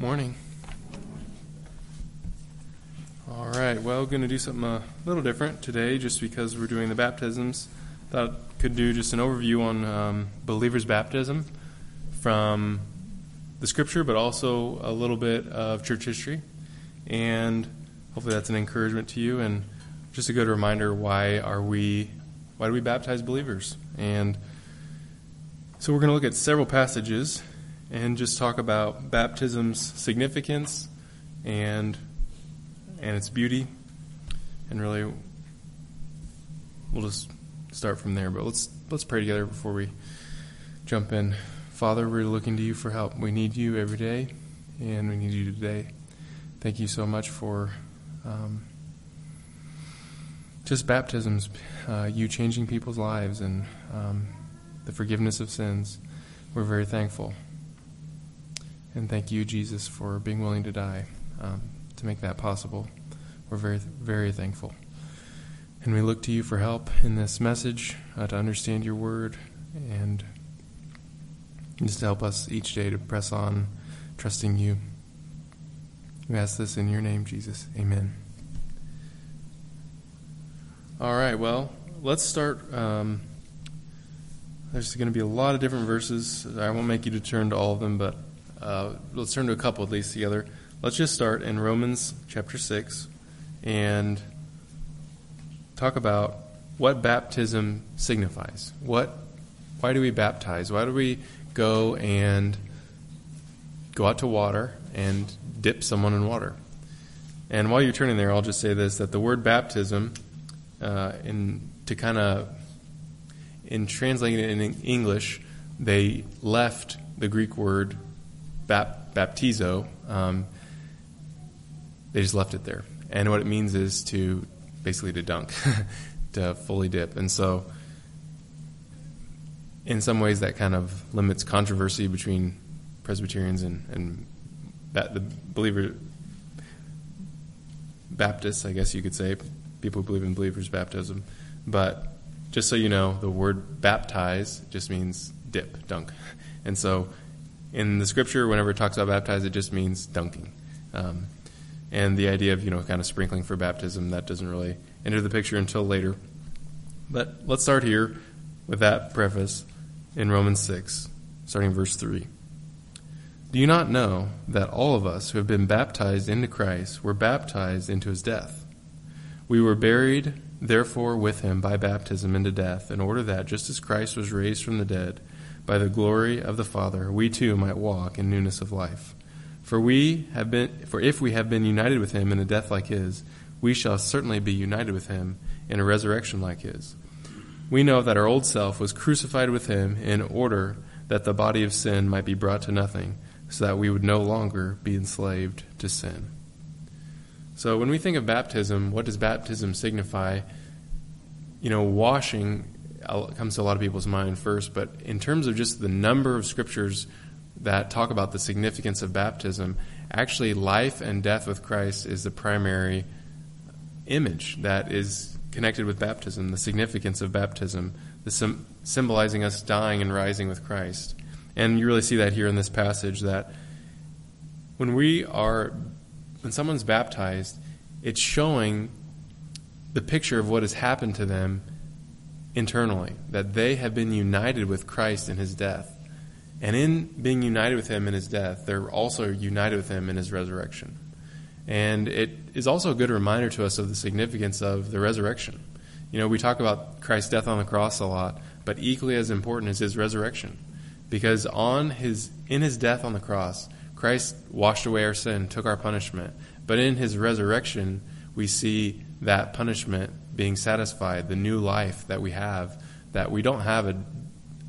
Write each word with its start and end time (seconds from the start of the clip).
Morning. 0.00 0.36
All 3.28 3.48
right, 3.48 3.82
well, 3.82 4.06
going 4.06 4.22
to 4.22 4.28
do 4.28 4.38
something 4.38 4.62
a 4.62 4.80
little 5.04 5.24
different 5.24 5.60
today 5.60 5.98
just 5.98 6.20
because 6.20 6.56
we're 6.56 6.68
doing 6.68 6.88
the 6.88 6.94
baptisms. 6.94 7.66
Thought 8.10 8.34
could 8.60 8.76
do 8.76 8.92
just 8.92 9.12
an 9.12 9.18
overview 9.18 9.60
on 9.60 9.84
um, 9.84 10.28
believers' 10.46 10.84
baptism 10.84 11.46
from 12.20 12.78
the 13.58 13.66
scripture, 13.66 14.04
but 14.04 14.14
also 14.14 14.78
a 14.82 14.92
little 14.92 15.16
bit 15.16 15.48
of 15.48 15.82
church 15.82 16.04
history. 16.04 16.42
And 17.08 17.66
hopefully 18.14 18.36
that's 18.36 18.50
an 18.50 18.56
encouragement 18.56 19.08
to 19.08 19.20
you 19.20 19.40
and 19.40 19.64
just 20.12 20.28
a 20.28 20.32
good 20.32 20.46
reminder 20.46 20.94
why 20.94 21.40
are 21.40 21.60
we 21.60 22.08
why 22.56 22.68
do 22.68 22.72
we 22.72 22.80
baptize 22.80 23.20
believers? 23.20 23.76
And 23.96 24.38
so 25.80 25.92
we're 25.92 25.98
going 25.98 26.10
to 26.10 26.14
look 26.14 26.22
at 26.22 26.34
several 26.34 26.66
passages 26.66 27.42
and 27.90 28.16
just 28.16 28.38
talk 28.38 28.58
about 28.58 29.10
baptism's 29.10 29.80
significance 29.80 30.88
and 31.44 31.96
and 33.00 33.16
its 33.16 33.30
beauty. 33.30 33.66
And 34.70 34.80
really 34.80 35.12
we'll 36.92 37.02
just 37.02 37.30
start 37.72 37.98
from 37.98 38.14
there 38.14 38.30
but 38.30 38.44
let's 38.44 38.68
let's 38.90 39.04
pray 39.04 39.20
together 39.20 39.46
before 39.46 39.72
we 39.72 39.90
jump 40.84 41.12
in. 41.12 41.34
Father 41.70 42.08
we're 42.08 42.24
looking 42.24 42.56
to 42.56 42.62
you 42.62 42.74
for 42.74 42.90
help. 42.90 43.18
We 43.18 43.30
need 43.30 43.56
you 43.56 43.76
every 43.76 43.98
day 43.98 44.28
and 44.80 45.08
we 45.08 45.16
need 45.16 45.32
you 45.32 45.52
today. 45.52 45.88
Thank 46.60 46.80
you 46.80 46.88
so 46.88 47.06
much 47.06 47.30
for 47.30 47.70
um, 48.24 48.66
just 50.64 50.86
baptisms 50.86 51.48
uh, 51.88 52.10
you 52.12 52.28
changing 52.28 52.66
people's 52.66 52.98
lives 52.98 53.40
and 53.40 53.64
um, 53.94 54.28
the 54.84 54.92
forgiveness 54.92 55.40
of 55.40 55.48
sins. 55.50 55.98
We're 56.54 56.64
very 56.64 56.84
thankful 56.84 57.32
and 58.98 59.08
thank 59.08 59.30
you, 59.30 59.44
Jesus, 59.44 59.86
for 59.86 60.18
being 60.18 60.42
willing 60.42 60.64
to 60.64 60.72
die 60.72 61.06
um, 61.40 61.62
to 61.96 62.04
make 62.04 62.20
that 62.20 62.36
possible. 62.36 62.88
We're 63.48 63.56
very, 63.56 63.78
very 63.78 64.32
thankful. 64.32 64.74
And 65.84 65.94
we 65.94 66.02
look 66.02 66.20
to 66.24 66.32
you 66.32 66.42
for 66.42 66.58
help 66.58 66.90
in 67.04 67.14
this 67.14 67.38
message 67.38 67.96
uh, 68.16 68.26
to 68.26 68.36
understand 68.36 68.84
your 68.84 68.96
word 68.96 69.36
and 69.72 70.24
just 71.76 72.00
to 72.00 72.06
help 72.06 72.24
us 72.24 72.50
each 72.50 72.74
day 72.74 72.90
to 72.90 72.98
press 72.98 73.30
on, 73.30 73.68
trusting 74.16 74.58
you. 74.58 74.78
We 76.28 76.36
ask 76.36 76.58
this 76.58 76.76
in 76.76 76.88
your 76.88 77.00
name, 77.00 77.24
Jesus. 77.24 77.68
Amen. 77.78 78.14
All 81.00 81.14
right, 81.14 81.36
well, 81.36 81.70
let's 82.02 82.24
start. 82.24 82.74
Um, 82.74 83.20
there's 84.72 84.96
going 84.96 85.06
to 85.06 85.14
be 85.14 85.20
a 85.20 85.26
lot 85.26 85.54
of 85.54 85.60
different 85.60 85.86
verses. 85.86 86.58
I 86.58 86.70
won't 86.70 86.88
make 86.88 87.06
you 87.06 87.12
to 87.12 87.20
turn 87.20 87.50
to 87.50 87.56
all 87.56 87.72
of 87.72 87.78
them, 87.78 87.96
but 87.96 88.16
uh, 88.60 88.94
let's 89.14 89.32
turn 89.32 89.46
to 89.46 89.52
a 89.52 89.56
couple 89.56 89.84
of 89.84 89.90
these 89.90 90.12
together. 90.12 90.46
Let's 90.82 90.96
just 90.96 91.14
start 91.14 91.42
in 91.42 91.58
Romans 91.58 92.14
chapter 92.28 92.58
6 92.58 93.08
and 93.62 94.20
talk 95.76 95.96
about 95.96 96.36
what 96.76 97.02
baptism 97.02 97.82
signifies. 97.96 98.72
What, 98.80 99.16
why 99.80 99.92
do 99.92 100.00
we 100.00 100.10
baptize? 100.10 100.72
Why 100.72 100.84
do 100.84 100.92
we 100.92 101.18
go 101.54 101.96
and 101.96 102.56
go 103.94 104.06
out 104.06 104.18
to 104.18 104.26
water 104.26 104.74
and 104.94 105.30
dip 105.60 105.84
someone 105.84 106.14
in 106.14 106.26
water? 106.26 106.54
And 107.50 107.70
while 107.70 107.80
you're 107.80 107.92
turning 107.92 108.16
there, 108.16 108.32
I'll 108.32 108.42
just 108.42 108.60
say 108.60 108.74
this: 108.74 108.98
that 108.98 109.10
the 109.10 109.20
word 109.20 109.42
baptism, 109.42 110.14
uh, 110.82 111.12
in 111.24 111.68
to 111.86 111.94
kind 111.94 112.18
of 112.18 112.48
in 113.66 113.86
translating 113.86 114.40
it 114.40 114.50
in 114.50 114.74
English, 114.82 115.40
they 115.80 116.24
left 116.42 116.98
the 117.16 117.28
Greek 117.28 117.56
word 117.56 117.96
bap, 118.68 119.14
baptizo, 119.14 119.88
um, 120.08 120.46
they 122.12 122.22
just 122.22 122.34
left 122.34 122.54
it 122.54 122.64
there. 122.64 122.84
And 123.10 123.30
what 123.30 123.40
it 123.40 123.46
means 123.46 123.74
is 123.74 124.04
to 124.04 124.46
basically 124.84 125.12
to 125.14 125.22
dunk, 125.22 125.52
to 126.34 126.54
fully 126.54 126.88
dip. 126.88 127.16
And 127.16 127.28
so, 127.30 127.66
in 129.84 130.00
some 130.00 130.20
ways, 130.20 130.40
that 130.40 130.56
kind 130.56 130.74
of 130.74 131.14
limits 131.14 131.42
controversy 131.42 132.06
between 132.06 132.56
Presbyterians 133.02 133.62
and, 133.62 133.88
and 133.90 134.26
the 134.92 135.22
believer 135.54 135.94
Baptists, 138.10 138.64
I 138.64 138.72
guess 138.72 138.94
you 138.94 139.02
could 139.02 139.14
say, 139.14 139.36
people 139.80 140.02
who 140.02 140.06
believe 140.06 140.24
in 140.24 140.34
believers' 140.34 140.68
baptism. 140.68 141.24
But 141.66 142.08
just 142.50 142.68
so 142.68 142.76
you 142.76 142.88
know, 142.88 143.16
the 143.20 143.30
word 143.30 143.80
baptize 143.80 144.60
just 144.70 144.90
means 144.90 145.32
dip, 145.50 145.86
dunk. 145.86 146.12
And 146.64 146.76
so 146.76 147.08
in 147.72 147.98
the 147.98 148.06
scripture, 148.06 148.48
whenever 148.48 148.70
it 148.70 148.76
talks 148.76 148.96
about 148.96 149.08
baptize, 149.08 149.44
it 149.44 149.50
just 149.50 149.72
means 149.72 150.06
dunking. 150.06 150.52
Um, 150.92 151.26
and 151.90 152.16
the 152.16 152.28
idea 152.28 152.52
of, 152.52 152.64
you 152.64 152.70
know, 152.70 152.82
kind 152.82 153.00
of 153.00 153.06
sprinkling 153.06 153.42
for 153.42 153.56
baptism, 153.56 154.10
that 154.10 154.26
doesn't 154.26 154.48
really 154.48 154.76
enter 155.04 155.20
the 155.20 155.30
picture 155.30 155.56
until 155.56 155.86
later. 155.86 156.16
But 157.10 157.42
let's 157.46 157.62
start 157.62 157.82
here 157.82 158.16
with 158.66 158.80
that 158.80 159.14
preface 159.14 159.64
in 160.14 160.30
Romans 160.30 160.60
6, 160.60 161.08
starting 161.46 161.72
verse 161.72 161.96
3. 161.96 162.26
Do 163.50 163.58
you 163.58 163.66
not 163.66 163.88
know 163.88 164.28
that 164.46 164.68
all 164.68 164.94
of 164.94 165.06
us 165.06 165.30
who 165.30 165.38
have 165.38 165.46
been 165.46 165.66
baptized 165.66 166.28
into 166.28 166.48
Christ 166.48 167.02
were 167.02 167.14
baptized 167.14 167.88
into 167.88 168.10
his 168.10 168.22
death? 168.22 168.66
We 169.48 169.62
were 169.62 169.74
buried, 169.74 170.34
therefore, 170.60 171.16
with 171.16 171.40
him 171.40 171.62
by 171.62 171.78
baptism 171.78 172.36
into 172.36 172.52
death, 172.52 172.90
in 172.90 173.00
order 173.00 173.22
that, 173.22 173.46
just 173.46 173.70
as 173.70 173.80
Christ 173.80 174.18
was 174.18 174.32
raised 174.32 174.62
from 174.62 174.76
the 174.76 174.84
dead, 174.84 175.20
by 175.68 175.76
the 175.76 175.90
glory 175.90 176.42
of 176.42 176.56
the 176.56 176.64
Father, 176.64 177.12
we 177.12 177.28
too 177.28 177.54
might 177.54 177.76
walk 177.76 178.18
in 178.18 178.30
newness 178.30 178.62
of 178.62 178.72
life. 178.72 179.14
For 179.62 179.78
we 179.78 180.26
have 180.32 180.50
been 180.50 180.86
for 180.86 180.98
if 180.98 181.20
we 181.20 181.32
have 181.32 181.50
been 181.50 181.66
united 181.66 181.98
with 181.98 182.12
him 182.12 182.32
in 182.32 182.38
a 182.38 182.46
death 182.46 182.70
like 182.70 182.86
his, 182.86 183.22
we 183.60 183.74
shall 183.74 183.98
certainly 183.98 184.40
be 184.40 184.52
united 184.52 184.92
with 184.92 185.08
him 185.08 185.38
in 185.68 185.78
a 185.78 185.84
resurrection 185.84 186.40
like 186.40 186.62
his. 186.62 186.96
We 187.70 187.82
know 187.82 188.00
that 188.00 188.16
our 188.16 188.24
old 188.24 188.46
self 188.46 188.80
was 188.80 188.94
crucified 188.94 189.50
with 189.50 189.66
him 189.66 189.98
in 189.98 190.22
order 190.22 190.78
that 191.08 191.24
the 191.24 191.34
body 191.34 191.62
of 191.64 191.74
sin 191.74 192.08
might 192.08 192.24
be 192.24 192.32
brought 192.32 192.62
to 192.62 192.72
nothing, 192.72 193.18
so 193.50 193.66
that 193.66 193.76
we 193.76 193.90
would 193.90 194.02
no 194.02 194.22
longer 194.22 194.78
be 194.82 194.96
enslaved 194.96 195.64
to 195.80 195.90
sin. 195.90 196.30
So 197.56 197.76
when 197.76 197.90
we 197.90 197.98
think 197.98 198.16
of 198.16 198.24
baptism, 198.24 198.90
what 198.90 199.04
does 199.04 199.18
baptism 199.18 199.74
signify? 199.74 200.40
You 201.60 201.68
know, 201.68 201.82
washing 201.82 202.77
comes 203.36 203.56
to 203.56 203.60
a 203.60 203.64
lot 203.64 203.76
of 203.76 203.80
people's 203.80 204.06
mind 204.06 204.38
first, 204.38 204.74
but 204.74 204.90
in 205.04 205.18
terms 205.18 205.46
of 205.46 205.56
just 205.56 205.80
the 205.80 205.88
number 205.88 206.36
of 206.36 206.46
scriptures 206.46 207.06
that 207.60 207.90
talk 207.90 208.10
about 208.10 208.32
the 208.32 208.38
significance 208.38 209.02
of 209.02 209.12
baptism, 209.12 209.76
actually, 210.12 210.54
life 210.54 211.00
and 211.00 211.22
death 211.22 211.46
with 211.46 211.62
Christ 211.62 212.06
is 212.06 212.24
the 212.24 212.30
primary 212.30 213.04
image 214.06 214.62
that 214.62 214.92
is 214.92 215.38
connected 215.50 215.86
with 215.86 215.98
baptism, 215.98 216.50
the 216.50 216.56
significance 216.56 217.20
of 217.20 217.32
baptism, 217.32 217.94
the 218.24 218.30
sim- 218.30 218.66
symbolizing 218.82 219.44
us 219.44 219.62
dying 219.62 220.00
and 220.02 220.12
rising 220.12 220.48
with 220.48 220.64
Christ. 220.64 221.14
And 221.56 221.78
you 221.78 221.86
really 221.86 222.02
see 222.02 222.16
that 222.16 222.32
here 222.32 222.46
in 222.46 222.54
this 222.54 222.68
passage 222.68 223.20
that 223.22 223.52
when 224.76 224.94
we 224.94 225.24
are, 225.24 225.72
when 226.42 226.52
someone's 226.52 226.84
baptized, 226.84 227.58
it's 228.02 228.20
showing 228.20 228.90
the 229.92 230.00
picture 230.00 230.38
of 230.38 230.48
what 230.48 230.62
has 230.62 230.74
happened 230.74 231.16
to 231.16 231.26
them 231.26 231.62
internally, 232.58 233.14
that 233.30 233.54
they 233.54 233.76
have 233.76 233.94
been 233.94 234.12
united 234.12 234.66
with 234.66 234.86
Christ 234.86 235.28
in 235.28 235.36
his 235.36 235.54
death. 235.54 235.94
And 236.60 236.74
in 236.74 237.04
being 237.22 237.42
united 237.42 237.76
with 237.76 237.88
him 237.88 238.08
in 238.08 238.14
his 238.14 238.26
death, 238.26 238.66
they're 238.66 238.90
also 238.90 239.28
united 239.30 239.76
with 239.76 239.88
him 239.88 240.10
in 240.10 240.16
his 240.16 240.32
resurrection. 240.32 240.98
And 241.66 242.08
it 242.08 242.30
is 242.54 242.66
also 242.66 242.90
a 242.90 242.94
good 242.94 243.10
reminder 243.10 243.48
to 243.50 243.64
us 243.64 243.78
of 243.78 243.88
the 243.88 243.94
significance 243.94 244.60
of 244.60 244.90
the 244.90 244.98
resurrection. 244.98 245.62
You 246.10 246.18
know, 246.18 246.26
we 246.26 246.38
talk 246.38 246.60
about 246.60 247.00
Christ's 247.00 247.30
death 247.30 247.46
on 247.46 247.58
the 247.58 247.64
cross 247.64 248.00
a 248.00 248.06
lot, 248.06 248.40
but 248.64 248.78
equally 248.78 249.14
as 249.14 249.30
important 249.30 249.70
is 249.70 249.78
his 249.78 249.96
resurrection. 249.96 250.58
Because 251.10 251.46
on 251.46 251.90
his 251.90 252.30
in 252.48 252.62
his 252.62 252.76
death 252.76 253.04
on 253.04 253.12
the 253.12 253.20
cross, 253.20 253.68
Christ 253.94 254.34
washed 254.50 254.86
away 254.86 255.04
our 255.04 255.14
sin, 255.14 255.48
took 255.48 255.66
our 255.66 255.76
punishment. 255.76 256.34
But 256.66 256.78
in 256.78 256.96
his 256.96 257.16
resurrection, 257.16 258.02
we 258.34 258.46
see 258.46 259.04
that 259.20 259.52
punishment 259.52 260.12
being 260.38 260.54
satisfied, 260.54 261.28
the 261.28 261.34
new 261.34 261.58
life 261.58 262.06
that 262.06 262.22
we 262.22 262.30
have, 262.30 262.80
that 263.10 263.28
we 263.32 263.42
don't 263.42 263.62
have 263.62 263.88
a, 263.88 264.04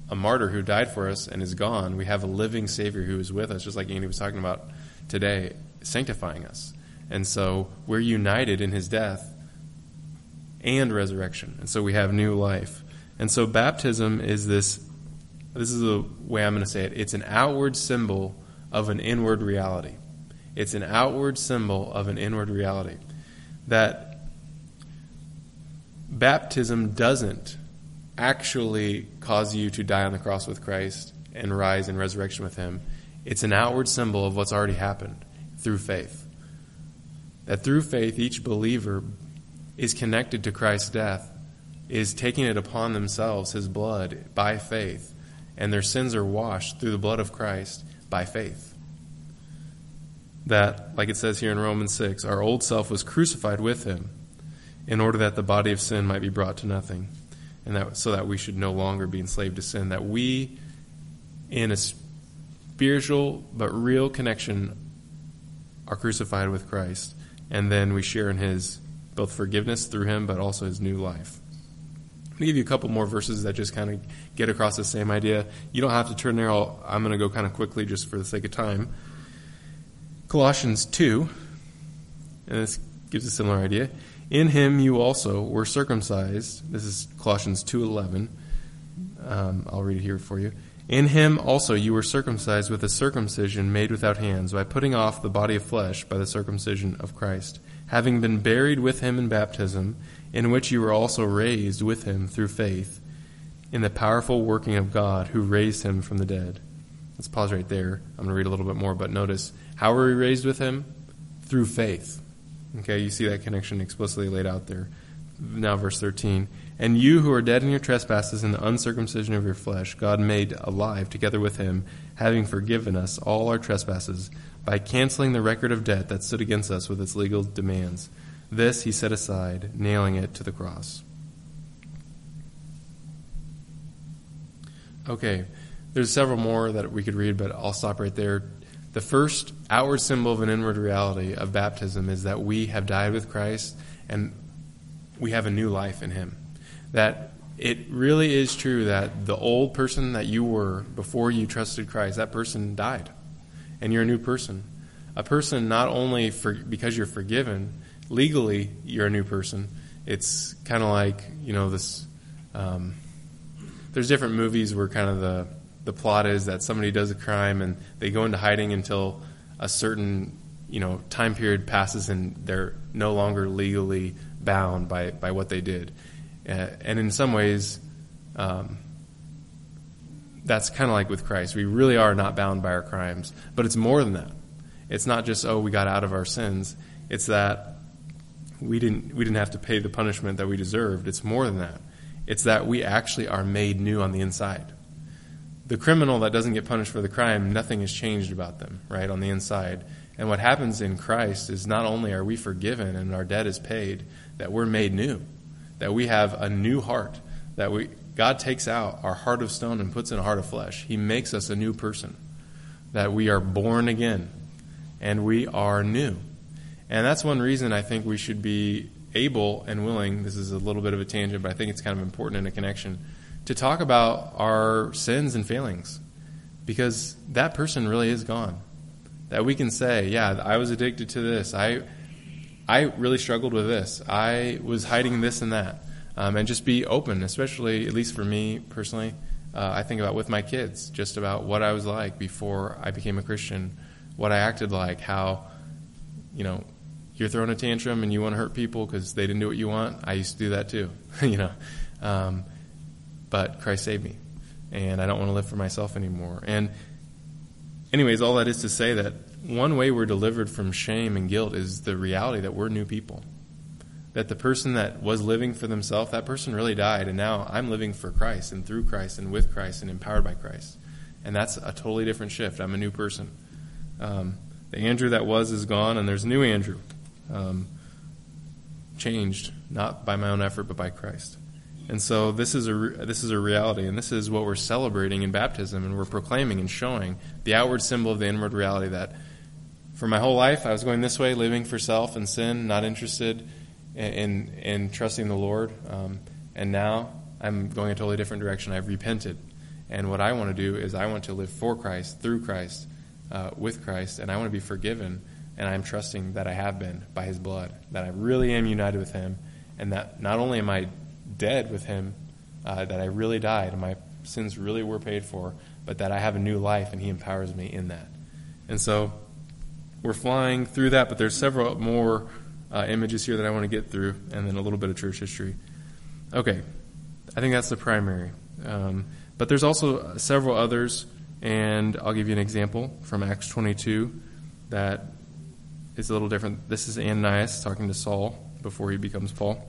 a 0.09 0.15
martyr 0.15 0.49
who 0.49 0.63
died 0.63 0.91
for 0.91 1.07
us 1.07 1.27
and 1.27 1.43
is 1.43 1.53
gone. 1.53 1.95
We 1.95 2.05
have 2.05 2.23
a 2.23 2.27
living 2.27 2.65
Savior 2.65 3.03
who 3.03 3.19
is 3.19 3.31
with 3.31 3.51
us, 3.51 3.65
just 3.65 3.77
like 3.77 3.91
Andy 3.91 4.07
was 4.07 4.17
talking 4.17 4.39
about 4.39 4.71
today, 5.09 5.53
sanctifying 5.81 6.43
us. 6.43 6.73
And 7.11 7.27
so 7.27 7.69
we're 7.85 7.99
united 7.99 8.61
in 8.61 8.71
his 8.71 8.87
death 8.87 9.31
and 10.61 10.91
resurrection. 10.91 11.57
And 11.59 11.69
so 11.69 11.83
we 11.83 11.93
have 11.93 12.11
new 12.11 12.33
life. 12.33 12.83
And 13.19 13.29
so 13.29 13.45
baptism 13.45 14.21
is 14.21 14.47
this 14.47 14.83
this 15.53 15.71
is 15.71 15.81
the 15.81 16.03
way 16.25 16.45
I'm 16.45 16.53
going 16.53 16.63
to 16.63 16.69
say 16.69 16.85
it. 16.85 16.93
It's 16.95 17.13
an 17.13 17.23
outward 17.27 17.75
symbol 17.75 18.35
of 18.71 18.89
an 18.89 18.99
inward 18.99 19.43
reality. 19.43 19.95
It's 20.55 20.73
an 20.73 20.83
outward 20.83 21.37
symbol 21.37 21.91
of 21.93 22.07
an 22.07 22.17
inward 22.17 22.49
reality. 22.49 22.97
That 23.67 24.08
baptism 26.09 26.91
doesn't 26.91 27.57
actually 28.17 29.07
cause 29.21 29.55
you 29.55 29.69
to 29.69 29.83
die 29.83 30.03
on 30.03 30.11
the 30.11 30.19
cross 30.19 30.47
with 30.47 30.61
Christ 30.61 31.13
and 31.33 31.55
rise 31.55 31.87
in 31.87 31.97
resurrection 31.97 32.43
with 32.43 32.55
Him. 32.55 32.81
it's 33.25 33.43
an 33.43 33.53
outward 33.53 33.87
symbol 33.87 34.25
of 34.25 34.35
what's 34.35 34.53
already 34.53 34.73
happened 34.73 35.23
through 35.57 35.77
faith. 35.77 36.25
That 37.45 37.63
through 37.63 37.81
faith, 37.81 38.17
each 38.17 38.43
believer 38.43 39.03
is 39.77 39.93
connected 39.93 40.43
to 40.43 40.51
Christ's 40.51 40.89
death, 40.89 41.29
is 41.89 42.13
taking 42.13 42.45
it 42.45 42.57
upon 42.57 42.93
themselves, 42.93 43.51
his 43.51 43.67
blood, 43.67 44.25
by 44.33 44.57
faith, 44.57 45.13
and 45.57 45.71
their 45.71 45.81
sins 45.81 46.15
are 46.15 46.25
washed 46.25 46.79
through 46.79 46.91
the 46.91 46.97
blood 46.97 47.19
of 47.19 47.31
Christ 47.31 47.83
by 48.09 48.25
faith. 48.25 48.73
That, 50.45 50.95
like 50.95 51.09
it 51.09 51.17
says 51.17 51.39
here 51.39 51.51
in 51.51 51.59
Romans 51.59 51.93
6, 51.93 52.25
our 52.25 52.41
old 52.41 52.63
self 52.63 52.89
was 52.89 53.03
crucified 53.03 53.59
with 53.59 53.83
him 53.83 54.09
in 54.89 54.99
order 54.99 55.19
that 55.19 55.35
the 55.35 55.43
body 55.43 55.71
of 55.71 55.79
sin 55.79 56.03
might 56.07 56.19
be 56.19 56.29
brought 56.29 56.57
to 56.57 56.67
nothing, 56.67 57.07
and 57.63 57.75
that 57.75 57.95
so 57.95 58.11
that 58.11 58.27
we 58.27 58.37
should 58.37 58.57
no 58.57 58.71
longer 58.71 59.05
be 59.05 59.19
enslaved 59.19 59.55
to 59.55 59.61
sin. 59.61 59.89
That 59.89 60.03
we, 60.03 60.57
in 61.51 61.71
a 61.71 61.77
spiritual 61.77 63.43
but 63.53 63.71
real 63.71 64.09
connection, 64.09 64.75
are 65.87 65.95
crucified 65.95 66.49
with 66.49 66.67
Christ, 66.67 67.13
and 67.51 67.71
then 67.71 67.93
we 67.93 68.01
share 68.01 68.31
in 68.31 68.39
His 68.39 68.79
both 69.13 69.31
forgiveness 69.31 69.85
through 69.85 70.07
Him, 70.07 70.25
but 70.25 70.39
also 70.39 70.65
His 70.65 70.81
new 70.81 70.97
life. 70.97 71.37
I'm 72.23 72.29
going 72.29 72.39
to 72.39 72.45
give 72.47 72.55
you 72.55 72.63
a 72.63 72.65
couple 72.65 72.89
more 72.89 73.05
verses 73.05 73.43
that 73.43 73.53
just 73.53 73.75
kind 73.75 73.91
of 73.91 74.01
get 74.35 74.49
across 74.49 74.75
the 74.75 74.83
same 74.83 75.11
idea. 75.11 75.45
You 75.71 75.81
don't 75.81 75.91
have 75.91 76.09
to 76.09 76.15
turn 76.15 76.35
there. 76.35 76.49
i 76.49 76.65
I'm 76.87 77.03
going 77.03 77.11
to 77.11 77.17
go 77.19 77.29
kind 77.29 77.45
of 77.45 77.53
quickly 77.53 77.85
just 77.85 78.09
for 78.09 78.17
the 78.17 78.25
sake 78.25 78.43
of 78.43 78.49
time. 78.49 78.89
Colossians 80.29 80.85
2, 80.85 81.29
and 82.47 82.57
this 82.57 82.79
gives 83.11 83.25
a 83.27 83.31
similar 83.31 83.57
idea. 83.57 83.89
In 84.29 84.49
him 84.49 84.79
you 84.79 85.01
also 85.01 85.41
were 85.41 85.65
circumcised. 85.65 86.71
This 86.71 86.83
is 86.83 87.07
Colossians 87.19 87.63
2:11. 87.63 88.29
Um, 89.25 89.65
I'll 89.67 89.83
read 89.83 89.97
it 89.97 90.03
here 90.03 90.19
for 90.19 90.39
you. 90.39 90.51
In 90.87 91.07
him 91.07 91.39
also 91.39 91.73
you 91.73 91.93
were 91.93 92.03
circumcised 92.03 92.69
with 92.69 92.83
a 92.83 92.89
circumcision 92.89 93.71
made 93.71 93.91
without 93.91 94.17
hands, 94.17 94.53
by 94.53 94.63
putting 94.63 94.95
off 94.95 95.21
the 95.21 95.29
body 95.29 95.55
of 95.55 95.63
flesh 95.63 96.03
by 96.03 96.17
the 96.17 96.25
circumcision 96.25 96.95
of 96.99 97.15
Christ, 97.15 97.59
having 97.87 98.21
been 98.21 98.39
buried 98.39 98.79
with 98.79 99.01
him 99.01 99.17
in 99.17 99.27
baptism, 99.29 99.95
in 100.33 100.51
which 100.51 100.71
you 100.71 100.81
were 100.81 100.91
also 100.91 101.23
raised 101.23 101.81
with 101.81 102.03
him 102.03 102.27
through 102.27 102.47
faith 102.49 103.01
in 103.71 103.81
the 103.81 103.89
powerful 103.89 104.43
working 104.43 104.75
of 104.75 104.91
God 104.91 105.27
who 105.27 105.41
raised 105.41 105.83
him 105.83 106.01
from 106.01 106.17
the 106.17 106.25
dead. 106.25 106.59
Let's 107.17 107.27
pause 107.27 107.51
right 107.51 107.67
there. 107.67 108.01
I'm 108.17 108.25
going 108.25 108.29
to 108.29 108.33
read 108.33 108.45
a 108.45 108.49
little 108.49 108.65
bit 108.65 108.75
more, 108.75 108.95
but 108.95 109.11
notice 109.11 109.51
how 109.75 109.93
were 109.93 110.07
we 110.07 110.13
raised 110.13 110.45
with 110.45 110.57
him? 110.57 110.85
Through 111.43 111.65
faith. 111.65 112.21
Okay, 112.77 112.99
you 112.99 113.09
see 113.09 113.27
that 113.27 113.43
connection 113.43 113.81
explicitly 113.81 114.29
laid 114.29 114.45
out 114.45 114.67
there. 114.67 114.89
Now, 115.39 115.75
verse 115.75 115.99
13. 115.99 116.47
And 116.77 116.97
you 116.97 117.21
who 117.21 117.31
are 117.31 117.41
dead 117.41 117.63
in 117.63 117.69
your 117.69 117.79
trespasses 117.79 118.43
and 118.43 118.53
the 118.53 118.65
uncircumcision 118.65 119.33
of 119.33 119.43
your 119.43 119.53
flesh, 119.53 119.95
God 119.95 120.19
made 120.19 120.53
alive 120.59 121.09
together 121.09 121.39
with 121.39 121.57
him, 121.57 121.85
having 122.15 122.45
forgiven 122.45 122.95
us 122.95 123.17
all 123.17 123.49
our 123.49 123.57
trespasses, 123.57 124.29
by 124.65 124.77
canceling 124.77 125.33
the 125.33 125.41
record 125.41 125.71
of 125.71 125.83
debt 125.83 126.09
that 126.09 126.23
stood 126.23 126.41
against 126.41 126.69
us 126.69 126.89
with 126.89 127.01
its 127.01 127.15
legal 127.15 127.43
demands. 127.43 128.09
This 128.51 128.83
he 128.83 128.91
set 128.91 129.11
aside, 129.11 129.79
nailing 129.79 130.15
it 130.15 130.33
to 130.35 130.43
the 130.43 130.51
cross. 130.51 131.03
Okay, 135.07 135.45
there's 135.93 136.11
several 136.11 136.37
more 136.37 136.71
that 136.71 136.91
we 136.91 137.03
could 137.03 137.15
read, 137.15 137.35
but 137.35 137.51
I'll 137.51 137.73
stop 137.73 137.99
right 137.99 138.13
there. 138.13 138.43
The 138.93 139.01
first 139.01 139.53
outward 139.69 140.01
symbol 140.01 140.31
of 140.31 140.41
an 140.41 140.49
inward 140.49 140.77
reality 140.77 141.35
of 141.35 141.51
baptism 141.51 142.09
is 142.09 142.23
that 142.23 142.41
we 142.41 142.67
have 142.67 142.85
died 142.85 143.13
with 143.13 143.29
Christ 143.29 143.77
and 144.07 144.33
we 145.19 145.31
have 145.31 145.45
a 145.45 145.51
new 145.51 145.69
life 145.69 146.01
in 146.01 146.11
Him. 146.11 146.37
That 146.91 147.33
it 147.57 147.77
really 147.89 148.33
is 148.33 148.55
true 148.55 148.85
that 148.85 149.25
the 149.25 149.35
old 149.35 149.73
person 149.73 150.13
that 150.13 150.25
you 150.25 150.43
were 150.43 150.85
before 150.95 151.29
you 151.29 151.45
trusted 151.45 151.89
Christ, 151.89 152.17
that 152.17 152.31
person 152.31 152.75
died, 152.75 153.09
and 153.81 153.93
you're 153.93 154.03
a 154.03 154.05
new 154.05 154.17
person. 154.17 154.63
A 155.15 155.23
person 155.23 155.67
not 155.67 155.89
only 155.89 156.31
for, 156.31 156.53
because 156.53 156.95
you're 156.95 157.05
forgiven, 157.05 157.73
legally 158.09 158.71
you're 158.85 159.07
a 159.07 159.09
new 159.09 159.25
person. 159.25 159.67
It's 160.05 160.53
kind 160.65 160.81
of 160.81 160.89
like 160.89 161.21
you 161.43 161.53
know 161.53 161.69
this. 161.69 162.07
Um, 162.55 162.95
there's 163.91 164.07
different 164.07 164.35
movies 164.35 164.73
where 164.73 164.87
kind 164.87 165.09
of 165.09 165.19
the 165.19 165.47
the 165.83 165.93
plot 165.93 166.25
is 166.25 166.45
that 166.45 166.61
somebody 166.61 166.91
does 166.91 167.11
a 167.11 167.15
crime 167.15 167.61
and 167.61 167.77
they 167.99 168.11
go 168.11 168.25
into 168.25 168.37
hiding 168.37 168.73
until 168.73 169.21
a 169.59 169.69
certain 169.69 170.37
you 170.69 170.79
know 170.79 171.01
time 171.09 171.35
period 171.35 171.67
passes 171.67 172.09
and 172.09 172.35
they're 172.45 172.75
no 172.93 173.13
longer 173.13 173.49
legally 173.49 174.15
bound 174.39 174.87
by 174.87 175.11
by 175.11 175.31
what 175.31 175.49
they 175.49 175.61
did. 175.61 175.91
Uh, 176.47 176.67
and 176.81 176.99
in 176.99 177.11
some 177.11 177.33
ways, 177.33 177.79
um, 178.35 178.77
that's 180.45 180.69
kind 180.69 180.89
of 180.89 180.93
like 180.93 181.09
with 181.09 181.25
Christ. 181.25 181.55
We 181.55 181.65
really 181.65 181.97
are 181.97 182.15
not 182.15 182.35
bound 182.35 182.61
by 182.61 182.71
our 182.71 182.81
crimes, 182.81 183.33
but 183.55 183.65
it's 183.65 183.75
more 183.75 184.03
than 184.03 184.13
that. 184.13 184.31
It's 184.89 185.05
not 185.05 185.25
just 185.25 185.45
oh 185.45 185.59
we 185.59 185.71
got 185.71 185.87
out 185.87 186.03
of 186.03 186.13
our 186.13 186.25
sins. 186.25 186.75
It's 187.09 187.27
that 187.27 187.77
we 188.61 188.79
didn't 188.79 189.15
we 189.15 189.23
didn't 189.23 189.37
have 189.37 189.51
to 189.51 189.59
pay 189.59 189.79
the 189.79 189.89
punishment 189.89 190.37
that 190.37 190.47
we 190.47 190.57
deserved. 190.57 191.07
It's 191.07 191.23
more 191.23 191.45
than 191.45 191.59
that. 191.59 191.81
It's 192.27 192.43
that 192.43 192.67
we 192.67 192.83
actually 192.83 193.27
are 193.27 193.43
made 193.43 193.79
new 193.79 194.01
on 194.01 194.11
the 194.11 194.19
inside 194.19 194.73
the 195.69 195.77
criminal 195.77 196.19
that 196.19 196.33
doesn't 196.33 196.53
get 196.53 196.65
punished 196.65 196.91
for 196.91 196.99
the 196.99 197.07
crime, 197.07 197.53
nothing 197.53 197.81
has 197.81 197.93
changed 197.93 198.31
about 198.31 198.57
them, 198.57 198.81
right, 198.89 199.09
on 199.09 199.19
the 199.19 199.29
inside. 199.29 199.85
And 200.17 200.27
what 200.27 200.39
happens 200.39 200.81
in 200.81 200.97
Christ 200.97 201.49
is 201.49 201.67
not 201.67 201.85
only 201.85 202.11
are 202.11 202.23
we 202.23 202.35
forgiven 202.35 202.95
and 202.95 203.13
our 203.13 203.23
debt 203.23 203.45
is 203.45 203.59
paid, 203.59 204.03
that 204.37 204.51
we're 204.51 204.65
made 204.65 204.93
new, 204.93 205.21
that 205.77 205.93
we 205.93 206.07
have 206.07 206.33
a 206.33 206.49
new 206.49 206.81
heart, 206.81 207.19
that 207.55 207.71
we 207.71 207.89
God 208.15 208.39
takes 208.39 208.67
out 208.67 208.99
our 209.03 209.13
heart 209.13 209.41
of 209.41 209.49
stone 209.49 209.79
and 209.79 209.93
puts 209.93 210.11
in 210.11 210.19
a 210.19 210.23
heart 210.23 210.39
of 210.39 210.45
flesh. 210.45 210.83
He 210.85 210.97
makes 210.97 211.33
us 211.33 211.49
a 211.49 211.55
new 211.55 211.73
person, 211.73 212.17
that 212.91 213.13
we 213.13 213.29
are 213.29 213.39
born 213.39 213.87
again, 213.87 214.29
and 214.99 215.23
we 215.23 215.47
are 215.47 215.83
new. 215.83 216.17
And 216.89 217.05
that's 217.05 217.23
one 217.23 217.39
reason 217.39 217.71
I 217.71 217.83
think 217.83 218.05
we 218.05 218.17
should 218.17 218.41
be 218.41 218.89
able 219.13 219.63
and 219.67 219.85
willing. 219.85 220.23
This 220.23 220.35
is 220.35 220.51
a 220.51 220.57
little 220.57 220.81
bit 220.81 220.95
of 220.95 220.99
a 220.99 221.05
tangent, 221.05 221.43
but 221.43 221.51
I 221.51 221.53
think 221.53 221.69
it's 221.69 221.81
kind 221.81 221.95
of 221.95 222.03
important 222.03 222.39
in 222.39 222.47
a 222.47 222.51
connection 222.51 222.97
to 223.45 223.55
talk 223.55 223.79
about 223.79 224.33
our 224.35 224.93
sins 224.93 225.35
and 225.35 225.45
failings 225.45 225.99
because 226.65 227.15
that 227.29 227.55
person 227.55 227.87
really 227.87 228.09
is 228.09 228.23
gone. 228.23 228.61
That 229.29 229.45
we 229.45 229.55
can 229.55 229.71
say, 229.71 230.07
yeah, 230.07 230.41
I 230.43 230.57
was 230.57 230.71
addicted 230.71 231.09
to 231.09 231.21
this. 231.21 231.53
I, 231.53 231.81
I 232.67 232.81
really 232.81 233.17
struggled 233.17 233.53
with 233.53 233.67
this. 233.67 234.01
I 234.07 234.59
was 234.63 234.83
hiding 234.83 235.21
this 235.21 235.41
and 235.41 235.53
that. 235.53 235.83
Um, 236.15 236.35
and 236.35 236.47
just 236.47 236.65
be 236.65 236.85
open, 236.85 237.23
especially, 237.23 237.87
at 237.87 237.93
least 237.93 238.13
for 238.13 238.25
me 238.25 238.59
personally. 238.59 239.13
Uh, 239.53 239.71
I 239.73 239.83
think 239.83 240.01
about 240.01 240.15
with 240.15 240.29
my 240.29 240.41
kids, 240.41 240.89
just 240.89 241.17
about 241.17 241.45
what 241.45 241.63
I 241.63 241.71
was 241.73 241.85
like 241.85 242.19
before 242.19 242.77
I 242.81 242.91
became 242.91 243.17
a 243.17 243.23
Christian, 243.23 243.77
what 244.15 244.31
I 244.31 244.37
acted 244.37 244.71
like, 244.71 244.99
how, 244.99 245.45
you 246.35 246.43
know, 246.43 246.63
you're 247.15 247.29
throwing 247.29 247.49
a 247.49 247.55
tantrum 247.55 248.03
and 248.03 248.13
you 248.13 248.21
want 248.21 248.33
to 248.33 248.37
hurt 248.37 248.53
people 248.53 248.85
because 248.85 249.13
they 249.13 249.25
didn't 249.25 249.39
do 249.39 249.47
what 249.47 249.57
you 249.57 249.67
want. 249.67 250.01
I 250.03 250.13
used 250.13 250.33
to 250.33 250.37
do 250.37 250.49
that 250.51 250.69
too, 250.69 250.89
you 251.21 251.37
know. 251.37 251.51
Um, 252.01 252.45
but 253.29 253.61
Christ 253.61 253.85
saved 253.85 254.03
me. 254.03 254.15
And 254.71 255.01
I 255.01 255.07
don't 255.07 255.17
want 255.17 255.29
to 255.29 255.33
live 255.33 255.47
for 255.47 255.55
myself 255.55 255.95
anymore. 255.95 256.43
And, 256.45 256.69
anyways, 257.91 258.21
all 258.21 258.35
that 258.35 258.47
is 258.47 258.61
to 258.61 258.69
say 258.69 258.93
that 258.93 259.13
one 259.43 259.77
way 259.77 259.89
we're 259.89 260.05
delivered 260.05 260.49
from 260.49 260.71
shame 260.71 261.17
and 261.17 261.29
guilt 261.29 261.55
is 261.55 261.81
the 261.81 261.97
reality 261.97 262.41
that 262.41 262.53
we're 262.53 262.69
new 262.69 262.85
people. 262.85 263.23
That 264.13 264.27
the 264.27 264.35
person 264.35 264.73
that 264.73 265.01
was 265.01 265.21
living 265.21 265.53
for 265.53 265.67
themselves, 265.67 266.11
that 266.11 266.25
person 266.25 266.55
really 266.55 266.75
died, 266.75 267.07
and 267.07 267.17
now 267.17 267.47
I'm 267.49 267.69
living 267.69 267.93
for 267.93 268.11
Christ 268.11 268.51
and 268.51 268.65
through 268.65 268.85
Christ 268.85 269.17
and 269.17 269.31
with 269.31 269.53
Christ 269.53 269.81
and 269.81 269.89
empowered 269.89 270.23
by 270.23 270.33
Christ. 270.33 270.77
And 271.23 271.35
that's 271.35 271.57
a 271.57 271.71
totally 271.71 272.05
different 272.05 272.31
shift. 272.31 272.59
I'm 272.59 272.73
a 272.73 272.77
new 272.77 272.91
person. 272.91 273.31
Um, 273.99 274.37
the 274.71 274.77
Andrew 274.77 275.09
that 275.09 275.25
was 275.25 275.51
is 275.51 275.65
gone, 275.65 275.97
and 275.97 276.07
there's 276.07 276.25
new 276.25 276.43
Andrew. 276.43 276.79
Um, 277.31 277.67
changed, 278.97 279.51
not 279.69 280.05
by 280.05 280.15
my 280.15 280.29
own 280.29 280.41
effort, 280.41 280.63
but 280.63 280.77
by 280.77 280.89
Christ. 280.89 281.37
And 281.89 281.99
so 281.99 282.31
this 282.31 282.53
is 282.53 282.67
a 282.67 282.71
this 282.71 283.23
is 283.23 283.31
a 283.31 283.39
reality, 283.39 283.87
and 283.87 283.97
this 283.97 284.11
is 284.11 284.29
what 284.29 284.45
we're 284.45 284.53
celebrating 284.53 285.23
in 285.23 285.31
baptism, 285.31 285.83
and 285.83 285.97
we're 285.97 286.05
proclaiming 286.05 286.59
and 286.59 286.69
showing 286.69 287.17
the 287.45 287.55
outward 287.55 287.81
symbol 287.81 288.11
of 288.11 288.19
the 288.19 288.27
inward 288.27 288.53
reality 288.53 288.89
that 288.89 289.15
for 289.95 290.07
my 290.07 290.19
whole 290.19 290.35
life 290.35 290.67
I 290.67 290.71
was 290.71 290.83
going 290.83 291.01
this 291.01 291.17
way, 291.17 291.33
living 291.33 291.65
for 291.65 291.79
self 291.79 292.15
and 292.15 292.29
sin, 292.29 292.67
not 292.67 292.83
interested 292.83 293.49
in 293.95 294.13
in, 294.13 294.53
in 294.59 294.89
trusting 294.91 295.27
the 295.27 295.35
Lord, 295.35 295.73
um, 295.89 296.19
and 296.53 296.71
now 296.71 297.11
I'm 297.41 297.69
going 297.69 297.89
a 297.89 297.95
totally 297.95 298.17
different 298.17 298.43
direction. 298.43 298.71
I've 298.71 298.87
repented, 298.87 299.39
and 299.89 300.11
what 300.11 300.21
I 300.21 300.33
want 300.33 300.55
to 300.55 300.61
do 300.61 300.77
is 300.77 300.93
I 300.93 301.07
want 301.07 301.23
to 301.23 301.33
live 301.33 301.49
for 301.49 301.75
Christ, 301.75 302.21
through 302.21 302.45
Christ, 302.45 302.87
uh, 303.31 303.49
with 303.57 303.83
Christ, 303.83 304.19
and 304.19 304.31
I 304.31 304.37
want 304.37 304.45
to 304.45 304.51
be 304.51 304.59
forgiven, 304.59 305.23
and 305.57 305.67
I'm 305.67 305.81
trusting 305.81 306.33
that 306.33 306.45
I 306.45 306.53
have 306.53 306.77
been 306.77 307.03
by 307.15 307.25
His 307.25 307.39
blood, 307.39 307.73
that 307.93 308.05
I 308.05 308.09
really 308.09 308.53
am 308.53 308.67
united 308.67 308.99
with 308.99 309.11
Him, 309.11 309.39
and 309.79 309.91
that 309.93 310.21
not 310.21 310.37
only 310.37 310.59
am 310.59 310.69
I 310.69 310.87
dead 311.39 311.71
with 311.71 311.85
him, 311.85 312.13
uh, 312.63 312.85
that 312.85 312.99
I 312.99 313.05
really 313.05 313.39
died 313.39 313.71
and 313.71 313.81
my 313.81 313.95
sins 314.21 314.59
really 314.59 314.83
were 314.83 314.99
paid 314.99 315.25
for, 315.25 315.55
but 315.85 315.97
that 315.97 316.11
I 316.11 316.19
have 316.19 316.35
a 316.35 316.39
new 316.39 316.59
life 316.59 316.93
and 316.93 317.01
he 317.01 317.09
empowers 317.09 317.55
me 317.55 317.65
in 317.65 317.87
that. 317.87 318.07
And 318.67 318.79
so 318.79 319.11
we're 320.03 320.13
flying 320.13 320.67
through 320.67 320.91
that, 320.91 321.09
but 321.09 321.17
there's 321.17 321.35
several 321.35 321.79
more 321.79 322.27
uh, 322.71 322.85
images 322.87 323.25
here 323.25 323.37
that 323.37 323.45
I 323.47 323.49
want 323.49 323.63
to 323.63 323.67
get 323.67 323.89
through, 323.89 324.15
and 324.31 324.47
then 324.47 324.55
a 324.55 324.61
little 324.61 324.77
bit 324.77 324.91
of 324.91 324.97
church 324.97 325.19
history. 325.19 325.55
Okay, 326.31 326.61
I 327.35 327.41
think 327.41 327.53
that's 327.53 327.69
the 327.69 327.77
primary. 327.77 328.29
Um, 328.63 329.05
but 329.39 329.49
there's 329.49 329.63
also 329.63 330.17
several 330.17 330.55
others 330.55 331.07
And 331.41 331.97
I'll 331.97 332.13
give 332.13 332.27
you 332.27 332.33
an 332.33 332.39
example 332.39 332.97
from 333.01 333.23
Acts 333.23 333.47
22 333.47 334.11
that 334.69 335.05
is 335.95 336.09
a 336.09 336.13
little 336.13 336.27
different. 336.27 336.67
This 336.67 336.87
is 336.87 336.97
Ananias 336.97 337.63
talking 337.63 337.87
to 337.87 337.93
Saul 337.93 338.37
before 338.61 338.91
he 338.91 338.97
becomes 338.97 339.31
Paul. 339.31 339.63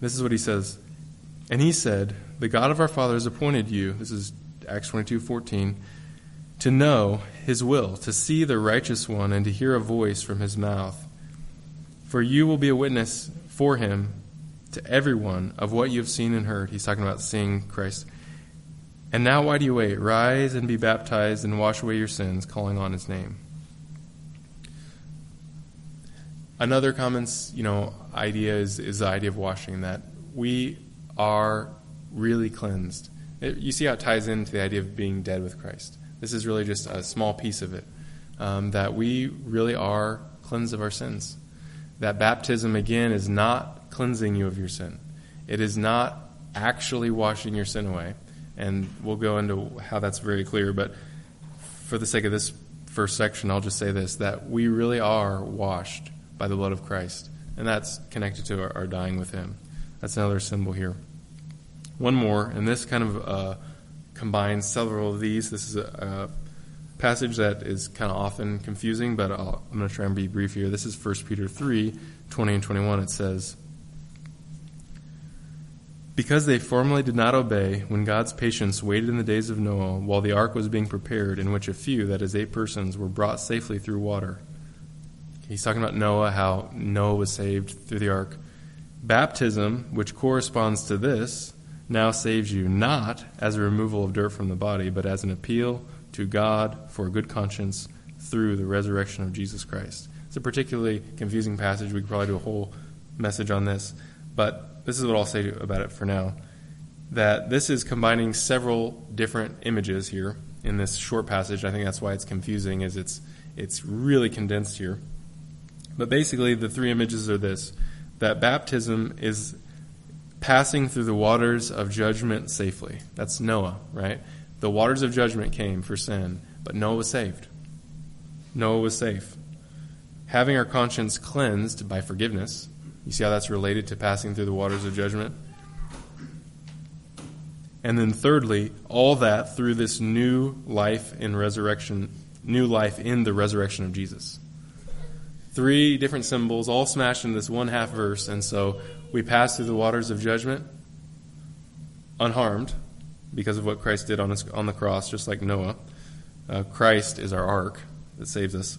This 0.00 0.14
is 0.14 0.22
what 0.22 0.32
he 0.32 0.38
says. 0.38 0.78
And 1.50 1.60
he 1.60 1.72
said, 1.72 2.14
The 2.38 2.48
God 2.48 2.70
of 2.70 2.80
our 2.80 2.88
fathers 2.88 3.26
appointed 3.26 3.68
you, 3.68 3.92
this 3.94 4.10
is 4.10 4.32
Acts 4.68 4.88
22 4.88 5.20
14, 5.20 5.76
to 6.60 6.70
know 6.70 7.20
his 7.44 7.62
will, 7.62 7.96
to 7.98 8.12
see 8.12 8.44
the 8.44 8.58
righteous 8.58 9.08
one, 9.08 9.32
and 9.32 9.44
to 9.44 9.52
hear 9.52 9.74
a 9.74 9.80
voice 9.80 10.22
from 10.22 10.40
his 10.40 10.56
mouth. 10.56 11.06
For 12.08 12.22
you 12.22 12.46
will 12.46 12.58
be 12.58 12.68
a 12.68 12.76
witness 12.76 13.30
for 13.48 13.76
him 13.76 14.12
to 14.72 14.86
everyone 14.86 15.54
of 15.58 15.72
what 15.72 15.90
you 15.90 16.00
have 16.00 16.08
seen 16.08 16.34
and 16.34 16.46
heard. 16.46 16.70
He's 16.70 16.84
talking 16.84 17.02
about 17.02 17.20
seeing 17.20 17.62
Christ. 17.62 18.06
And 19.12 19.24
now, 19.24 19.42
why 19.42 19.58
do 19.58 19.64
you 19.64 19.74
wait? 19.74 19.98
Rise 19.98 20.54
and 20.54 20.68
be 20.68 20.76
baptized 20.76 21.44
and 21.44 21.58
wash 21.58 21.82
away 21.82 21.96
your 21.96 22.08
sins, 22.08 22.44
calling 22.44 22.76
on 22.76 22.92
his 22.92 23.08
name. 23.08 23.38
Another 26.58 26.92
common, 26.92 27.26
you 27.54 27.62
know, 27.62 27.92
idea 28.14 28.56
is, 28.56 28.78
is 28.78 29.00
the 29.00 29.06
idea 29.06 29.28
of 29.28 29.36
washing, 29.36 29.82
that 29.82 30.00
we 30.34 30.78
are 31.18 31.70
really 32.12 32.48
cleansed. 32.48 33.10
It, 33.40 33.58
you 33.58 33.72
see 33.72 33.84
how 33.84 33.92
it 33.92 34.00
ties 34.00 34.26
into 34.26 34.52
the 34.52 34.62
idea 34.62 34.80
of 34.80 34.96
being 34.96 35.22
dead 35.22 35.42
with 35.42 35.60
Christ. 35.60 35.98
This 36.20 36.32
is 36.32 36.46
really 36.46 36.64
just 36.64 36.86
a 36.86 37.02
small 37.02 37.34
piece 37.34 37.60
of 37.60 37.74
it. 37.74 37.84
Um, 38.38 38.70
that 38.72 38.94
we 38.94 39.28
really 39.28 39.74
are 39.74 40.20
cleansed 40.42 40.74
of 40.74 40.80
our 40.80 40.90
sins. 40.90 41.36
That 42.00 42.18
baptism, 42.18 42.76
again, 42.76 43.12
is 43.12 43.28
not 43.28 43.90
cleansing 43.90 44.34
you 44.34 44.46
of 44.46 44.58
your 44.58 44.68
sin. 44.68 44.98
It 45.48 45.60
is 45.60 45.78
not 45.78 46.18
actually 46.54 47.10
washing 47.10 47.54
your 47.54 47.64
sin 47.64 47.86
away. 47.86 48.14
And 48.56 48.88
we'll 49.02 49.16
go 49.16 49.38
into 49.38 49.78
how 49.78 50.00
that's 50.00 50.18
very 50.18 50.44
clear. 50.44 50.72
But 50.72 50.94
for 51.84 51.98
the 51.98 52.06
sake 52.06 52.24
of 52.24 52.32
this 52.32 52.52
first 52.86 53.16
section, 53.16 53.50
I'll 53.50 53.60
just 53.60 53.78
say 53.78 53.92
this 53.92 54.16
that 54.16 54.48
we 54.48 54.68
really 54.68 55.00
are 55.00 55.42
washed 55.42 56.10
by 56.38 56.48
the 56.48 56.56
blood 56.56 56.72
of 56.72 56.84
Christ. 56.84 57.30
And 57.56 57.66
that's 57.66 57.98
connected 58.10 58.44
to 58.46 58.62
our, 58.62 58.76
our 58.76 58.86
dying 58.86 59.18
with 59.18 59.30
Him. 59.30 59.56
That's 60.00 60.16
another 60.16 60.40
symbol 60.40 60.72
here. 60.72 60.96
One 61.98 62.14
more, 62.14 62.46
and 62.46 62.68
this 62.68 62.84
kind 62.84 63.02
of 63.02 63.28
uh, 63.28 63.54
combines 64.14 64.66
several 64.66 65.10
of 65.10 65.20
these. 65.20 65.50
This 65.50 65.68
is 65.68 65.76
a, 65.76 66.28
a 66.28 66.98
passage 66.98 67.36
that 67.36 67.62
is 67.62 67.88
kind 67.88 68.10
of 68.10 68.16
often 68.16 68.58
confusing, 68.58 69.16
but 69.16 69.30
i 69.30 69.34
am 69.34 69.60
going 69.72 69.88
to 69.88 69.94
try 69.94 70.04
and 70.04 70.14
be 70.14 70.28
brief 70.28 70.54
here. 70.54 70.68
This 70.68 70.84
is 70.84 71.02
1 71.02 71.14
Peter 71.26 71.48
3 71.48 71.94
20 72.28 72.54
and 72.54 72.62
21. 72.62 73.00
It 73.00 73.10
says, 73.10 73.56
Because 76.14 76.46
they 76.46 76.58
formerly 76.58 77.02
did 77.02 77.14
not 77.14 77.34
obey 77.34 77.80
when 77.88 78.04
God's 78.04 78.32
patience 78.32 78.82
waited 78.82 79.08
in 79.08 79.16
the 79.16 79.24
days 79.24 79.48
of 79.48 79.58
Noah 79.58 79.98
while 79.98 80.20
the 80.20 80.32
ark 80.32 80.54
was 80.54 80.68
being 80.68 80.86
prepared, 80.86 81.38
in 81.38 81.52
which 81.52 81.68
a 81.68 81.74
few, 81.74 82.06
that 82.06 82.22
is, 82.22 82.34
eight 82.34 82.52
persons, 82.52 82.98
were 82.98 83.08
brought 83.08 83.40
safely 83.40 83.78
through 83.78 84.00
water. 84.00 84.40
He's 85.48 85.62
talking 85.62 85.82
about 85.82 85.94
Noah, 85.94 86.30
how 86.32 86.70
Noah 86.72 87.14
was 87.14 87.32
saved 87.32 87.70
through 87.70 88.00
the 88.00 88.08
ark. 88.08 88.36
Baptism, 89.02 89.94
which 89.94 90.14
corresponds 90.14 90.84
to 90.84 90.96
this, 90.96 91.54
now 91.88 92.10
saves 92.10 92.52
you 92.52 92.68
not 92.68 93.24
as 93.38 93.54
a 93.56 93.60
removal 93.60 94.04
of 94.04 94.12
dirt 94.12 94.30
from 94.30 94.48
the 94.48 94.56
body, 94.56 94.90
but 94.90 95.06
as 95.06 95.22
an 95.22 95.30
appeal 95.30 95.84
to 96.12 96.26
God 96.26 96.90
for 96.90 97.06
a 97.06 97.10
good 97.10 97.28
conscience 97.28 97.88
through 98.18 98.56
the 98.56 98.66
resurrection 98.66 99.22
of 99.22 99.32
Jesus 99.32 99.64
Christ. 99.64 100.08
It's 100.26 100.36
a 100.36 100.40
particularly 100.40 101.02
confusing 101.16 101.56
passage. 101.56 101.92
We 101.92 102.00
could 102.00 102.08
probably 102.08 102.26
do 102.26 102.36
a 102.36 102.40
whole 102.40 102.72
message 103.16 103.52
on 103.52 103.64
this, 103.64 103.94
but 104.34 104.84
this 104.84 104.98
is 104.98 105.06
what 105.06 105.16
I'll 105.16 105.26
say 105.26 105.50
about 105.50 105.80
it 105.80 105.92
for 105.92 106.04
now. 106.04 106.34
That 107.12 107.50
this 107.50 107.70
is 107.70 107.84
combining 107.84 108.34
several 108.34 108.90
different 109.14 109.58
images 109.62 110.08
here 110.08 110.36
in 110.64 110.76
this 110.76 110.96
short 110.96 111.28
passage. 111.28 111.64
I 111.64 111.70
think 111.70 111.84
that's 111.84 112.02
why 112.02 112.14
it's 112.14 112.24
confusing, 112.24 112.80
is 112.80 112.96
it's 112.96 113.20
it's 113.56 113.84
really 113.84 114.28
condensed 114.28 114.78
here. 114.78 114.98
But 115.96 116.08
basically, 116.08 116.54
the 116.54 116.68
three 116.68 116.90
images 116.90 117.30
are 117.30 117.38
this 117.38 117.72
that 118.18 118.40
baptism 118.40 119.16
is 119.20 119.54
passing 120.40 120.88
through 120.88 121.04
the 121.04 121.14
waters 121.14 121.70
of 121.70 121.90
judgment 121.90 122.50
safely. 122.50 122.98
That's 123.14 123.40
Noah, 123.40 123.78
right? 123.92 124.20
The 124.60 124.70
waters 124.70 125.02
of 125.02 125.12
judgment 125.12 125.52
came 125.52 125.82
for 125.82 125.96
sin, 125.96 126.40
but 126.64 126.74
Noah 126.74 126.96
was 126.96 127.10
saved. 127.10 127.48
Noah 128.54 128.80
was 128.80 128.96
safe. 128.96 129.36
Having 130.26 130.56
our 130.56 130.64
conscience 130.64 131.18
cleansed 131.18 131.88
by 131.88 132.00
forgiveness. 132.00 132.68
You 133.04 133.12
see 133.12 133.22
how 133.22 133.30
that's 133.30 133.50
related 133.50 133.88
to 133.88 133.96
passing 133.96 134.34
through 134.34 134.46
the 134.46 134.52
waters 134.52 134.84
of 134.84 134.94
judgment? 134.94 135.34
And 137.84 137.98
then, 137.98 138.12
thirdly, 138.12 138.72
all 138.88 139.14
that 139.16 139.56
through 139.56 139.74
this 139.74 140.00
new 140.00 140.56
life 140.66 141.14
in 141.20 141.36
resurrection, 141.36 142.10
new 142.42 142.66
life 142.66 142.98
in 142.98 143.22
the 143.22 143.32
resurrection 143.32 143.84
of 143.84 143.92
Jesus. 143.92 144.40
Three 145.56 145.96
different 145.96 146.26
symbols, 146.26 146.68
all 146.68 146.84
smashed 146.84 147.24
into 147.24 147.34
this 147.34 147.48
one 147.48 147.68
half 147.68 147.88
verse. 147.88 148.28
And 148.28 148.44
so 148.44 148.82
we 149.10 149.22
pass 149.22 149.56
through 149.56 149.64
the 149.64 149.74
waters 149.74 150.10
of 150.10 150.20
judgment 150.20 150.66
unharmed 152.20 152.74
because 153.34 153.56
of 153.56 153.64
what 153.64 153.80
Christ 153.80 154.06
did 154.06 154.20
on, 154.20 154.28
his, 154.28 154.46
on 154.50 154.66
the 154.66 154.74
cross, 154.74 155.10
just 155.10 155.26
like 155.26 155.40
Noah. 155.40 155.76
Uh, 156.46 156.62
Christ 156.64 157.18
is 157.18 157.32
our 157.32 157.42
ark 157.42 157.80
that 158.18 158.28
saves 158.28 158.54
us. 158.54 158.76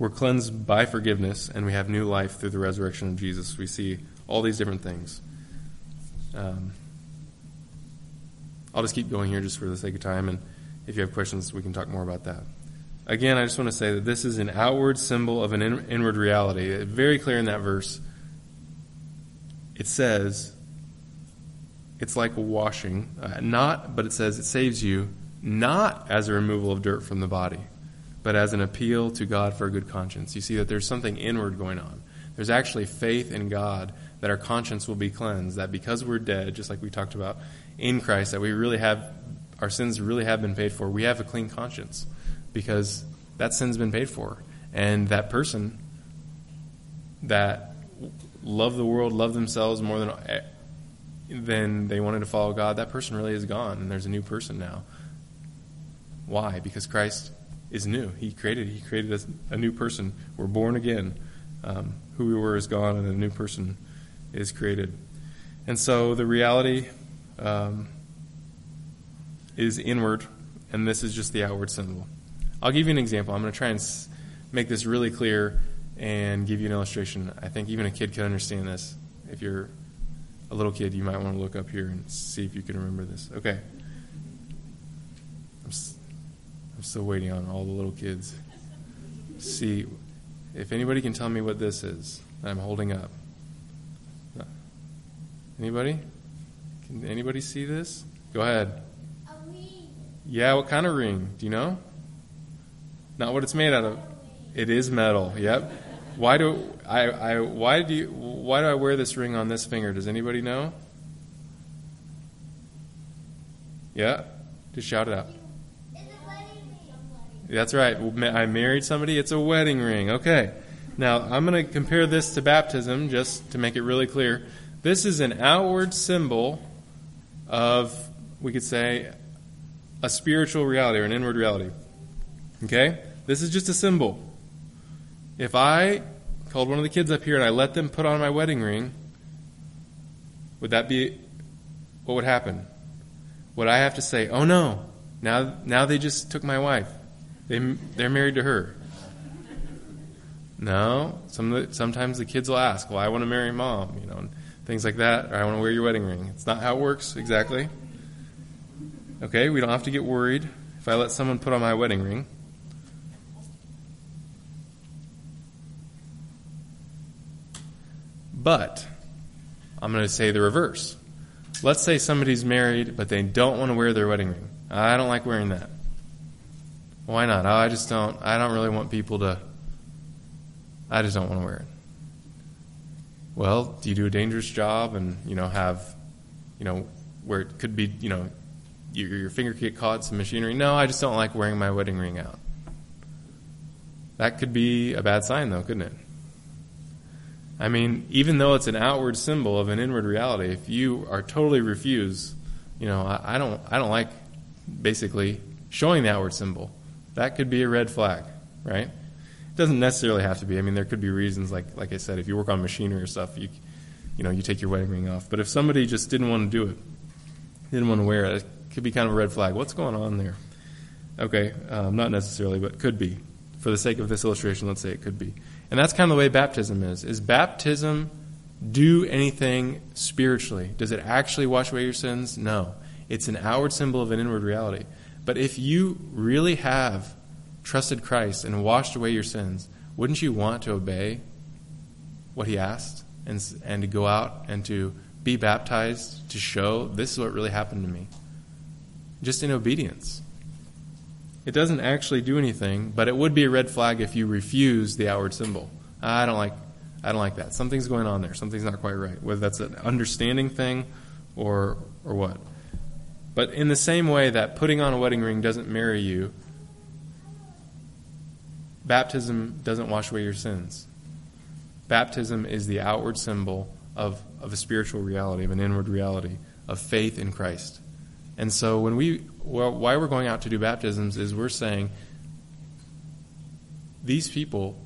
We're 0.00 0.10
cleansed 0.10 0.66
by 0.66 0.84
forgiveness, 0.84 1.48
and 1.48 1.64
we 1.64 1.70
have 1.70 1.88
new 1.88 2.04
life 2.04 2.40
through 2.40 2.50
the 2.50 2.58
resurrection 2.58 3.06
of 3.10 3.16
Jesus. 3.16 3.56
We 3.56 3.68
see 3.68 4.00
all 4.26 4.42
these 4.42 4.58
different 4.58 4.82
things. 4.82 5.20
Um, 6.34 6.72
I'll 8.74 8.82
just 8.82 8.96
keep 8.96 9.08
going 9.08 9.30
here 9.30 9.40
just 9.40 9.60
for 9.60 9.66
the 9.66 9.76
sake 9.76 9.94
of 9.94 10.00
time, 10.00 10.28
and 10.28 10.40
if 10.88 10.96
you 10.96 11.02
have 11.02 11.14
questions, 11.14 11.54
we 11.54 11.62
can 11.62 11.72
talk 11.72 11.86
more 11.86 12.02
about 12.02 12.24
that. 12.24 12.42
Again, 13.06 13.36
I 13.36 13.44
just 13.44 13.58
want 13.58 13.68
to 13.68 13.76
say 13.76 13.94
that 13.94 14.04
this 14.04 14.24
is 14.24 14.38
an 14.38 14.50
outward 14.50 14.98
symbol 14.98 15.42
of 15.42 15.52
an 15.52 15.62
in- 15.62 15.86
inward 15.88 16.16
reality. 16.16 16.84
Very 16.84 17.18
clear 17.18 17.38
in 17.38 17.46
that 17.46 17.60
verse. 17.60 18.00
It 19.74 19.88
says 19.88 20.52
it's 21.98 22.16
like 22.16 22.32
washing, 22.36 23.16
uh, 23.20 23.40
not, 23.40 23.96
but 23.96 24.06
it 24.06 24.12
says 24.12 24.38
it 24.38 24.44
saves 24.44 24.82
you 24.82 25.08
not 25.42 26.10
as 26.10 26.28
a 26.28 26.32
removal 26.32 26.70
of 26.70 26.82
dirt 26.82 27.02
from 27.02 27.20
the 27.20 27.26
body, 27.26 27.60
but 28.22 28.36
as 28.36 28.52
an 28.52 28.60
appeal 28.60 29.10
to 29.10 29.26
God 29.26 29.54
for 29.54 29.66
a 29.66 29.70
good 29.70 29.88
conscience. 29.88 30.36
You 30.36 30.40
see 30.40 30.56
that 30.56 30.68
there's 30.68 30.86
something 30.86 31.16
inward 31.16 31.58
going 31.58 31.80
on. 31.80 32.02
There's 32.36 32.50
actually 32.50 32.86
faith 32.86 33.32
in 33.32 33.48
God 33.48 33.92
that 34.20 34.30
our 34.30 34.36
conscience 34.36 34.86
will 34.86 34.94
be 34.94 35.10
cleansed, 35.10 35.56
that 35.56 35.72
because 35.72 36.04
we're 36.04 36.20
dead, 36.20 36.54
just 36.54 36.70
like 36.70 36.80
we 36.80 36.90
talked 36.90 37.16
about 37.16 37.38
in 37.78 38.00
Christ, 38.00 38.30
that 38.32 38.40
we 38.40 38.52
really 38.52 38.78
have, 38.78 39.12
our 39.60 39.68
sins 39.68 40.00
really 40.00 40.24
have 40.24 40.40
been 40.40 40.54
paid 40.54 40.72
for. 40.72 40.88
We 40.88 41.02
have 41.02 41.18
a 41.18 41.24
clean 41.24 41.48
conscience 41.48 42.06
because 42.52 43.04
that 43.38 43.54
sin's 43.54 43.76
been 43.76 43.92
paid 43.92 44.10
for. 44.10 44.42
And 44.72 45.08
that 45.08 45.30
person 45.30 45.78
that 47.24 47.74
loved 48.42 48.76
the 48.76 48.84
world, 48.84 49.12
loved 49.12 49.34
themselves 49.34 49.82
more 49.82 49.98
than 49.98 50.12
than 51.28 51.88
they 51.88 52.00
wanted 52.00 52.20
to 52.20 52.26
follow 52.26 52.52
God, 52.52 52.76
that 52.76 52.90
person 52.90 53.16
really 53.16 53.32
is 53.32 53.44
gone, 53.44 53.78
and 53.78 53.90
there's 53.90 54.06
a 54.06 54.10
new 54.10 54.22
person 54.22 54.58
now. 54.58 54.82
Why? 56.26 56.60
Because 56.60 56.86
Christ 56.86 57.32
is 57.70 57.86
new. 57.86 58.08
He 58.18 58.32
created 58.32 58.68
He 58.68 58.80
created 58.80 59.24
a 59.50 59.56
new 59.56 59.72
person. 59.72 60.12
We're 60.36 60.46
born 60.46 60.76
again. 60.76 61.18
Um, 61.64 61.94
who 62.16 62.26
we 62.26 62.34
were 62.34 62.56
is 62.56 62.66
gone, 62.66 62.96
and 62.96 63.06
a 63.06 63.12
new 63.12 63.30
person 63.30 63.76
is 64.32 64.52
created. 64.52 64.96
And 65.66 65.78
so 65.78 66.14
the 66.14 66.26
reality 66.26 66.88
um, 67.38 67.88
is 69.56 69.78
inward, 69.78 70.26
and 70.72 70.86
this 70.86 71.02
is 71.02 71.14
just 71.14 71.32
the 71.32 71.44
outward 71.44 71.70
symbol. 71.70 72.06
I'll 72.62 72.70
give 72.70 72.86
you 72.86 72.92
an 72.92 72.98
example. 72.98 73.34
I'm 73.34 73.42
going 73.42 73.52
to 73.52 73.58
try 73.58 73.68
and 73.68 73.80
make 74.52 74.68
this 74.68 74.86
really 74.86 75.10
clear 75.10 75.60
and 75.98 76.46
give 76.46 76.60
you 76.60 76.66
an 76.66 76.72
illustration. 76.72 77.32
I 77.42 77.48
think 77.48 77.68
even 77.68 77.86
a 77.86 77.90
kid 77.90 78.12
can 78.12 78.22
understand 78.22 78.68
this. 78.68 78.94
If 79.30 79.42
you're 79.42 79.68
a 80.50 80.54
little 80.54 80.72
kid, 80.72 80.94
you 80.94 81.02
might 81.02 81.16
want 81.16 81.34
to 81.34 81.42
look 81.42 81.56
up 81.56 81.68
here 81.68 81.86
and 81.88 82.08
see 82.10 82.44
if 82.44 82.54
you 82.54 82.62
can 82.62 82.76
remember 82.76 83.04
this. 83.04 83.30
Okay. 83.34 83.58
I'm, 85.64 85.72
I'm 86.76 86.82
still 86.82 87.04
waiting 87.04 87.32
on 87.32 87.48
all 87.50 87.64
the 87.64 87.72
little 87.72 87.92
kids. 87.92 88.34
See 89.38 89.86
if 90.54 90.70
anybody 90.70 91.02
can 91.02 91.12
tell 91.12 91.28
me 91.28 91.40
what 91.40 91.58
this 91.58 91.82
is 91.82 92.20
that 92.42 92.50
I'm 92.50 92.58
holding 92.58 92.92
up. 92.92 93.10
Anybody? 95.58 95.96
Can 96.86 97.04
anybody 97.04 97.40
see 97.40 97.64
this? 97.64 98.04
Go 98.32 98.40
ahead. 98.40 98.82
A 99.28 99.48
ring. 99.48 99.88
Yeah, 100.26 100.54
what 100.54 100.66
kind 100.66 100.86
of 100.86 100.96
ring? 100.96 101.28
Do 101.38 101.46
you 101.46 101.50
know? 101.50 101.78
Not 103.18 103.32
what 103.32 103.42
it's 103.42 103.54
made 103.54 103.72
out 103.72 103.84
of. 103.84 103.98
It 104.54 104.70
is 104.70 104.90
metal. 104.90 105.32
Yep. 105.36 105.72
Why 106.16 106.38
do 106.38 106.78
I, 106.86 107.10
I 107.10 107.40
why 107.40 107.82
do 107.82 107.94
you 107.94 108.08
why 108.08 108.60
do 108.60 108.66
I 108.66 108.74
wear 108.74 108.96
this 108.96 109.16
ring 109.16 109.34
on 109.34 109.48
this 109.48 109.64
finger? 109.64 109.92
Does 109.92 110.08
anybody 110.08 110.42
know? 110.42 110.72
Yeah? 113.94 114.24
Just 114.74 114.88
shout 114.88 115.08
it 115.08 115.14
out. 115.14 115.26
That's 117.48 117.74
right. 117.74 117.96
I 117.96 118.46
married 118.46 118.84
somebody. 118.84 119.18
It's 119.18 119.32
a 119.32 119.38
wedding 119.38 119.80
ring. 119.80 120.10
Okay. 120.10 120.52
Now, 120.96 121.20
I'm 121.20 121.44
going 121.44 121.66
to 121.66 121.70
compare 121.70 122.06
this 122.06 122.34
to 122.34 122.42
baptism 122.42 123.10
just 123.10 123.50
to 123.52 123.58
make 123.58 123.76
it 123.76 123.82
really 123.82 124.06
clear. 124.06 124.46
This 124.80 125.04
is 125.04 125.20
an 125.20 125.40
outward 125.40 125.92
symbol 125.92 126.62
of 127.48 127.94
we 128.42 128.52
could 128.52 128.62
say, 128.62 129.10
a 130.02 130.10
spiritual 130.10 130.66
reality 130.66 130.98
or 130.98 131.04
an 131.04 131.12
inward 131.12 131.36
reality. 131.36 131.70
Okay? 132.64 133.02
This 133.26 133.42
is 133.42 133.50
just 133.50 133.68
a 133.68 133.74
symbol. 133.74 134.20
If 135.38 135.54
I 135.54 136.02
called 136.50 136.68
one 136.68 136.78
of 136.78 136.84
the 136.84 136.90
kids 136.90 137.10
up 137.10 137.22
here 137.22 137.34
and 137.34 137.44
I 137.44 137.48
let 137.48 137.74
them 137.74 137.88
put 137.88 138.06
on 138.06 138.20
my 138.20 138.30
wedding 138.30 138.60
ring, 138.60 138.92
would 140.60 140.70
that 140.70 140.88
be 140.88 141.18
what 142.04 142.14
would 142.14 142.24
happen? 142.24 142.66
Would 143.56 143.68
I 143.68 143.78
have 143.78 143.94
to 143.94 144.02
say, 144.02 144.28
"Oh 144.28 144.44
no, 144.44 144.84
now 145.20 145.54
now 145.64 145.86
they 145.86 145.98
just 145.98 146.30
took 146.30 146.42
my 146.44 146.58
wife. 146.58 146.88
They 147.48 147.58
they're 147.58 148.10
married 148.10 148.36
to 148.36 148.42
her." 148.42 148.74
No, 150.58 151.18
some 151.26 151.72
sometimes 151.72 152.18
the 152.18 152.24
kids 152.24 152.48
will 152.48 152.58
ask, 152.58 152.88
"Well, 152.90 152.98
I 152.98 153.08
want 153.08 153.22
to 153.22 153.26
marry 153.26 153.50
mom," 153.50 153.98
you 154.00 154.06
know, 154.06 154.28
things 154.64 154.84
like 154.84 154.96
that, 154.96 155.32
or 155.32 155.36
"I 155.36 155.44
want 155.44 155.56
to 155.56 155.60
wear 155.60 155.70
your 155.70 155.82
wedding 155.82 156.04
ring." 156.04 156.30
It's 156.34 156.46
not 156.46 156.60
how 156.60 156.76
it 156.76 156.80
works 156.80 157.16
exactly. 157.16 157.68
Okay, 159.22 159.48
we 159.48 159.60
don't 159.60 159.70
have 159.70 159.84
to 159.84 159.90
get 159.90 160.04
worried 160.04 160.48
if 160.78 160.88
I 160.88 160.94
let 160.94 161.10
someone 161.10 161.38
put 161.38 161.52
on 161.52 161.60
my 161.60 161.74
wedding 161.74 162.02
ring. 162.02 162.26
But 168.42 168.86
I'm 169.80 169.92
going 169.92 170.04
to 170.04 170.08
say 170.08 170.30
the 170.30 170.40
reverse. 170.40 170.96
Let's 171.62 171.82
say 171.82 171.98
somebody's 171.98 172.44
married, 172.44 172.96
but 172.96 173.08
they 173.08 173.22
don't 173.22 173.58
want 173.58 173.70
to 173.70 173.74
wear 173.74 173.92
their 173.92 174.08
wedding 174.08 174.28
ring. 174.28 174.48
I 174.70 174.96
don't 174.96 175.08
like 175.08 175.26
wearing 175.26 175.50
that. 175.50 175.70
Why 177.06 177.26
not? 177.26 177.46
Oh, 177.46 177.50
I 177.50 177.68
just 177.68 177.88
don't. 177.88 178.16
I 178.22 178.38
don't 178.38 178.52
really 178.52 178.70
want 178.70 178.90
people 178.90 179.20
to. 179.20 179.38
I 180.90 181.02
just 181.02 181.14
don't 181.14 181.28
want 181.28 181.40
to 181.40 181.44
wear 181.44 181.56
it. 181.56 181.66
Well, 183.34 183.78
do 183.80 183.88
you 183.88 183.94
do 183.94 184.06
a 184.06 184.10
dangerous 184.10 184.48
job 184.48 184.94
and 184.94 185.16
you 185.26 185.34
know 185.34 185.48
have, 185.48 185.94
you 186.58 186.64
know, 186.64 186.86
where 187.24 187.40
it 187.40 187.58
could 187.58 187.76
be 187.76 187.86
you 188.00 188.08
know, 188.08 188.30
your, 188.92 189.08
your 189.08 189.30
finger 189.30 189.52
get 189.52 189.76
caught 189.76 190.04
some 190.04 190.18
machinery? 190.18 190.54
No, 190.54 190.74
I 190.74 190.86
just 190.86 191.00
don't 191.00 191.16
like 191.16 191.34
wearing 191.34 191.58
my 191.58 191.70
wedding 191.70 191.98
ring 191.98 192.18
out. 192.18 192.38
That 194.16 194.38
could 194.38 194.52
be 194.52 194.94
a 194.94 195.02
bad 195.02 195.24
sign, 195.24 195.50
though, 195.50 195.62
couldn't 195.62 195.82
it? 195.82 195.92
I 197.62 197.68
mean, 197.68 198.08
even 198.10 198.38
though 198.38 198.54
it's 198.54 198.66
an 198.66 198.74
outward 198.74 199.16
symbol 199.16 199.56
of 199.56 199.68
an 199.68 199.78
inward 199.78 200.04
reality, 200.04 200.52
if 200.52 200.68
you 200.68 201.06
are 201.08 201.22
totally 201.22 201.60
refuse, 201.60 202.34
you 202.80 202.88
know, 202.88 203.02
I, 203.02 203.36
I 203.36 203.38
don't, 203.38 203.60
I 203.70 203.78
don't 203.78 203.88
like 203.88 204.08
basically 204.82 205.40
showing 205.70 206.02
the 206.02 206.08
outward 206.10 206.34
symbol. 206.34 206.72
That 207.14 207.36
could 207.36 207.50
be 207.50 207.62
a 207.62 207.68
red 207.68 207.88
flag, 207.88 208.24
right? 208.64 208.88
It 208.88 209.56
doesn't 209.56 209.78
necessarily 209.78 210.22
have 210.22 210.40
to 210.40 210.44
be. 210.44 210.58
I 210.58 210.62
mean, 210.62 210.74
there 210.74 210.84
could 210.84 211.00
be 211.00 211.10
reasons, 211.10 211.52
like, 211.52 211.76
like 211.76 211.92
I 211.92 211.98
said, 211.98 212.18
if 212.18 212.26
you 212.26 212.36
work 212.36 212.48
on 212.48 212.62
machinery 212.62 213.00
or 213.00 213.06
stuff, 213.06 213.38
you, 213.38 213.48
you 214.16 214.24
know, 214.24 214.30
you 214.30 214.42
take 214.42 214.60
your 214.60 214.68
wedding 214.68 214.90
ring 214.90 215.08
off. 215.08 215.30
But 215.30 215.38
if 215.38 215.46
somebody 215.46 215.86
just 215.86 216.10
didn't 216.10 216.30
want 216.30 216.50
to 216.50 216.58
do 216.58 216.68
it, 216.68 216.78
didn't 217.70 217.88
want 217.88 218.00
to 218.00 218.04
wear 218.04 218.24
it, 218.24 218.38
it 218.38 218.44
could 218.72 218.82
be 218.82 218.90
kind 218.90 219.06
of 219.06 219.14
a 219.14 219.16
red 219.16 219.30
flag. 219.30 219.54
What's 219.54 219.72
going 219.72 219.94
on 219.94 220.18
there? 220.18 220.34
Okay, 221.16 221.52
um, 221.68 221.94
not 221.94 222.10
necessarily, 222.10 222.58
but 222.58 222.80
could 222.80 222.98
be. 222.98 223.18
For 223.60 223.70
the 223.70 223.78
sake 223.78 224.00
of 224.00 224.08
this 224.08 224.24
illustration, 224.24 224.66
let's 224.66 224.80
say 224.80 224.90
it 224.90 225.02
could 225.02 225.16
be. 225.16 225.34
And 225.72 225.78
that's 225.78 225.94
kind 225.94 226.10
of 226.10 226.16
the 226.16 226.18
way 226.18 226.28
baptism 226.28 226.82
is. 226.82 227.02
Is 227.02 227.18
baptism 227.18 228.10
do 228.70 229.06
anything 229.06 229.80
spiritually? 229.94 230.70
Does 230.76 230.92
it 230.92 231.00
actually 231.00 231.46
wash 231.46 231.72
away 231.72 231.84
your 231.84 231.94
sins? 231.94 232.36
No. 232.36 232.74
It's 233.08 233.26
an 233.26 233.38
outward 233.38 233.72
symbol 233.72 234.02
of 234.02 234.10
an 234.10 234.20
inward 234.20 234.42
reality. 234.42 234.84
But 235.24 235.38
if 235.38 235.58
you 235.58 235.96
really 236.12 236.56
have 236.56 237.14
trusted 237.64 238.02
Christ 238.02 238.44
and 238.44 238.62
washed 238.62 238.96
away 238.96 239.12
your 239.12 239.22
sins, 239.22 239.70
wouldn't 239.96 240.20
you 240.20 240.30
want 240.30 240.62
to 240.64 240.72
obey 240.72 241.22
what 242.34 242.48
he 242.48 242.58
asked 242.58 243.04
and, 243.24 243.42
and 243.64 243.80
to 243.80 243.88
go 243.88 244.06
out 244.06 244.44
and 244.48 244.66
to 244.66 244.94
be 245.22 245.36
baptized 245.36 246.30
to 246.32 246.38
show 246.38 246.88
this 246.88 247.12
is 247.12 247.18
what 247.18 247.32
really 247.32 247.48
happened 247.48 247.82
to 247.86 247.90
me? 247.90 248.08
Just 249.22 249.42
in 249.42 249.50
obedience. 249.50 250.20
It 251.44 251.52
doesn't 251.52 251.80
actually 251.80 252.20
do 252.20 252.38
anything, 252.38 252.92
but 252.94 253.08
it 253.08 253.16
would 253.16 253.34
be 253.34 253.44
a 253.44 253.50
red 253.50 253.70
flag 253.70 254.00
if 254.00 254.14
you 254.14 254.26
refuse 254.26 254.96
the 254.96 255.08
outward 255.08 255.34
symbol. 255.34 255.70
I 256.00 256.26
don't 256.26 256.36
like 256.36 256.54
I 257.04 257.10
don't 257.10 257.18
like 257.18 257.36
that. 257.36 257.52
Something's 257.52 257.88
going 257.88 258.06
on 258.06 258.22
there. 258.22 258.32
Something's 258.32 258.62
not 258.62 258.80
quite 258.80 258.92
right. 258.92 259.20
Whether 259.20 259.40
that's 259.40 259.58
an 259.58 259.74
understanding 259.76 260.50
thing 260.50 260.86
or 261.34 261.78
or 262.04 262.14
what. 262.14 262.38
But 263.34 263.52
in 263.52 263.68
the 263.68 263.76
same 263.76 264.08
way 264.08 264.30
that 264.30 264.56
putting 264.56 264.80
on 264.80 264.92
a 264.92 264.98
wedding 264.98 265.22
ring 265.22 265.40
doesn't 265.40 265.68
marry 265.68 266.00
you, 266.00 266.32
baptism 268.84 269.60
doesn't 269.64 269.88
wash 269.88 270.10
away 270.10 270.22
your 270.22 270.34
sins. 270.34 270.86
Baptism 271.88 272.46
is 272.46 272.66
the 272.66 272.80
outward 272.80 273.18
symbol 273.18 273.74
of, 273.96 274.20
of 274.40 274.52
a 274.52 274.56
spiritual 274.56 275.00
reality, 275.00 275.44
of 275.44 275.50
an 275.50 275.60
inward 275.60 275.88
reality, 275.88 276.36
of 276.68 276.78
faith 276.78 277.18
in 277.18 277.32
Christ. 277.32 277.80
And 278.36 278.52
so 278.52 278.80
when 278.80 278.96
we 278.96 279.24
well, 279.44 279.72
why 279.72 279.96
we're 279.96 280.08
going 280.08 280.26
out 280.26 280.42
to 280.42 280.48
do 280.48 280.58
baptisms 280.58 281.16
is 281.16 281.34
we're 281.34 281.48
saying 281.48 281.90
these 284.04 284.28
people 284.28 284.78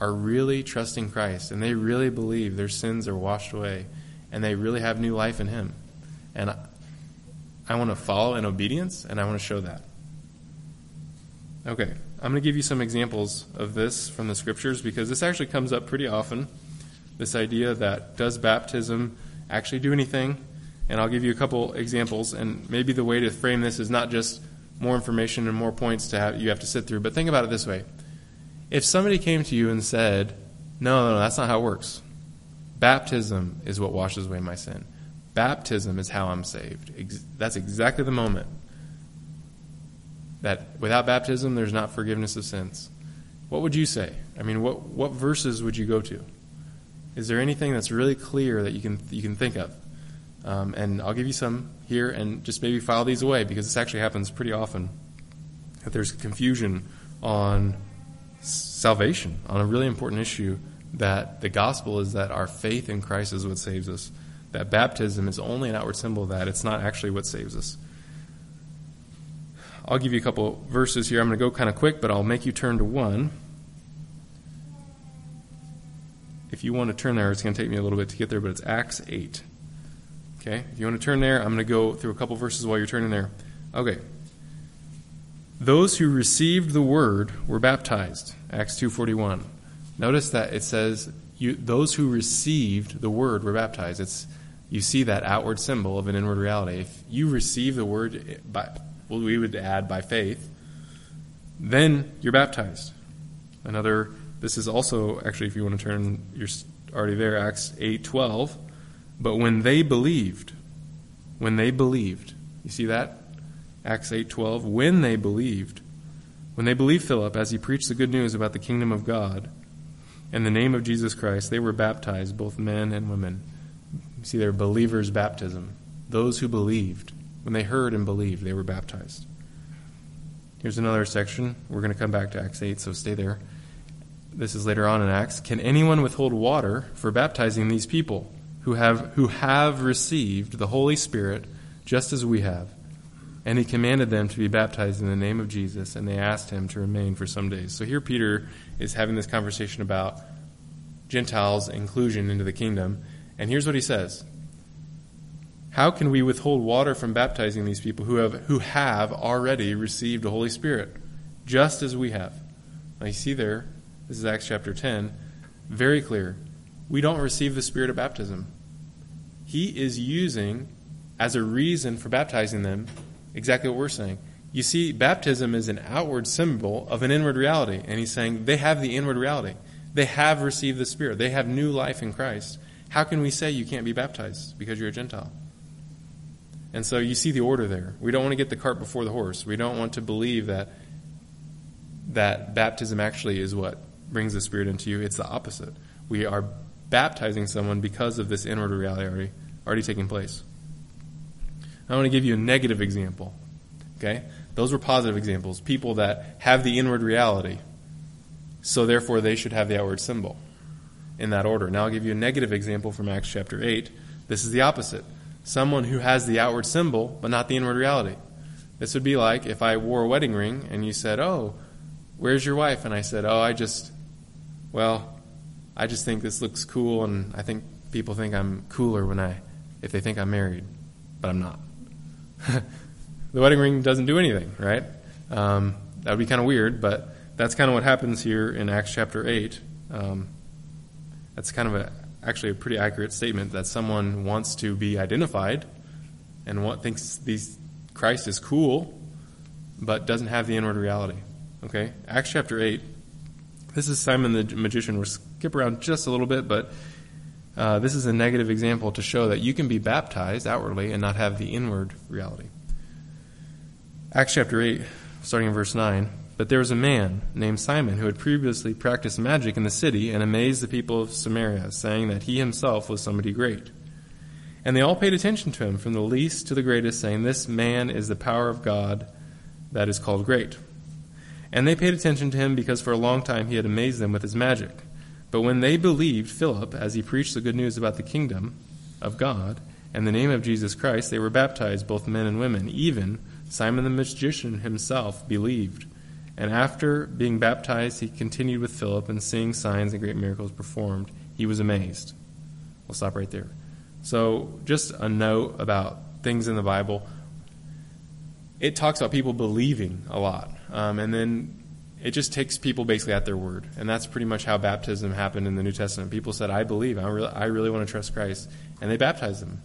are 0.00 0.12
really 0.12 0.62
trusting 0.62 1.10
Christ 1.10 1.50
and 1.50 1.62
they 1.62 1.74
really 1.74 2.10
believe 2.10 2.56
their 2.56 2.68
sins 2.68 3.08
are 3.08 3.16
washed 3.16 3.52
away 3.52 3.86
and 4.32 4.42
they 4.42 4.54
really 4.54 4.80
have 4.80 5.00
new 5.00 5.14
life 5.14 5.40
in 5.40 5.46
Him. 5.46 5.74
And 6.34 6.50
I, 6.50 6.56
I 7.68 7.76
want 7.76 7.90
to 7.90 7.96
follow 7.96 8.34
in 8.34 8.44
obedience 8.44 9.04
and 9.04 9.20
I 9.20 9.24
want 9.24 9.38
to 9.38 9.44
show 9.44 9.60
that. 9.60 9.82
Okay, 11.66 11.94
I'm 12.20 12.32
going 12.32 12.34
to 12.34 12.46
give 12.46 12.56
you 12.56 12.62
some 12.62 12.80
examples 12.80 13.46
of 13.54 13.74
this 13.74 14.08
from 14.08 14.28
the 14.28 14.34
scriptures 14.34 14.82
because 14.82 15.08
this 15.08 15.22
actually 15.22 15.46
comes 15.46 15.72
up 15.72 15.86
pretty 15.86 16.06
often. 16.06 16.48
This 17.16 17.34
idea 17.34 17.74
that 17.74 18.16
does 18.16 18.36
baptism 18.36 19.16
actually 19.48 19.78
do 19.78 19.92
anything? 19.92 20.44
And 20.88 21.00
I'll 21.00 21.08
give 21.08 21.24
you 21.24 21.30
a 21.30 21.34
couple 21.34 21.72
examples. 21.72 22.34
And 22.34 22.68
maybe 22.68 22.92
the 22.92 23.04
way 23.04 23.20
to 23.20 23.30
frame 23.30 23.60
this 23.60 23.80
is 23.80 23.90
not 23.90 24.10
just 24.10 24.42
more 24.80 24.94
information 24.94 25.48
and 25.48 25.56
more 25.56 25.72
points 25.72 26.08
to 26.08 26.18
have, 26.18 26.40
you 26.40 26.48
have 26.48 26.60
to 26.60 26.66
sit 26.66 26.86
through, 26.86 27.00
but 27.00 27.14
think 27.14 27.28
about 27.28 27.44
it 27.44 27.50
this 27.50 27.66
way. 27.66 27.84
If 28.70 28.84
somebody 28.84 29.18
came 29.18 29.44
to 29.44 29.54
you 29.54 29.70
and 29.70 29.82
said, 29.84 30.34
no, 30.80 31.04
no, 31.04 31.12
no, 31.12 31.18
that's 31.18 31.38
not 31.38 31.48
how 31.48 31.60
it 31.60 31.62
works. 31.62 32.02
Baptism 32.78 33.62
is 33.64 33.80
what 33.80 33.92
washes 33.92 34.26
away 34.26 34.40
my 34.40 34.56
sin. 34.56 34.84
Baptism 35.32 35.98
is 35.98 36.08
how 36.08 36.28
I'm 36.28 36.44
saved. 36.44 36.92
That's 37.38 37.56
exactly 37.56 38.04
the 38.04 38.10
moment. 38.10 38.46
That 40.42 40.78
without 40.78 41.06
baptism, 41.06 41.54
there's 41.54 41.72
not 41.72 41.90
forgiveness 41.90 42.36
of 42.36 42.44
sins. 42.44 42.90
What 43.48 43.62
would 43.62 43.74
you 43.74 43.86
say? 43.86 44.12
I 44.38 44.42
mean, 44.42 44.62
what, 44.62 44.82
what 44.82 45.12
verses 45.12 45.62
would 45.62 45.76
you 45.76 45.86
go 45.86 46.00
to? 46.02 46.24
Is 47.16 47.28
there 47.28 47.40
anything 47.40 47.72
that's 47.72 47.90
really 47.90 48.14
clear 48.14 48.62
that 48.62 48.72
you 48.72 48.80
can, 48.80 49.00
you 49.10 49.22
can 49.22 49.36
think 49.36 49.56
of? 49.56 49.74
Um, 50.44 50.74
and 50.74 51.00
I'll 51.00 51.14
give 51.14 51.26
you 51.26 51.32
some 51.32 51.70
here 51.86 52.10
and 52.10 52.44
just 52.44 52.62
maybe 52.62 52.78
file 52.80 53.04
these 53.04 53.22
away 53.22 53.44
because 53.44 53.66
this 53.66 53.76
actually 53.76 54.00
happens 54.00 54.30
pretty 54.30 54.52
often. 54.52 54.90
That 55.84 55.92
there's 55.92 56.12
confusion 56.12 56.88
on 57.22 57.76
salvation, 58.40 59.40
on 59.48 59.60
a 59.60 59.66
really 59.66 59.86
important 59.86 60.20
issue 60.20 60.58
that 60.94 61.40
the 61.40 61.48
gospel 61.48 62.00
is 62.00 62.12
that 62.12 62.30
our 62.30 62.46
faith 62.46 62.88
in 62.88 63.02
Christ 63.02 63.32
is 63.32 63.46
what 63.46 63.58
saves 63.58 63.88
us. 63.88 64.12
That 64.52 64.70
baptism 64.70 65.26
is 65.28 65.38
only 65.38 65.68
an 65.68 65.74
outward 65.74 65.96
symbol 65.96 66.22
of 66.24 66.28
that. 66.28 66.46
It's 66.46 66.62
not 66.62 66.80
actually 66.80 67.10
what 67.10 67.26
saves 67.26 67.56
us. 67.56 67.76
I'll 69.86 69.98
give 69.98 70.12
you 70.12 70.20
a 70.20 70.22
couple 70.22 70.64
verses 70.68 71.08
here. 71.08 71.20
I'm 71.20 71.28
going 71.28 71.38
to 71.38 71.44
go 71.44 71.50
kind 71.50 71.68
of 71.68 71.74
quick, 71.74 72.00
but 72.00 72.10
I'll 72.10 72.22
make 72.22 72.46
you 72.46 72.52
turn 72.52 72.78
to 72.78 72.84
one. 72.84 73.30
If 76.52 76.62
you 76.62 76.72
want 76.72 76.90
to 76.90 76.96
turn 76.96 77.16
there, 77.16 77.32
it's 77.32 77.42
going 77.42 77.54
to 77.54 77.60
take 77.60 77.70
me 77.70 77.76
a 77.76 77.82
little 77.82 77.98
bit 77.98 78.08
to 78.10 78.16
get 78.16 78.30
there, 78.30 78.40
but 78.40 78.52
it's 78.52 78.64
Acts 78.64 79.02
8. 79.08 79.42
Okay, 80.46 80.62
if 80.70 80.78
you 80.78 80.84
want 80.84 81.00
to 81.00 81.02
turn 81.02 81.20
there, 81.20 81.38
I'm 81.38 81.54
going 81.54 81.56
to 81.56 81.64
go 81.64 81.94
through 81.94 82.10
a 82.10 82.14
couple 82.14 82.36
verses 82.36 82.66
while 82.66 82.76
you're 82.76 82.86
turning 82.86 83.08
there. 83.08 83.30
Okay. 83.74 83.96
Those 85.58 85.96
who 85.96 86.10
received 86.10 86.74
the 86.74 86.82
word 86.82 87.48
were 87.48 87.58
baptized. 87.58 88.34
Acts 88.52 88.78
2:41. 88.78 89.42
Notice 89.96 90.28
that 90.30 90.52
it 90.52 90.62
says 90.62 91.10
you, 91.38 91.54
those 91.54 91.94
who 91.94 92.10
received 92.10 93.00
the 93.00 93.08
word 93.08 93.42
were 93.42 93.54
baptized. 93.54 94.00
It's 94.00 94.26
you 94.68 94.82
see 94.82 95.02
that 95.04 95.22
outward 95.22 95.60
symbol 95.60 95.98
of 95.98 96.08
an 96.08 96.14
inward 96.14 96.36
reality. 96.36 96.80
If 96.80 97.02
you 97.08 97.30
receive 97.30 97.74
the 97.74 97.86
word 97.86 98.22
eh, 98.28 98.36
by 98.44 98.68
well, 99.08 99.20
we 99.20 99.38
would 99.38 99.54
add 99.54 99.88
by 99.88 100.02
faith, 100.02 100.50
then 101.58 102.12
you're 102.20 102.34
baptized. 102.34 102.92
Another 103.64 104.10
this 104.40 104.58
is 104.58 104.68
also 104.68 105.22
actually 105.24 105.46
if 105.46 105.56
you 105.56 105.64
want 105.64 105.80
to 105.80 105.82
turn 105.82 106.20
you're 106.34 106.48
already 106.92 107.14
there 107.14 107.38
Acts 107.38 107.72
8:12 107.78 108.58
but 109.20 109.36
when 109.36 109.62
they 109.62 109.82
believed, 109.82 110.52
when 111.38 111.56
they 111.56 111.70
believed, 111.70 112.34
you 112.64 112.70
see 112.70 112.86
that? 112.86 113.18
Acts 113.84 114.10
8:12, 114.10 114.64
when 114.64 115.02
they 115.02 115.16
believed, 115.16 115.80
when 116.54 116.64
they 116.64 116.74
believed 116.74 117.04
Philip 117.04 117.36
as 117.36 117.50
he 117.50 117.58
preached 117.58 117.88
the 117.88 117.94
good 117.94 118.10
news 118.10 118.34
about 118.34 118.52
the 118.52 118.58
kingdom 118.58 118.92
of 118.92 119.04
God 119.04 119.50
and 120.32 120.46
the 120.46 120.50
name 120.50 120.74
of 120.74 120.84
Jesus 120.84 121.14
Christ, 121.14 121.50
they 121.50 121.58
were 121.58 121.72
baptized, 121.72 122.36
both 122.36 122.58
men 122.58 122.92
and 122.92 123.10
women. 123.10 123.42
You 124.18 124.24
see, 124.24 124.38
they're 124.38 124.52
believers' 124.52 125.10
baptism. 125.10 125.72
Those 126.08 126.38
who 126.38 126.48
believed, 126.48 127.12
when 127.42 127.52
they 127.52 127.62
heard 127.62 127.92
and 127.92 128.04
believed, 128.04 128.42
they 128.42 128.52
were 128.52 128.62
baptized. 128.62 129.26
Here's 130.62 130.78
another 130.78 131.04
section. 131.04 131.56
We're 131.68 131.82
going 131.82 131.92
to 131.92 131.98
come 131.98 132.10
back 132.10 132.30
to 132.30 132.42
Acts 132.42 132.62
8, 132.62 132.80
so 132.80 132.92
stay 132.94 133.12
there. 133.12 133.38
This 134.32 134.54
is 134.54 134.66
later 134.66 134.88
on 134.88 135.02
in 135.02 135.08
Acts. 135.08 135.40
Can 135.40 135.60
anyone 135.60 136.00
withhold 136.00 136.32
water 136.32 136.86
for 136.94 137.10
baptizing 137.10 137.68
these 137.68 137.84
people? 137.84 138.32
Who 138.64 138.74
have, 138.74 139.12
who 139.14 139.26
have 139.26 139.82
received 139.82 140.58
the 140.58 140.66
Holy 140.66 140.96
Spirit 140.96 141.44
just 141.84 142.12
as 142.14 142.24
we 142.24 142.40
have. 142.40 142.70
And 143.44 143.58
he 143.58 143.64
commanded 143.64 144.08
them 144.08 144.26
to 144.28 144.38
be 144.38 144.48
baptized 144.48 145.02
in 145.02 145.06
the 145.06 145.16
name 145.16 145.38
of 145.38 145.48
Jesus, 145.48 145.96
and 145.96 146.08
they 146.08 146.16
asked 146.16 146.48
him 146.48 146.66
to 146.68 146.80
remain 146.80 147.14
for 147.14 147.26
some 147.26 147.50
days. 147.50 147.74
So 147.74 147.84
here 147.84 148.00
Peter 148.00 148.48
is 148.78 148.94
having 148.94 149.16
this 149.16 149.26
conversation 149.26 149.82
about 149.82 150.18
Gentiles' 151.08 151.68
inclusion 151.68 152.30
into 152.30 152.42
the 152.42 152.54
kingdom. 152.54 153.04
And 153.38 153.50
here's 153.50 153.66
what 153.66 153.74
he 153.74 153.82
says 153.82 154.24
How 155.70 155.90
can 155.90 156.10
we 156.10 156.22
withhold 156.22 156.62
water 156.62 156.94
from 156.94 157.12
baptizing 157.12 157.66
these 157.66 157.82
people 157.82 158.06
who 158.06 158.16
have, 158.16 158.32
who 158.46 158.60
have 158.60 159.12
already 159.12 159.74
received 159.74 160.22
the 160.22 160.30
Holy 160.30 160.48
Spirit, 160.48 160.96
just 161.44 161.82
as 161.82 161.94
we 161.94 162.12
have? 162.12 162.32
Now 162.98 163.08
you 163.08 163.12
see 163.12 163.34
there, 163.34 163.68
this 164.08 164.16
is 164.16 164.24
Acts 164.24 164.48
chapter 164.48 164.72
10, 164.72 165.12
very 165.68 166.00
clear. 166.00 166.38
We 166.88 167.00
don't 167.00 167.20
receive 167.20 167.54
the 167.54 167.62
Spirit 167.62 167.90
of 167.90 167.96
baptism. 167.96 168.52
He 169.44 169.66
is 169.80 169.98
using 169.98 170.68
as 171.18 171.34
a 171.34 171.42
reason 171.42 171.96
for 171.96 172.08
baptizing 172.08 172.62
them 172.62 172.86
exactly 173.34 173.68
what 173.68 173.78
we're 173.78 173.88
saying. 173.88 174.18
You 174.52 174.62
see, 174.62 174.92
baptism 174.92 175.54
is 175.54 175.68
an 175.68 175.80
outward 175.86 176.26
symbol 176.26 176.86
of 176.88 177.02
an 177.02 177.10
inward 177.10 177.36
reality. 177.36 177.80
And 177.84 177.98
he's 177.98 178.12
saying 178.12 178.44
they 178.44 178.56
have 178.56 178.80
the 178.80 178.96
inward 178.96 179.16
reality. 179.16 179.54
They 179.92 180.04
have 180.04 180.42
received 180.42 180.78
the 180.78 180.86
Spirit. 180.86 181.18
They 181.18 181.30
have 181.30 181.46
new 181.46 181.70
life 181.70 182.02
in 182.02 182.12
Christ. 182.12 182.58
How 182.90 183.04
can 183.04 183.20
we 183.20 183.30
say 183.30 183.50
you 183.50 183.64
can't 183.64 183.84
be 183.84 183.92
baptized 183.92 184.58
because 184.58 184.78
you're 184.78 184.88
a 184.88 184.92
Gentile? 184.92 185.32
And 186.72 186.84
so 186.84 186.98
you 186.98 187.14
see 187.14 187.30
the 187.30 187.40
order 187.40 187.66
there. 187.66 187.94
We 188.00 188.10
don't 188.12 188.22
want 188.22 188.32
to 188.32 188.36
get 188.36 188.50
the 188.50 188.56
cart 188.56 188.78
before 188.78 189.04
the 189.04 189.10
horse. 189.12 189.46
We 189.46 189.56
don't 189.56 189.78
want 189.78 189.94
to 189.94 190.00
believe 190.00 190.46
that 190.46 190.68
that 192.08 192.54
baptism 192.54 193.00
actually 193.00 193.40
is 193.40 193.54
what 193.54 193.78
brings 194.10 194.34
the 194.34 194.40
Spirit 194.40 194.68
into 194.68 194.90
you. 194.90 195.00
It's 195.00 195.16
the 195.16 195.26
opposite. 195.26 195.74
We 196.08 196.26
are 196.26 196.44
baptizing 196.90 197.46
someone 197.46 197.80
because 197.80 198.18
of 198.18 198.28
this 198.28 198.46
inward 198.46 198.70
reality 198.70 199.06
already, 199.06 199.30
already 199.66 199.82
taking 199.82 200.08
place. 200.08 200.42
I 201.88 201.94
want 201.94 202.06
to 202.06 202.10
give 202.10 202.24
you 202.24 202.34
a 202.34 202.38
negative 202.38 202.80
example. 202.80 203.34
Okay? 203.98 204.22
Those 204.54 204.72
were 204.72 204.78
positive 204.78 205.16
examples. 205.16 205.60
People 205.60 205.94
that 205.94 206.36
have 206.38 206.64
the 206.64 206.78
inward 206.78 207.02
reality. 207.02 207.58
So 208.62 208.86
therefore 208.86 209.20
they 209.20 209.36
should 209.36 209.52
have 209.52 209.68
the 209.68 209.78
outward 209.78 210.00
symbol 210.00 210.36
in 211.18 211.30
that 211.30 211.46
order. 211.46 211.70
Now 211.70 211.84
I'll 211.84 211.90
give 211.90 212.04
you 212.04 212.12
a 212.12 212.16
negative 212.16 212.52
example 212.52 212.92
from 212.92 213.08
Acts 213.08 213.30
chapter 213.30 213.62
8. 213.62 213.90
This 214.28 214.44
is 214.44 214.50
the 214.50 214.62
opposite. 214.62 215.04
Someone 215.42 215.84
who 215.84 215.98
has 215.98 216.26
the 216.26 216.40
outward 216.40 216.66
symbol 216.66 217.18
but 217.20 217.30
not 217.30 217.48
the 217.48 217.56
inward 217.56 217.76
reality. 217.76 218.16
This 218.78 218.94
would 218.94 219.04
be 219.04 219.16
like 219.16 219.46
if 219.46 219.62
I 219.62 219.76
wore 219.76 220.02
a 220.02 220.08
wedding 220.08 220.32
ring 220.32 220.68
and 220.70 220.84
you 220.84 220.92
said, 220.92 221.20
"Oh, 221.20 221.54
where's 222.16 222.44
your 222.44 222.56
wife?" 222.56 222.84
and 222.84 222.92
I 222.92 223.02
said, 223.02 223.24
"Oh, 223.24 223.38
I 223.38 223.52
just 223.52 223.92
well, 224.72 225.13
I 225.76 225.86
just 225.86 226.04
think 226.04 226.22
this 226.22 226.40
looks 226.40 226.64
cool 226.64 227.04
and 227.04 227.34
I 227.34 227.42
think 227.42 227.64
people 227.90 228.14
think 228.14 228.34
I'm 228.34 228.64
cooler 228.68 229.04
when 229.06 229.20
I 229.20 229.36
if 229.82 229.92
they 229.92 230.00
think 230.00 230.18
I'm 230.18 230.30
married, 230.30 230.64
but 231.20 231.28
I'm 231.28 231.40
not." 231.40 231.58
the 233.32 233.40
wedding 233.40 233.58
ring 233.58 233.82
doesn't 233.82 234.06
do 234.06 234.18
anything, 234.18 234.54
right? 234.58 234.84
Um, 235.30 235.76
that 236.02 236.10
would 236.10 236.18
be 236.18 236.26
kind 236.26 236.40
of 236.40 236.46
weird, 236.46 236.80
but 236.80 237.08
that's 237.36 237.54
kind 237.54 237.68
of 237.68 237.74
what 237.74 237.82
happens 237.82 238.22
here 238.22 238.50
in 238.50 238.68
Acts 238.68 238.94
chapter 238.94 239.26
8. 239.26 239.60
Um, 239.90 240.28
that's 241.34 241.50
kind 241.50 241.68
of 241.68 241.74
a, 241.74 241.92
actually 242.22 242.50
a 242.50 242.54
pretty 242.54 242.78
accurate 242.78 243.12
statement 243.12 243.52
that 243.52 243.66
someone 243.66 244.24
wants 244.24 244.54
to 244.56 244.76
be 244.76 244.98
identified 244.98 245.66
and 246.46 246.64
what 246.64 246.82
thinks 246.82 247.16
these 247.16 247.58
Christ 247.94 248.28
is 248.28 248.38
cool, 248.38 248.98
but 249.80 250.06
doesn't 250.06 250.26
have 250.28 250.46
the 250.46 250.56
inward 250.56 250.76
reality. 250.76 251.18
Okay? 251.64 251.92
Acts 252.06 252.30
chapter 252.30 252.60
8. 252.60 252.80
This 253.74 253.88
is 253.88 253.98
Simon 253.98 254.32
the 254.32 254.44
magician. 254.54 255.02
Skip 255.44 255.56
around 255.56 255.82
just 255.82 256.06
a 256.06 256.10
little 256.10 256.24
bit, 256.24 256.48
but 256.48 256.72
uh, 257.54 257.78
this 257.78 257.94
is 257.94 258.06
a 258.06 258.14
negative 258.14 258.48
example 258.48 258.92
to 258.92 259.02
show 259.02 259.28
that 259.28 259.40
you 259.40 259.52
can 259.52 259.68
be 259.68 259.76
baptized 259.76 260.46
outwardly 260.46 260.90
and 260.90 261.02
not 261.02 261.16
have 261.16 261.36
the 261.36 261.52
inward 261.52 261.92
reality. 262.08 262.46
Acts 264.14 264.32
chapter 264.32 264.62
8, 264.62 264.80
starting 265.22 265.48
in 265.48 265.52
verse 265.52 265.74
9. 265.74 266.08
But 266.38 266.48
there 266.48 266.60
was 266.60 266.70
a 266.70 266.74
man 266.74 267.20
named 267.34 267.60
Simon 267.60 267.98
who 267.98 268.06
had 268.06 268.18
previously 268.18 268.72
practiced 268.72 269.18
magic 269.18 269.58
in 269.58 269.64
the 269.64 269.70
city 269.70 270.12
and 270.12 270.22
amazed 270.22 270.62
the 270.62 270.66
people 270.66 271.02
of 271.02 271.12
Samaria, 271.12 271.72
saying 271.72 272.08
that 272.08 272.22
he 272.22 272.38
himself 272.38 272.88
was 272.88 273.02
somebody 273.02 273.30
great. 273.30 273.70
And 274.64 274.74
they 274.74 274.80
all 274.80 274.96
paid 274.96 275.12
attention 275.12 275.52
to 275.52 275.66
him, 275.66 275.76
from 275.76 275.92
the 275.92 276.00
least 276.00 276.48
to 276.48 276.54
the 276.54 276.62
greatest, 276.62 277.02
saying, 277.02 277.22
This 277.22 277.48
man 277.48 277.90
is 277.90 278.08
the 278.08 278.16
power 278.16 278.48
of 278.48 278.62
God 278.62 279.06
that 279.72 279.90
is 279.90 279.98
called 279.98 280.24
great. 280.24 280.56
And 281.52 281.68
they 281.68 281.76
paid 281.76 281.92
attention 281.92 282.30
to 282.30 282.38
him 282.38 282.54
because 282.54 282.80
for 282.80 282.92
a 282.92 282.96
long 282.96 283.20
time 283.20 283.48
he 283.48 283.56
had 283.56 283.66
amazed 283.66 283.98
them 283.98 284.12
with 284.12 284.22
his 284.22 284.34
magic. 284.34 284.83
But 285.34 285.40
when 285.40 285.58
they 285.58 285.76
believed 285.76 286.30
Philip 286.30 286.76
as 286.76 286.94
he 286.94 287.02
preached 287.02 287.34
the 287.34 287.40
good 287.40 287.56
news 287.56 287.76
about 287.76 287.96
the 287.96 288.04
kingdom 288.04 288.54
of 289.02 289.16
God 289.16 289.60
and 289.92 290.06
the 290.06 290.12
name 290.12 290.30
of 290.30 290.42
Jesus 290.42 290.76
Christ, 290.76 291.10
they 291.10 291.18
were 291.18 291.28
baptized, 291.28 291.88
both 291.88 292.06
men 292.06 292.26
and 292.26 292.38
women. 292.38 292.68
Even 292.68 293.18
Simon 293.48 293.82
the 293.82 293.90
magician 293.90 294.60
himself 294.60 295.26
believed. 295.26 295.86
And 296.36 296.52
after 296.52 297.06
being 297.06 297.40
baptized, 297.40 297.98
he 297.98 298.06
continued 298.06 298.60
with 298.60 298.70
Philip 298.70 299.08
and 299.08 299.20
seeing 299.20 299.52
signs 299.52 299.92
and 299.92 300.00
great 300.00 300.14
miracles 300.14 300.52
performed. 300.52 301.10
He 301.36 301.46
was 301.46 301.58
amazed. 301.58 302.14
We'll 302.86 302.94
stop 302.94 303.16
right 303.16 303.28
there. 303.32 303.50
So, 304.02 304.60
just 304.64 304.92
a 304.92 305.08
note 305.08 305.56
about 305.58 305.98
things 306.22 306.46
in 306.46 306.54
the 306.54 306.62
Bible. 306.62 307.08
It 308.60 308.76
talks 308.76 309.00
about 309.00 309.10
people 309.10 309.32
believing 309.32 310.04
a 310.08 310.20
lot. 310.20 310.52
Um, 310.70 311.00
and 311.00 311.12
then 311.12 311.63
it 312.04 312.10
just 312.10 312.34
takes 312.34 312.58
people 312.58 312.84
basically 312.84 313.14
at 313.14 313.24
their 313.24 313.36
word. 313.36 313.66
And 313.78 313.88
that's 313.88 314.06
pretty 314.06 314.26
much 314.26 314.44
how 314.44 314.58
baptism 314.58 315.14
happened 315.14 315.46
in 315.46 315.54
the 315.54 315.62
New 315.62 315.72
Testament. 315.72 316.10
People 316.10 316.34
said, 316.34 316.50
I 316.50 316.62
believe, 316.62 316.98
I 316.98 317.08
really, 317.08 317.28
I 317.28 317.46
really 317.46 317.70
want 317.70 317.88
to 317.88 317.90
trust 317.90 318.12
Christ. 318.12 318.50
And 318.82 318.90
they 318.90 318.98
baptized 318.98 319.40
them. 319.40 319.62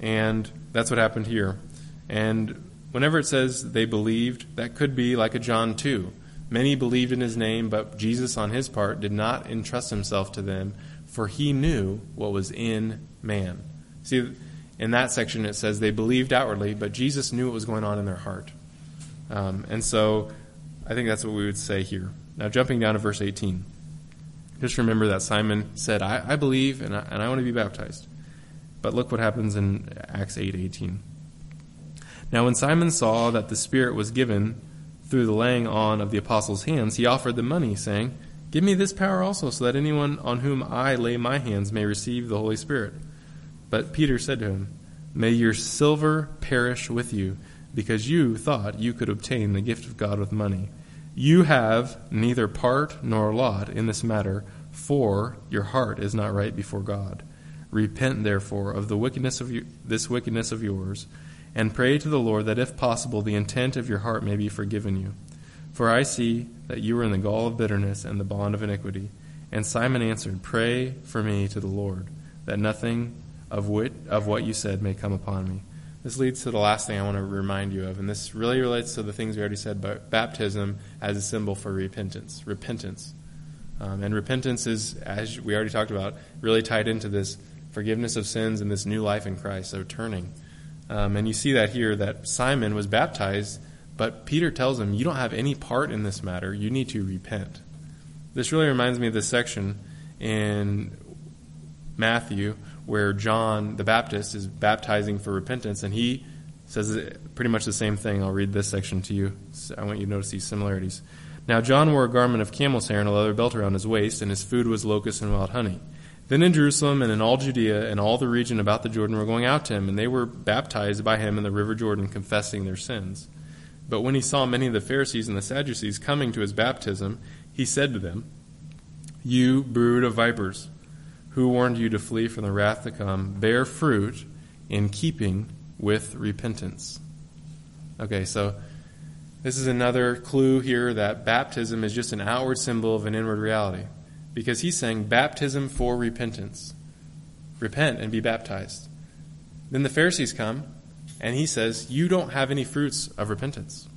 And 0.00 0.50
that's 0.72 0.90
what 0.90 0.98
happened 0.98 1.28
here. 1.28 1.60
And 2.08 2.68
whenever 2.90 3.20
it 3.20 3.26
says 3.26 3.70
they 3.70 3.84
believed, 3.84 4.56
that 4.56 4.74
could 4.74 4.96
be 4.96 5.14
like 5.14 5.36
a 5.36 5.38
John 5.38 5.76
2. 5.76 6.12
Many 6.50 6.74
believed 6.74 7.12
in 7.12 7.20
his 7.20 7.36
name, 7.36 7.68
but 7.68 7.96
Jesus, 7.96 8.36
on 8.36 8.50
his 8.50 8.68
part, 8.68 8.98
did 8.98 9.12
not 9.12 9.48
entrust 9.48 9.90
himself 9.90 10.32
to 10.32 10.42
them, 10.42 10.74
for 11.06 11.28
he 11.28 11.52
knew 11.52 12.00
what 12.16 12.32
was 12.32 12.50
in 12.50 13.06
man. 13.22 13.62
See, 14.02 14.34
in 14.76 14.90
that 14.90 15.12
section 15.12 15.46
it 15.46 15.54
says 15.54 15.78
they 15.78 15.92
believed 15.92 16.32
outwardly, 16.32 16.74
but 16.74 16.90
Jesus 16.90 17.32
knew 17.32 17.46
what 17.46 17.54
was 17.54 17.64
going 17.64 17.84
on 17.84 18.00
in 18.00 18.06
their 18.06 18.16
heart. 18.16 18.50
Um, 19.30 19.66
and 19.68 19.84
so 19.84 20.30
I 20.86 20.94
think 20.94 21.08
that's 21.08 21.24
what 21.24 21.34
we 21.34 21.46
would 21.46 21.58
say 21.58 21.82
here. 21.82 22.12
Now, 22.36 22.48
jumping 22.48 22.80
down 22.80 22.94
to 22.94 22.98
verse 22.98 23.20
18. 23.20 23.64
Just 24.60 24.78
remember 24.78 25.08
that 25.08 25.22
Simon 25.22 25.76
said, 25.76 26.02
I, 26.02 26.22
I 26.26 26.36
believe 26.36 26.82
and 26.82 26.94
I, 26.94 27.06
and 27.10 27.22
I 27.22 27.28
want 27.28 27.40
to 27.40 27.44
be 27.44 27.52
baptized. 27.52 28.06
But 28.80 28.94
look 28.94 29.10
what 29.10 29.20
happens 29.20 29.56
in 29.56 29.88
Acts 30.08 30.36
8 30.38 30.54
18. 30.54 31.00
Now, 32.32 32.44
when 32.44 32.54
Simon 32.54 32.90
saw 32.90 33.30
that 33.30 33.48
the 33.48 33.56
Spirit 33.56 33.94
was 33.94 34.10
given 34.10 34.60
through 35.04 35.26
the 35.26 35.32
laying 35.32 35.66
on 35.66 36.00
of 36.00 36.10
the 36.10 36.18
apostles' 36.18 36.64
hands, 36.64 36.96
he 36.96 37.06
offered 37.06 37.36
them 37.36 37.48
money, 37.48 37.74
saying, 37.74 38.16
Give 38.50 38.64
me 38.64 38.74
this 38.74 38.92
power 38.92 39.22
also, 39.22 39.50
so 39.50 39.64
that 39.64 39.76
anyone 39.76 40.18
on 40.20 40.40
whom 40.40 40.62
I 40.62 40.94
lay 40.94 41.16
my 41.16 41.38
hands 41.38 41.72
may 41.72 41.84
receive 41.84 42.28
the 42.28 42.38
Holy 42.38 42.56
Spirit. 42.56 42.94
But 43.68 43.92
Peter 43.92 44.18
said 44.18 44.40
to 44.40 44.46
him, 44.46 44.78
May 45.14 45.30
your 45.30 45.54
silver 45.54 46.30
perish 46.40 46.88
with 46.88 47.12
you 47.12 47.36
because 47.74 48.08
you 48.08 48.36
thought 48.36 48.78
you 48.78 48.92
could 48.92 49.08
obtain 49.08 49.52
the 49.52 49.60
gift 49.60 49.86
of 49.86 49.96
God 49.96 50.18
with 50.18 50.32
money. 50.32 50.68
You 51.14 51.42
have 51.42 51.98
neither 52.10 52.48
part 52.48 53.02
nor 53.02 53.34
lot 53.34 53.68
in 53.68 53.86
this 53.86 54.02
matter, 54.02 54.44
for 54.70 55.36
your 55.50 55.64
heart 55.64 55.98
is 55.98 56.14
not 56.14 56.32
right 56.32 56.54
before 56.54 56.80
God. 56.80 57.22
Repent, 57.70 58.24
therefore, 58.24 58.72
of 58.72 58.88
the 58.88 58.96
wickedness 58.96 59.40
of 59.40 59.52
this 59.84 60.08
wickedness 60.08 60.52
of 60.52 60.62
yours, 60.62 61.06
and 61.54 61.74
pray 61.74 61.98
to 61.98 62.08
the 62.08 62.18
Lord 62.18 62.46
that, 62.46 62.58
if 62.58 62.76
possible, 62.76 63.22
the 63.22 63.34
intent 63.34 63.76
of 63.76 63.88
your 63.88 63.98
heart 63.98 64.22
may 64.22 64.36
be 64.36 64.48
forgiven 64.48 65.00
you. 65.00 65.14
For 65.72 65.90
I 65.90 66.02
see 66.02 66.48
that 66.66 66.80
you 66.80 66.98
are 66.98 67.04
in 67.04 67.12
the 67.12 67.18
gall 67.18 67.46
of 67.46 67.56
bitterness 67.56 68.04
and 68.04 68.20
the 68.20 68.24
bond 68.24 68.54
of 68.54 68.62
iniquity. 68.62 69.10
And 69.50 69.66
Simon 69.66 70.02
answered, 70.02 70.42
Pray 70.42 70.94
for 71.02 71.22
me 71.22 71.48
to 71.48 71.60
the 71.60 71.66
Lord, 71.66 72.08
that 72.44 72.58
nothing 72.58 73.14
of, 73.50 73.68
wit, 73.68 73.92
of 74.08 74.26
what 74.26 74.44
you 74.44 74.54
said 74.54 74.82
may 74.82 74.94
come 74.94 75.12
upon 75.12 75.48
me. 75.48 75.62
This 76.02 76.18
leads 76.18 76.42
to 76.42 76.50
the 76.50 76.58
last 76.58 76.86
thing 76.86 76.98
I 76.98 77.04
want 77.04 77.16
to 77.16 77.22
remind 77.22 77.72
you 77.72 77.86
of, 77.86 78.00
and 78.00 78.08
this 78.10 78.34
really 78.34 78.60
relates 78.60 78.94
to 78.94 79.02
the 79.02 79.12
things 79.12 79.36
we 79.36 79.40
already 79.40 79.56
said 79.56 79.76
about 79.76 80.10
baptism 80.10 80.78
as 81.00 81.16
a 81.16 81.22
symbol 81.22 81.54
for 81.54 81.72
repentance. 81.72 82.42
Repentance. 82.44 83.14
Um, 83.80 84.02
and 84.02 84.14
repentance 84.14 84.66
is, 84.66 84.96
as 84.96 85.40
we 85.40 85.54
already 85.54 85.70
talked 85.70 85.92
about, 85.92 86.14
really 86.40 86.62
tied 86.62 86.88
into 86.88 87.08
this 87.08 87.36
forgiveness 87.70 88.16
of 88.16 88.26
sins 88.26 88.60
and 88.60 88.70
this 88.70 88.84
new 88.84 89.02
life 89.02 89.26
in 89.26 89.36
Christ, 89.36 89.70
so 89.70 89.84
turning. 89.84 90.32
Um, 90.90 91.16
and 91.16 91.26
you 91.26 91.34
see 91.34 91.52
that 91.52 91.70
here 91.70 91.94
that 91.96 92.26
Simon 92.26 92.74
was 92.74 92.86
baptized, 92.86 93.60
but 93.96 94.26
Peter 94.26 94.50
tells 94.50 94.80
him, 94.80 94.94
You 94.94 95.04
don't 95.04 95.16
have 95.16 95.32
any 95.32 95.54
part 95.54 95.92
in 95.92 96.02
this 96.02 96.22
matter. 96.22 96.52
You 96.52 96.70
need 96.70 96.88
to 96.90 97.04
repent. 97.04 97.60
This 98.34 98.50
really 98.50 98.66
reminds 98.66 98.98
me 98.98 99.06
of 99.06 99.14
this 99.14 99.28
section 99.28 99.78
in 100.18 100.96
Matthew 101.96 102.56
where 102.86 103.12
John 103.12 103.76
the 103.76 103.84
Baptist 103.84 104.34
is 104.34 104.46
baptizing 104.46 105.18
for 105.18 105.32
repentance, 105.32 105.82
and 105.82 105.92
he 105.94 106.24
says 106.66 106.98
pretty 107.34 107.50
much 107.50 107.64
the 107.64 107.72
same 107.72 107.96
thing. 107.96 108.22
I'll 108.22 108.32
read 108.32 108.52
this 108.52 108.68
section 108.68 109.02
to 109.02 109.14
you. 109.14 109.36
I 109.76 109.84
want 109.84 109.98
you 109.98 110.06
to 110.06 110.10
notice 110.10 110.30
these 110.30 110.44
similarities. 110.44 111.02
Now, 111.48 111.60
John 111.60 111.92
wore 111.92 112.04
a 112.04 112.10
garment 112.10 112.42
of 112.42 112.52
camel's 112.52 112.88
hair 112.88 113.00
and 113.00 113.08
a 113.08 113.12
leather 113.12 113.34
belt 113.34 113.54
around 113.54 113.74
his 113.74 113.86
waist, 113.86 114.22
and 114.22 114.30
his 114.30 114.44
food 114.44 114.66
was 114.66 114.84
locusts 114.84 115.22
and 115.22 115.32
wild 115.32 115.50
honey. 115.50 115.80
Then 116.28 116.42
in 116.42 116.52
Jerusalem 116.52 117.02
and 117.02 117.10
in 117.10 117.20
all 117.20 117.36
Judea 117.36 117.90
and 117.90 117.98
all 117.98 118.16
the 118.16 118.28
region 118.28 118.60
about 118.60 118.82
the 118.82 118.88
Jordan 118.88 119.16
were 119.16 119.26
going 119.26 119.44
out 119.44 119.64
to 119.66 119.74
him, 119.74 119.88
and 119.88 119.98
they 119.98 120.06
were 120.06 120.24
baptized 120.24 121.04
by 121.04 121.16
him 121.16 121.36
in 121.36 121.44
the 121.44 121.50
river 121.50 121.74
Jordan, 121.74 122.08
confessing 122.08 122.64
their 122.64 122.76
sins. 122.76 123.28
But 123.88 124.02
when 124.02 124.14
he 124.14 124.20
saw 124.20 124.46
many 124.46 124.68
of 124.68 124.72
the 124.72 124.80
Pharisees 124.80 125.28
and 125.28 125.36
the 125.36 125.42
Sadducees 125.42 125.98
coming 125.98 126.32
to 126.32 126.40
his 126.40 126.52
baptism, 126.52 127.20
he 127.52 127.64
said 127.64 127.92
to 127.92 127.98
them, 127.98 128.30
You 129.24 129.62
brood 129.62 130.04
of 130.04 130.14
vipers, 130.14 130.70
who 131.34 131.48
warned 131.48 131.78
you 131.78 131.88
to 131.90 131.98
flee 131.98 132.28
from 132.28 132.44
the 132.44 132.52
wrath 132.52 132.84
to 132.84 132.90
come, 132.90 133.34
bear 133.34 133.64
fruit 133.64 134.24
in 134.68 134.88
keeping 134.88 135.50
with 135.78 136.14
repentance. 136.14 137.00
Okay, 137.98 138.24
so 138.24 138.54
this 139.42 139.58
is 139.58 139.66
another 139.66 140.16
clue 140.16 140.60
here 140.60 140.94
that 140.94 141.24
baptism 141.24 141.84
is 141.84 141.94
just 141.94 142.12
an 142.12 142.20
outward 142.20 142.58
symbol 142.58 142.94
of 142.94 143.06
an 143.06 143.14
inward 143.14 143.38
reality. 143.38 143.84
Because 144.34 144.60
he's 144.60 144.78
saying 144.78 145.04
baptism 145.04 145.68
for 145.68 145.96
repentance. 145.96 146.74
Repent 147.60 148.00
and 148.00 148.10
be 148.10 148.20
baptized. 148.20 148.88
Then 149.70 149.82
the 149.82 149.88
Pharisees 149.88 150.32
come, 150.32 150.64
and 151.20 151.34
he 151.34 151.46
says, 151.46 151.90
You 151.90 152.08
don't 152.08 152.30
have 152.30 152.50
any 152.50 152.64
fruits 152.64 153.08
of 153.08 153.30
repentance. 153.30 153.88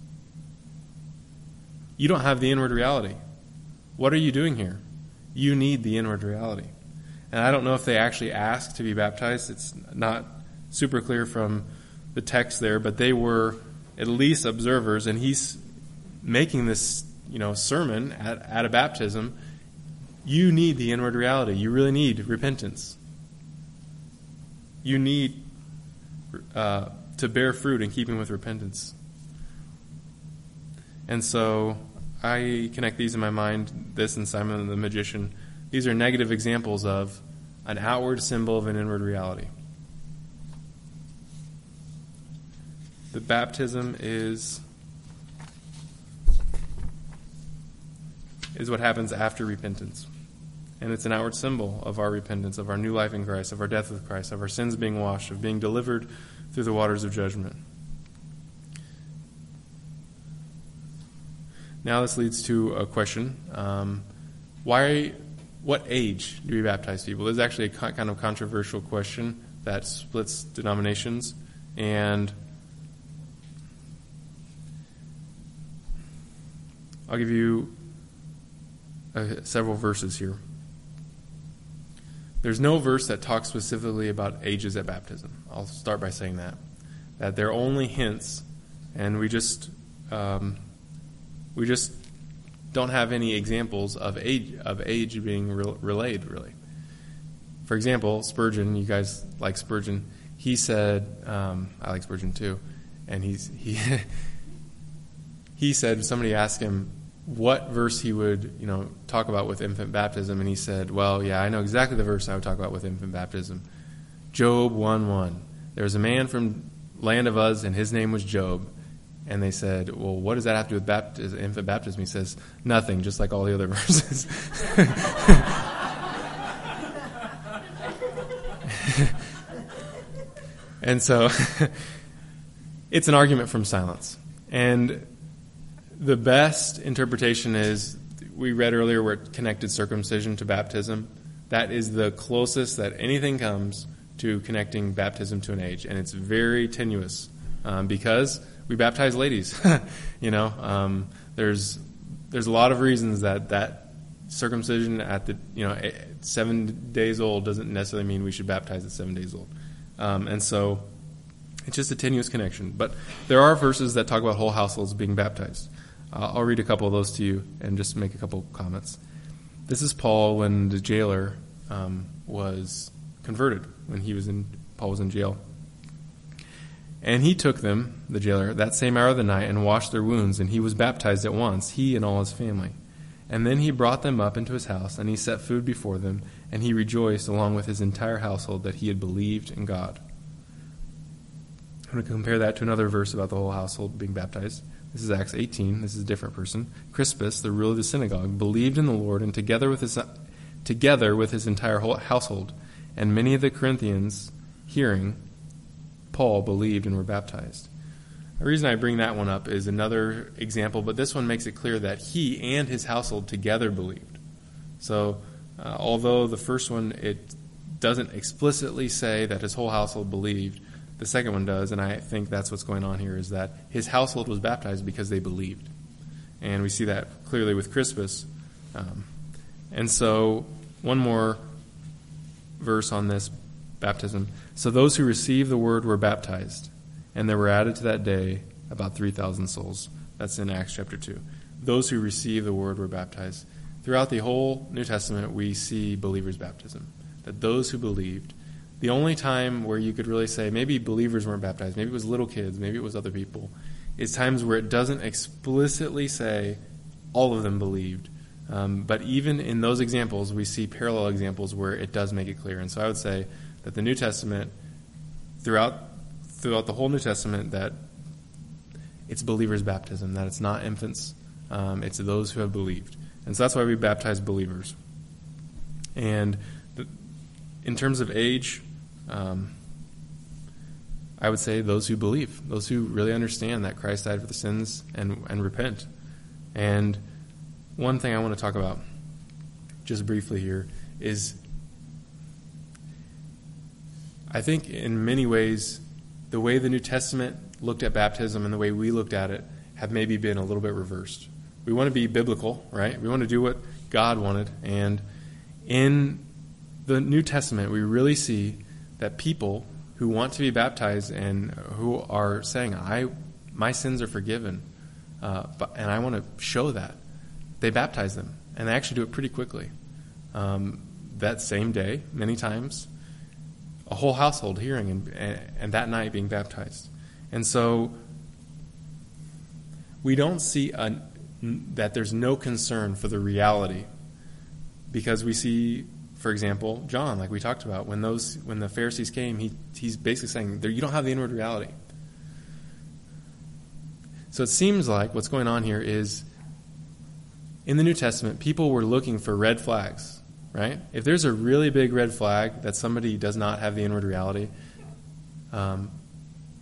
You 1.98 2.08
don't 2.08 2.21
have 2.21 2.39
the 2.39 2.52
inward 2.52 2.71
reality. 2.71 3.15
What 3.95 4.13
are 4.13 4.17
you 4.17 4.32
doing 4.32 4.56
here? 4.58 4.82
You 5.34 5.56
need 5.56 5.84
the 5.84 5.98
inward 5.98 6.24
reality. 6.24 6.67
And 7.36 7.43
I 7.43 7.52
don't 7.52 7.65
know 7.65 7.74
if 7.74 7.84
they 7.84 7.98
actually 7.98 8.32
asked 8.32 8.78
to 8.78 8.84
be 8.84 8.93
baptized. 8.93 9.50
It's 9.50 9.74
not 9.93 10.24
super 10.69 11.02
clear 11.02 11.26
from 11.26 11.65
the 12.13 12.21
text 12.21 12.62
there, 12.62 12.80
but 12.80 12.95
they 12.95 13.12
were 13.12 13.58
at 13.98 14.08
least 14.08 14.45
observers, 14.45 15.06
and 15.06 15.19
he's 15.19 15.58
making 16.24 16.65
this, 16.65 17.04
you 17.30 17.38
know, 17.38 17.54
sermon 17.54 18.13
at, 18.13 18.41
at 18.43 18.63
a 18.63 18.69
baptism. 18.69 19.38
You 20.24 20.50
need 20.54 20.78
the 20.78 20.93
inward 20.93 21.13
reality. 21.13 21.52
You 21.56 21.71
really 21.71 21.91
need 21.91 22.26
repentance. 22.26 22.95
You 24.82 24.98
need 24.98 25.43
uh, 26.56 26.88
to 27.17 27.28
bear 27.28 27.52
fruit 27.52 27.82
in 27.82 27.91
keeping 27.91 28.17
with 28.17 28.30
repentance. 28.30 28.93
And 31.10 31.21
so 31.21 31.78
I 32.24 32.71
connect 32.74 32.98
these 32.98 33.13
in 33.13 33.19
my 33.19 33.30
mind, 33.30 33.91
this 33.93 34.15
and 34.15 34.26
Simon 34.26 34.67
the 34.67 34.78
magician. 34.78 35.34
These 35.69 35.86
are 35.86 35.93
negative 35.93 36.32
examples 36.32 36.86
of 36.86 37.19
an 37.65 37.78
outward 37.78 38.21
symbol 38.21 38.58
of 38.58 38.67
an 38.67 38.75
inward 38.75 39.01
reality. 39.01 39.47
The 43.12 43.21
baptism 43.21 43.95
is 43.99 44.60
is 48.56 48.69
what 48.69 48.80
happens 48.80 49.12
after 49.12 49.45
repentance. 49.45 50.08
And 50.82 50.91
it's 50.91 51.06
an 51.06 51.12
outward 51.12 51.36
symbol 51.36 51.82
of 51.84 51.99
our 51.99 52.12
repentance, 52.12 52.58
of 52.58 52.69
our 52.69 52.78
new 52.78 52.93
life 52.93 53.13
in 53.13 53.25
Christ, 53.25 53.51
of 53.51 53.62
our 53.62 53.67
death 53.67 53.91
with 53.91 54.08
Christ, 54.08 54.32
of 54.32 54.41
our 54.41 54.47
sins 54.47 54.75
being 54.75 54.99
washed, 54.99 55.32
of 55.32 55.41
being 55.41 55.60
delivered 55.60 56.08
through 56.51 56.63
the 56.63 56.73
waters 56.73 57.04
of 57.04 57.13
judgment. 57.13 57.56
Now, 61.84 62.01
this 62.01 62.17
leads 62.17 62.43
to 62.43 62.73
a 62.75 62.86
question. 62.86 63.38
Um, 63.54 64.04
why, 64.63 65.13
what 65.65 65.84
age 65.88 66.41
do 66.45 66.54
we 66.54 66.62
baptize 66.62 67.06
people? 67.06 67.25
This 67.25 67.34
is 67.34 67.39
actually 67.39 67.65
a 67.65 67.69
kind 67.69 68.10
of 68.10 68.21
controversial 68.21 68.82
question 68.82 69.43
that 69.63 69.84
splits 69.84 70.43
denominations. 70.43 71.34
And 71.75 72.32
I'll 77.10 77.17
give 77.17 77.32
you 77.32 77.75
uh, 79.15 79.41
several 79.43 79.75
verses 79.75 80.19
here. 80.19 80.38
There's 82.43 82.60
no 82.60 82.78
verse 82.78 83.08
that 83.08 83.23
talks 83.23 83.49
specifically 83.49 84.10
about 84.10 84.36
ages 84.43 84.78
at 84.78 84.86
baptism. 84.86 85.45
I'll 85.51 85.65
start 85.65 85.99
by 85.99 86.12
saying 86.12 86.38
that. 86.38 86.54
That 87.17 87.36
they're 87.36 87.51
only 87.51 87.88
hints, 87.88 88.43
and 88.93 89.17
we 89.17 89.30
just 89.30 89.71
um, 90.12 90.58
we 91.56 91.65
just 91.65 91.91
don't 92.76 92.90
have 92.90 93.14
any 93.14 93.34
examples 93.34 93.96
of 93.96 94.18
age 94.18 94.54
of 94.66 94.82
age 94.86 95.24
being 95.24 95.50
re- 95.50 95.76
relayed 95.82 96.26
really. 96.26 96.54
For 97.64 97.76
example, 97.76 98.22
Spurgeon. 98.22 98.76
You 98.76 98.84
guys 98.84 99.26
like 99.40 99.56
Spurgeon? 99.56 100.12
He 100.36 100.58
said, 100.58 101.08
um, 101.26 101.70
I 101.82 101.92
like 101.92 102.04
Spurgeon 102.04 102.34
too, 102.34 102.60
and 103.08 103.24
he's 103.24 103.50
he 103.58 103.80
he 105.56 105.72
said 105.72 106.04
somebody 106.04 106.36
asked 106.36 106.60
him 106.60 106.92
what 107.26 107.70
verse 107.70 108.02
he 108.02 108.12
would, 108.12 108.58
you 108.60 108.68
know, 108.68 108.90
talk 109.08 109.30
about 109.30 109.48
with 109.48 109.62
infant 109.62 109.94
baptism, 109.94 110.42
and 110.42 110.48
he 110.48 110.56
said, 110.56 110.92
"Well, 110.92 111.24
yeah, 111.24 111.42
I 111.42 111.48
know 111.48 111.62
exactly 111.62 111.96
the 111.96 112.04
verse 112.04 112.28
I 112.28 112.34
would 112.34 112.44
talk 112.44 112.60
about 112.60 112.74
with 112.74 112.84
infant 112.84 113.14
baptism. 113.14 113.64
Job 114.34 114.74
one 114.74 115.08
one. 115.08 115.42
There 115.76 115.86
was 115.86 115.96
a 115.96 116.00
man 116.00 116.28
from 116.28 116.70
land 117.00 117.30
of 117.30 117.38
Uz, 117.38 117.64
and 117.64 117.74
his 117.74 117.94
name 117.94 118.12
was 118.12 118.26
Job." 118.26 118.68
And 119.28 119.42
they 119.42 119.52
said, 119.52 119.90
"Well, 119.90 120.16
what 120.16 120.36
does 120.36 120.44
that 120.44 120.56
have 120.56 120.68
to 120.68 120.70
do 120.70 120.76
with 120.76 120.86
baptism, 120.86 121.40
infant 121.40 121.66
baptism?" 121.66 122.00
He 122.00 122.06
says, 122.06 122.38
"Nothing, 122.64 123.02
just 123.02 123.20
like 123.20 123.34
all 123.34 123.46
the 123.46 123.54
other 123.54 123.68
verses." 123.72 124.28
and 130.82 131.02
so, 131.02 131.30
it's 132.92 133.08
an 133.08 133.16
argument 133.16 133.50
from 133.50 133.66
silence, 133.66 134.18
and 134.52 135.08
the 136.00 136.18
best 136.18 136.80
interpretation 136.80 137.56
is 137.56 137.98
we 138.36 138.52
read 138.52 138.74
earlier 138.74 139.02
where 139.02 139.14
it 139.14 139.34
connected 139.34 139.72
circumcision 139.72 140.36
to 140.38 140.46
baptism. 140.46 141.08
That 141.50 141.72
is 141.72 141.94
the 141.94 142.12
closest 142.12 142.78
that 142.78 142.94
anything 143.00 143.40
comes 143.40 143.88
to 144.18 144.40
connecting 144.42 144.94
baptism 144.94 145.42
to 145.42 145.54
an 145.54 145.60
age, 145.60 145.86
and 145.86 145.98
it's 145.98 146.12
very 146.12 146.68
tenuous 146.68 147.30
um, 147.64 147.88
because 147.88 148.46
we 148.67 148.75
baptize 148.75 149.15
ladies. 149.15 149.60
you 150.19 150.32
know, 150.32 150.54
um, 150.60 151.10
there's 151.36 151.80
there's 152.30 152.47
a 152.47 152.51
lot 152.51 152.71
of 152.71 152.80
reasons 152.80 153.21
that 153.21 153.49
that 153.49 153.82
circumcision 154.28 155.01
at 155.01 155.25
the 155.25 155.38
you 155.54 155.67
know 155.67 155.78
seven 156.21 156.91
days 156.91 157.21
old 157.21 157.45
doesn't 157.45 157.71
necessarily 157.71 158.08
mean 158.08 158.23
we 158.23 158.32
should 158.32 158.47
baptize 158.47 158.86
at 158.86 158.91
seven 158.91 159.13
days 159.13 159.34
old, 159.34 159.49
um, 159.97 160.28
and 160.28 160.41
so 160.41 160.82
it's 161.65 161.75
just 161.75 161.91
a 161.91 161.95
tenuous 161.95 162.30
connection. 162.30 162.71
But 162.71 162.93
there 163.28 163.41
are 163.41 163.56
verses 163.56 163.95
that 163.95 164.08
talk 164.08 164.21
about 164.21 164.36
whole 164.36 164.51
households 164.51 164.93
being 164.93 165.15
baptized. 165.15 165.69
Uh, 166.13 166.32
I'll 166.34 166.43
read 166.43 166.60
a 166.60 166.63
couple 166.63 166.88
of 166.88 166.93
those 166.93 167.12
to 167.13 167.23
you 167.23 167.43
and 167.62 167.78
just 167.78 167.95
make 167.95 168.13
a 168.13 168.17
couple 168.17 168.45
comments. 168.54 168.97
This 169.67 169.82
is 169.82 169.93
Paul 169.93 170.38
when 170.38 170.69
the 170.69 170.80
jailer 170.80 171.38
um, 171.69 172.08
was 172.28 172.91
converted, 173.23 173.65
when 173.88 173.99
he 173.99 174.13
was 174.13 174.28
in 174.28 174.45
Paul 174.78 174.91
was 174.91 174.99
in 174.99 175.10
jail. 175.10 175.38
And 177.06 177.22
he 177.22 177.36
took 177.36 177.62
them, 177.62 178.02
the 178.10 178.20
jailer, 178.20 178.52
that 178.56 178.74
same 178.74 178.98
hour 178.98 179.10
of 179.10 179.18
the 179.18 179.24
night 179.24 179.48
and 179.48 179.63
washed 179.63 179.91
their 179.91 180.02
wounds, 180.02 180.39
and 180.39 180.50
he 180.50 180.60
was 180.60 180.74
baptized 180.74 181.24
at 181.24 181.36
once, 181.36 181.70
he 181.70 181.96
and 181.96 182.04
all 182.04 182.20
his 182.20 182.34
family. 182.34 182.72
And 183.30 183.46
then 183.46 183.60
he 183.60 183.70
brought 183.70 184.02
them 184.02 184.20
up 184.20 184.38
into 184.38 184.54
his 184.54 184.65
house, 184.65 184.98
and 184.98 185.08
he 185.08 185.15
set 185.15 185.39
food 185.39 185.63
before 185.63 186.00
them, 186.00 186.24
and 186.52 186.63
he 186.63 186.74
rejoiced 186.74 187.28
along 187.28 187.54
with 187.54 187.68
his 187.68 187.80
entire 187.80 188.18
household 188.18 188.63
that 188.63 188.76
he 188.76 188.88
had 188.88 189.00
believed 189.00 189.52
in 189.52 189.65
God. 189.65 190.00
I'm 191.86 191.91
going 191.91 192.04
to 192.04 192.12
compare 192.12 192.39
that 192.39 192.56
to 192.56 192.63
another 192.63 192.89
verse 192.89 193.13
about 193.13 193.30
the 193.30 193.36
whole 193.36 193.52
household 193.52 194.00
being 194.00 194.13
baptized. 194.13 194.63
This 194.91 195.04
is 195.04 195.12
Acts 195.12 195.36
18. 195.36 195.82
This 195.82 195.94
is 195.94 196.02
a 196.02 196.08
different 196.08 196.34
person. 196.34 196.72
Crispus, 196.91 197.39
the 197.39 197.52
ruler 197.52 197.72
of 197.72 197.78
the 197.78 197.84
synagogue, 197.84 198.39
believed 198.39 198.80
in 198.80 198.88
the 198.88 198.94
Lord, 198.94 199.22
and 199.22 199.32
together 199.32 199.70
with 199.70 199.82
his, 199.82 200.00
together 200.63 201.15
with 201.15 201.30
his 201.30 201.46
entire 201.46 201.82
household, 201.82 202.52
and 202.98 203.13
many 203.13 203.36
of 203.36 203.41
the 203.41 203.52
Corinthians, 203.52 204.32
hearing 204.65 205.18
Paul, 206.15 206.41
believed 206.43 206.86
and 206.86 206.95
were 206.95 207.04
baptized. 207.04 207.67
The 208.39 208.45
reason 208.45 208.69
I 208.69 208.75
bring 208.75 208.97
that 208.97 209.17
one 209.17 209.28
up 209.28 209.49
is 209.49 209.67
another 209.67 210.32
example, 210.38 210.82
but 210.82 210.95
this 210.95 211.13
one 211.13 211.28
makes 211.28 211.45
it 211.45 211.51
clear 211.54 211.78
that 211.80 211.99
he 211.99 212.56
and 212.56 212.69
his 212.69 212.86
household 212.86 213.28
together 213.28 213.69
believed. 213.69 214.17
So, 214.80 215.17
uh, 215.60 215.75
although 215.78 216.25
the 216.28 216.38
first 216.38 216.71
one 216.71 216.93
it 216.93 217.36
doesn't 217.82 218.13
explicitly 218.13 218.88
say 218.88 219.25
that 219.25 219.41
his 219.41 219.54
whole 219.56 219.69
household 219.69 220.10
believed, 220.10 220.62
the 220.99 221.06
second 221.06 221.34
one 221.34 221.43
does, 221.43 221.73
and 221.73 221.82
I 221.82 221.97
think 221.97 222.30
that's 222.30 222.49
what's 222.49 222.63
going 222.63 222.86
on 222.86 222.97
here 222.97 223.17
is 223.17 223.32
that 223.32 223.51
his 223.69 223.88
household 223.88 224.30
was 224.30 224.39
baptized 224.39 224.86
because 224.86 225.10
they 225.10 225.19
believed. 225.19 225.67
And 226.41 226.63
we 226.63 226.69
see 226.69 226.86
that 226.86 227.25
clearly 227.25 227.54
with 227.54 227.73
Crispus. 227.73 228.25
Um, 228.73 229.04
and 229.73 229.91
so, 229.91 230.45
one 230.82 230.97
more 230.97 231.38
verse 232.60 232.93
on 232.93 233.10
this 233.10 233.30
baptism. 233.86 234.28
So, 234.56 234.71
those 234.71 234.95
who 234.95 235.06
received 235.06 235.50
the 235.50 235.58
word 235.58 235.86
were 235.86 235.98
baptized, 235.98 236.71
and 237.13 237.30
there 237.30 237.38
were 237.38 237.48
added 237.48 237.76
to 237.78 237.84
that 237.84 238.04
day 238.04 238.41
about 238.71 238.95
3,000 238.95 239.48
souls. 239.48 239.89
That's 240.17 240.39
in 240.39 240.50
Acts 240.50 240.74
chapter 240.74 240.98
2. 240.98 241.19
Those 241.62 241.89
who 241.89 242.00
received 242.00 242.48
the 242.48 242.54
word 242.54 242.80
were 242.80 242.88
baptized. 242.88 243.45
Throughout 243.84 244.10
the 244.10 244.17
whole 244.17 244.67
New 244.71 244.84
Testament, 244.84 245.34
we 245.34 245.54
see 245.54 245.95
believers' 245.95 246.38
baptism. 246.38 246.91
That 247.24 247.41
those 247.41 247.69
who 247.69 247.78
believed 247.78 248.34
the 248.80 248.89
only 248.89 249.13
time 249.15 249.63
where 249.63 249.78
you 249.78 249.93
could 249.93 250.08
really 250.08 250.28
say 250.28 250.50
maybe 250.50 250.80
believers 250.80 251.28
weren't 251.28 251.41
baptized, 251.41 251.78
maybe 251.78 251.89
it 251.91 251.93
was 251.93 252.06
little 252.06 252.28
kids, 252.28 252.60
maybe 252.60 252.78
it 252.78 252.84
was 252.84 252.95
other 252.95 253.12
people, 253.12 253.52
is 253.98 254.13
times 254.13 254.43
where 254.43 254.58
it 254.58 254.69
doesn't 254.69 255.02
explicitly 255.02 256.08
say 256.08 256.58
all 257.13 257.36
of 257.36 257.43
them 257.43 257.60
believed, 257.60 258.10
Um, 258.48 258.84
but 258.84 259.02
even 259.02 259.39
in 259.39 259.62
those 259.62 259.80
examples, 259.80 260.32
we 260.34 260.45
see 260.45 260.67
parallel 260.67 261.08
examples 261.08 261.56
where 261.56 261.74
it 261.74 261.91
does 261.91 262.13
make 262.13 262.28
it 262.28 262.39
clear. 262.39 262.60
And 262.60 262.69
so 262.69 262.82
I 262.82 262.88
would 262.88 262.98
say 262.98 263.26
that 263.65 263.73
the 263.73 263.82
New 263.82 263.95
Testament, 263.95 264.51
throughout 265.39 265.73
throughout 266.23 266.67
the 266.67 266.73
whole 266.73 266.88
New 266.88 266.99
Testament, 266.99 267.51
that 267.51 267.73
it's 269.10 269.23
believers' 269.23 269.63
baptism, 269.63 270.13
that 270.13 270.28
it's 270.28 270.39
not 270.39 270.63
infants, 270.63 271.15
um, 271.49 271.82
it's 271.84 271.97
those 271.97 272.32
who 272.32 272.41
have 272.41 272.51
believed. 272.51 272.95
And 273.25 273.36
so 273.36 273.43
that's 273.43 273.56
why 273.56 273.63
we 273.63 273.75
baptize 273.75 274.19
believers. 274.19 274.75
And 275.95 276.38
the, 276.75 276.88
in 277.63 277.75
terms 277.75 278.01
of 278.01 278.12
age, 278.12 278.62
um, 279.10 279.56
I 281.17 281.30
would 281.30 281.39
say 281.39 281.62
those 281.62 281.88
who 281.88 281.97
believe, 281.97 282.47
those 282.47 282.67
who 282.67 282.84
really 282.84 283.13
understand 283.13 283.65
that 283.65 283.78
Christ 283.78 284.06
died 284.06 284.21
for 284.21 284.28
the 284.28 284.34
sins 284.36 284.84
and, 284.93 285.25
and 285.28 285.43
repent. 285.43 285.88
And 286.54 286.97
one 287.78 287.97
thing 287.97 288.13
I 288.13 288.19
want 288.19 288.36
to 288.36 288.39
talk 288.39 288.54
about 288.54 288.78
just 289.86 290.06
briefly 290.06 290.39
here 290.39 290.67
is 290.99 291.36
I 294.36 294.41
think 294.41 294.69
in 294.69 295.06
many 295.06 295.26
ways, 295.26 295.80
the 296.30 296.41
way 296.41 296.58
the 296.58 296.67
New 296.67 296.82
Testament 296.82 297.38
looked 297.62 297.84
at 297.84 297.93
baptism 297.93 298.43
and 298.43 298.54
the 298.54 298.58
way 298.58 298.74
we 298.74 298.91
looked 298.91 299.13
at 299.13 299.32
it 299.32 299.45
have 299.76 299.91
maybe 299.91 300.17
been 300.17 300.38
a 300.38 300.43
little 300.43 300.60
bit 300.60 300.74
reversed. 300.74 301.30
We 301.63 301.71
want 301.71 301.88
to 301.88 301.91
be 301.91 302.08
biblical, 302.08 302.67
right? 302.69 303.00
We 303.02 303.08
want 303.08 303.21
to 303.21 303.28
do 303.28 303.41
what 303.41 303.60
God 303.89 304.19
wanted. 304.19 304.50
And 304.62 305.02
in 305.65 306.26
the 306.86 307.00
New 307.00 307.21
Testament, 307.21 307.71
we 307.71 307.80
really 307.80 308.13
see 308.13 308.58
that 308.98 309.17
people 309.17 309.65
who 309.95 310.10
want 310.10 310.34
to 310.34 310.39
be 310.39 310.50
baptized 310.50 311.12
and 311.12 311.52
who 311.52 312.02
are 312.10 312.43
saying, 312.43 312.76
"I, 312.76 313.08
my 313.54 313.71
sins 313.71 314.02
are 314.02 314.08
forgiven," 314.08 314.63
uh, 315.24 315.43
but, 315.58 315.78
and 315.78 315.89
I 315.89 316.00
want 316.00 316.15
to 316.17 316.43
show 316.43 316.71
that, 316.71 316.98
they 317.62 317.69
baptize 317.69 318.17
them, 318.17 318.36
and 318.58 318.67
they 318.67 318.74
actually 318.74 318.95
do 318.95 319.04
it 319.04 319.13
pretty 319.13 319.30
quickly. 319.30 319.71
Um, 320.34 320.82
that 321.19 321.39
same 321.39 321.71
day, 321.71 322.02
many 322.12 322.36
times, 322.36 322.89
a 323.88 323.95
whole 323.95 324.13
household 324.13 324.60
hearing 324.60 324.89
and, 324.89 325.08
and 325.60 325.71
that 325.74 325.89
night 325.89 326.12
being 326.12 326.28
baptized. 326.28 326.89
And 327.32 327.45
so 327.45 327.93
we 330.04 330.15
don't 330.15 330.39
see 330.39 330.71
a, 330.71 331.02
that 331.41 331.93
there's 331.93 332.13
no 332.13 332.36
concern 332.36 332.95
for 332.95 333.08
the 333.08 333.19
reality 333.19 333.86
because 334.91 335.24
we 335.24 335.34
see 335.34 335.86
for 336.26 336.32
example, 336.32 336.84
John, 336.88 337.19
like 337.19 337.30
we 337.30 337.39
talked 337.39 337.65
about, 337.65 337.86
when 337.86 338.02
those 338.02 338.39
when 338.45 338.58
the 338.58 338.67
Pharisees 338.67 339.12
came, 339.12 339.38
he 339.38 339.52
he's 339.76 339.95
basically 339.98 340.30
saying 340.30 340.63
you 340.63 340.82
don't 340.82 340.91
have 340.91 341.06
the 341.06 341.12
inward 341.12 341.32
reality. 341.32 341.71
So 344.32 344.43
it 344.43 344.48
seems 344.48 344.89
like 344.89 345.13
what's 345.13 345.28
going 345.28 345.48
on 345.48 345.63
here 345.63 345.80
is 345.80 346.24
in 347.65 347.78
the 347.78 347.84
New 347.84 347.93
Testament, 347.93 348.39
people 348.39 348.71
were 348.71 348.84
looking 348.84 349.19
for 349.19 349.36
red 349.36 349.62
flags, 349.62 350.14
right? 350.56 350.80
If 350.94 351.04
there's 351.04 351.26
a 351.26 351.34
really 351.34 351.70
big 351.70 351.91
red 351.91 352.13
flag 352.13 352.62
that 352.62 352.78
somebody 352.78 353.18
does 353.18 353.36
not 353.36 353.60
have 353.60 353.76
the 353.76 353.84
inward 353.84 354.06
reality, 354.06 354.48
um, 355.52 355.91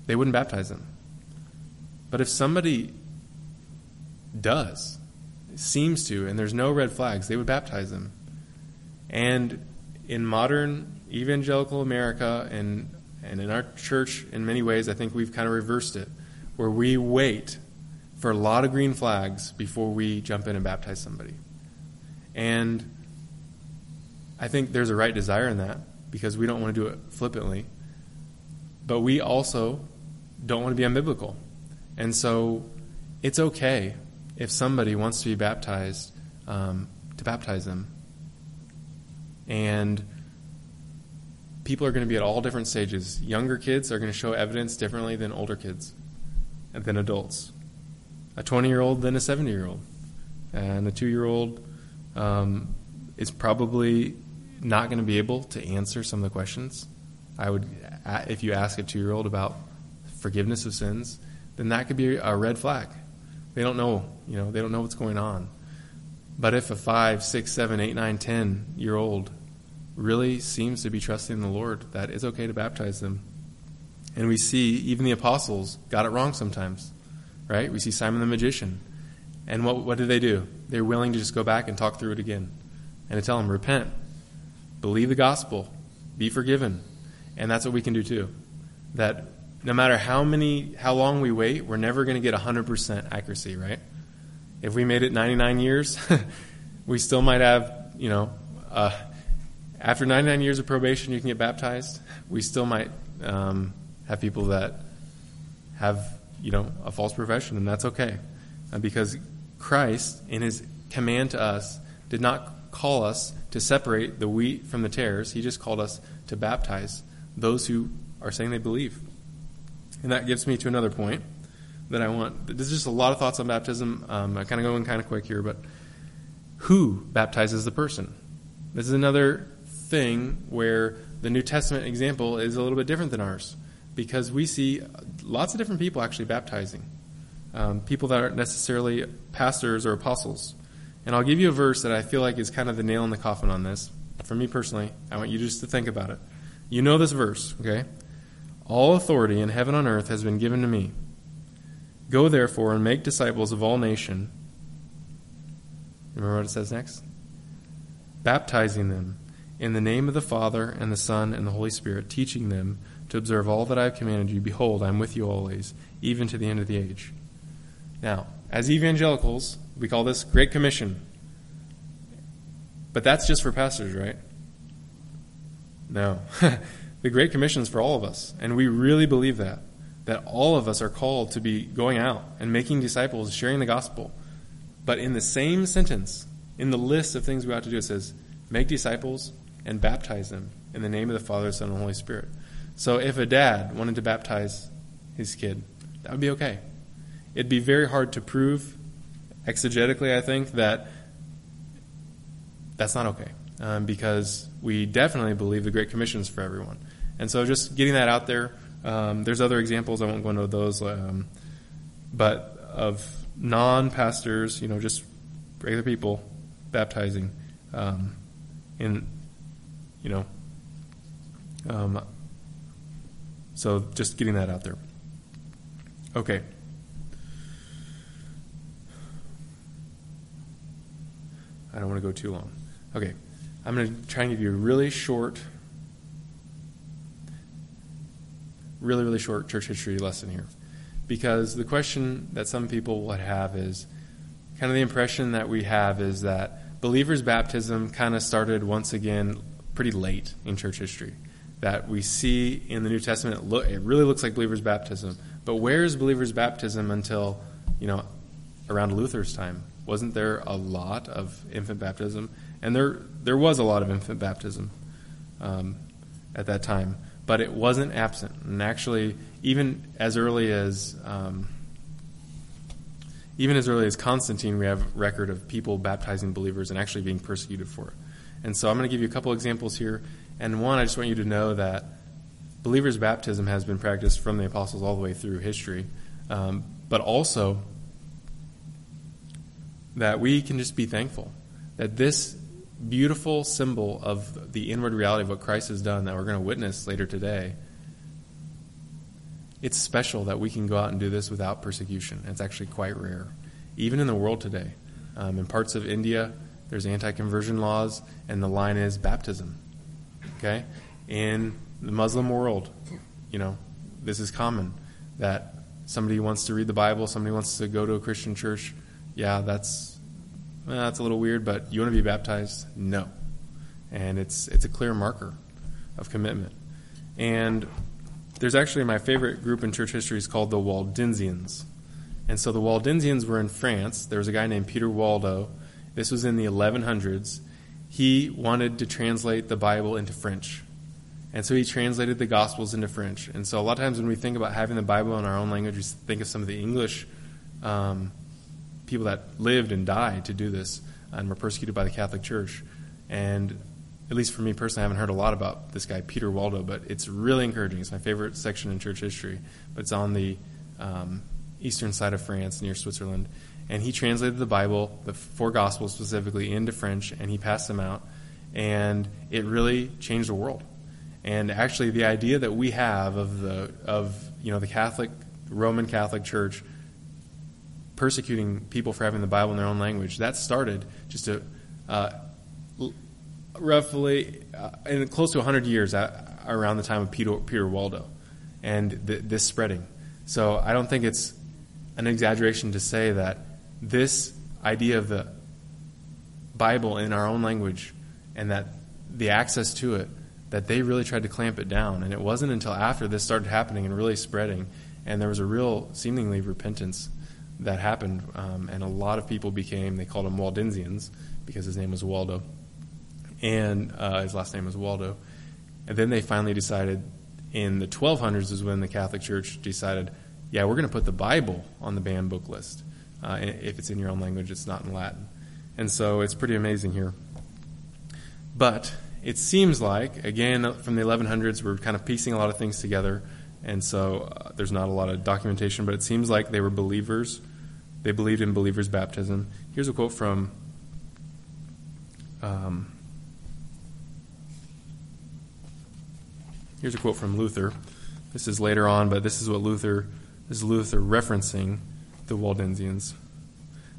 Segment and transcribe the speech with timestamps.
[0.08, 0.84] they wouldn't baptize them.
[2.10, 2.92] But if somebody
[4.40, 4.98] does,
[5.56, 8.12] seems to, and there's no red flags, they would baptize them.
[9.12, 9.64] And
[10.08, 12.90] in modern evangelical America and,
[13.24, 16.10] and in our church, in many ways, I think we've kind of reversed it,
[16.56, 17.60] where we wait
[18.16, 21.36] for a lot of green flags before we jump in and baptize somebody.
[22.34, 22.93] And
[24.44, 25.78] I think there's a right desire in that
[26.12, 27.66] because we don't want to do it flippantly.
[28.86, 29.88] But we also
[30.46, 31.36] don't want to be unbiblical.
[31.98, 32.66] And so
[33.22, 33.94] it's okay
[34.36, 36.12] if somebody wants to be baptized,
[36.48, 37.94] um, to baptize them
[39.48, 40.04] and
[41.64, 43.22] people are going to be at all different stages.
[43.22, 45.94] Younger kids are going to show evidence differently than older kids,
[46.74, 47.52] and than adults.
[48.36, 49.82] A 20 year old than a 70 year old.
[50.52, 51.66] And a two year old
[52.16, 52.76] um,
[53.18, 54.16] is probably
[54.64, 56.88] not going to be able to answer some of the questions.
[57.38, 57.68] I would,
[58.28, 59.56] if you ask a two year old about
[60.20, 61.20] forgiveness of sins,
[61.56, 62.88] then that could be a red flag.
[63.54, 65.50] They don't know, you know, they don't know what's going on.
[66.38, 69.30] But if a five, six, seven, eight, nine, ten year old
[69.96, 73.22] really seems to be trusting the Lord, that it's okay to baptize them.
[74.16, 76.92] And we see even the apostles got it wrong sometimes,
[77.48, 77.72] right?
[77.72, 78.80] We see Simon the magician.
[79.48, 80.48] And what, what did they do?
[80.70, 82.52] They're willing to just go back and talk through it again
[83.10, 83.92] and to tell them, repent,
[84.84, 85.72] believe the gospel,
[86.18, 86.84] be forgiven.
[87.38, 88.28] And that's what we can do too.
[88.96, 89.24] That
[89.64, 93.56] no matter how many, how long we wait, we're never going to get 100% accuracy,
[93.56, 93.80] right?
[94.62, 95.98] If we made it 99 years,
[96.86, 98.34] we still might have, you know,
[98.70, 98.92] uh,
[99.80, 102.02] after 99 years of probation, you can get baptized.
[102.30, 102.92] We still might
[103.24, 103.74] um,
[104.10, 104.82] have people that
[105.80, 106.06] have,
[106.42, 108.18] you know, a false profession, and that's okay.
[108.74, 109.16] Uh, because
[109.60, 114.82] Christ, in his command to us, did not call us to separate the wheat from
[114.82, 115.32] the tares.
[115.32, 117.04] He just called us to baptize
[117.38, 117.88] those who
[118.20, 119.00] are saying they believe.
[120.02, 121.22] And that gives me to another point
[121.92, 122.48] that I want.
[122.48, 124.08] There's just a lot of thoughts on baptism.
[124.10, 125.58] Um, I kind of going kind of quick here, but
[126.58, 128.16] who baptizes the person?
[128.74, 133.22] This is another thing where the New Testament example is a little bit different than
[133.22, 133.56] ours
[133.94, 134.82] because we see
[135.22, 136.90] lots of different people actually baptizing.
[137.54, 140.56] Um, people that aren't necessarily pastors or apostles.
[141.06, 143.04] And I'll give you a verse that I feel like is kind of the nail
[143.04, 143.92] in the coffin on this.
[144.24, 146.20] For me personally, I want you just to think about it.
[146.70, 147.86] You know this verse, okay?
[148.66, 150.92] All authority in heaven and on earth has been given to me.
[152.10, 154.32] Go therefore and make disciples of all nation.
[156.16, 157.04] Remember what it says next?
[158.22, 159.18] Baptizing them
[159.60, 162.80] in the name of the Father and the Son and the Holy Spirit, teaching them
[163.10, 164.42] to observe all that I have commanded you.
[164.42, 167.14] Behold, I am with you always, even to the end of the age.
[168.02, 171.06] Now, as evangelicals, we call this Great Commission.
[172.92, 174.18] But that's just for pastors, right?
[175.90, 176.20] No.
[177.02, 179.60] the Great Commission is for all of us, and we really believe that
[180.06, 183.66] that all of us are called to be going out and making disciples, sharing the
[183.66, 184.12] gospel.
[184.86, 187.84] But in the same sentence, in the list of things we ought to do, it
[187.84, 188.14] says,
[188.50, 189.32] make disciples
[189.66, 192.28] and baptize them in the name of the Father, Son, and Holy Spirit.
[192.76, 194.70] So if a dad wanted to baptize
[195.16, 195.64] his kid,
[196.02, 196.60] that would be okay.
[197.34, 198.78] It'd be very hard to prove
[199.48, 200.88] exegetically, I think, that
[202.76, 206.78] that's not okay um, because we definitely believe the Great Commission is for everyone.
[207.20, 208.56] And so just getting that out there.
[208.84, 210.02] Um, there's other examples.
[210.02, 211.28] I won't go into those, um,
[212.14, 213.06] but of
[213.38, 215.04] non-pastors, you know, just
[215.62, 216.24] regular people
[216.72, 217.32] baptizing
[217.74, 218.16] um,
[218.80, 219.08] in,
[220.02, 220.26] you know.
[221.70, 222.06] Um,
[223.54, 224.78] so just getting that out there.
[226.16, 226.42] Okay.
[231.74, 232.52] I don't want to go too long.
[232.96, 233.14] Okay.
[233.66, 235.40] I'm going to try and give you a really short,
[238.82, 240.46] really, really short church history lesson here.
[241.08, 243.88] Because the question that some people would have is
[244.60, 248.94] kind of the impression that we have is that believers' baptism kind of started once
[248.94, 249.42] again
[249.74, 251.14] pretty late in church history.
[251.62, 255.18] That we see in the New Testament, it, it really looks like believers' baptism.
[255.46, 257.40] But where is believers' baptism until,
[257.80, 258.06] you know,
[258.70, 259.64] around Luther's time?
[259.86, 262.30] Wasn't there a lot of infant baptism?
[262.62, 264.72] And there, there was a lot of infant baptism
[265.42, 265.76] um,
[266.36, 268.34] at that time, but it wasn't absent.
[268.44, 271.50] And actually, even as early as um,
[273.38, 277.20] even as early as Constantine, we have record of people baptizing believers and actually being
[277.20, 277.94] persecuted for it.
[278.44, 280.04] And so I'm going to give you a couple examples here.
[280.40, 281.86] And one, I just want you to know that
[282.62, 285.86] believers' baptism has been practiced from the apostles all the way through history,
[286.30, 287.60] um, but also
[289.96, 291.32] that we can just be thankful
[291.78, 292.36] that this
[292.90, 296.44] beautiful symbol of the inward reality of what Christ has done that we're going to
[296.44, 297.54] witness later today.
[299.62, 302.24] It's special that we can go out and do this without persecution.
[302.28, 303.34] It's actually quite rare,
[303.78, 304.74] even in the world today.
[305.16, 306.34] Um, in parts of India,
[306.70, 309.58] there's anti-conversion laws, and the line is baptism.
[310.38, 310.66] Okay,
[311.08, 312.70] in the Muslim world,
[313.32, 313.58] you know,
[314.02, 314.74] this is common
[315.20, 318.74] that somebody wants to read the Bible, somebody wants to go to a Christian church.
[319.16, 319.98] Yeah, that's
[320.66, 322.68] that's a little weird, but you want to be baptized?
[322.76, 323.10] No.
[323.92, 325.34] And it's it's a clear marker
[325.98, 326.54] of commitment.
[327.18, 327.68] And
[328.40, 331.64] there's actually my favorite group in church history is called the Waldensians.
[332.28, 334.06] And so the Waldensians were in France.
[334.06, 335.50] There was a guy named Peter Waldo.
[335.94, 337.42] This was in the 1100s.
[337.90, 340.64] He wanted to translate the Bible into French.
[341.34, 343.28] And so he translated the Gospels into French.
[343.28, 345.38] And so a lot of times when we think about having the Bible in our
[345.38, 347.08] own language, we think of some of the English
[347.62, 348.12] um,
[348.86, 350.82] people that lived and died to do this
[351.12, 352.64] and were persecuted by the Catholic Church.
[353.10, 353.60] And
[354.10, 356.64] at least for me personally, I haven't heard a lot about this guy, Peter Waldo,
[356.64, 357.80] but it's really encouraging.
[357.80, 359.40] It's my favorite section in church history.
[359.74, 360.38] But it's on the
[360.80, 361.24] um,
[361.60, 363.30] eastern side of France near Switzerland.
[363.70, 367.80] And he translated the Bible, the four Gospels specifically, into French, and he passed them
[367.80, 368.06] out.
[368.54, 370.64] And it really changed the world.
[371.24, 375.10] And actually, the idea that we have of the of you know the Catholic
[375.50, 376.62] Roman Catholic Church
[378.04, 380.18] persecuting people for having the Bible in their own language.
[380.18, 381.42] That started just a,
[381.88, 382.10] uh,
[383.58, 388.10] roughly uh, in close to 100 years around the time of Peter, Peter Waldo
[388.62, 389.88] and the, this spreading.
[390.26, 391.34] So I don't think it's
[391.96, 393.38] an exaggeration to say that
[393.82, 394.34] this
[394.66, 395.30] idea of the
[396.56, 397.94] Bible in our own language
[398.36, 398.68] and that
[399.10, 400.10] the access to it,
[400.50, 402.04] that they really tried to clamp it down.
[402.04, 404.68] And it wasn't until after this started happening and really spreading,
[405.06, 407.08] and there was a real, seemingly, repentance
[407.66, 411.10] that happened, um, and a lot of people became, they called them Waldensians
[411.46, 412.44] because his name was Waldo,
[413.42, 415.18] and uh, his last name was Waldo.
[415.88, 417.04] And then they finally decided
[417.52, 420.12] in the 1200s is when the Catholic Church decided,
[420.52, 422.84] yeah, we're going to put the Bible on the banned book list.
[423.22, 425.28] Uh, if it's in your own language, it's not in Latin.
[425.78, 427.14] And so it's pretty amazing here.
[428.56, 428.94] But
[429.24, 432.80] it seems like, again, from the 1100s, we're kind of piecing a lot of things
[432.80, 433.24] together.
[433.64, 436.70] And so uh, there's not a lot of documentation, but it seems like they were
[436.70, 437.40] believers.
[438.04, 439.48] They believed in believers' baptism.
[439.74, 440.52] Here's a quote from
[442.42, 442.92] um,
[446.82, 447.74] here's a quote from Luther.
[448.34, 450.08] This is later on, but this is what Luther
[450.50, 451.80] this is Luther referencing
[452.28, 453.14] the Waldensians.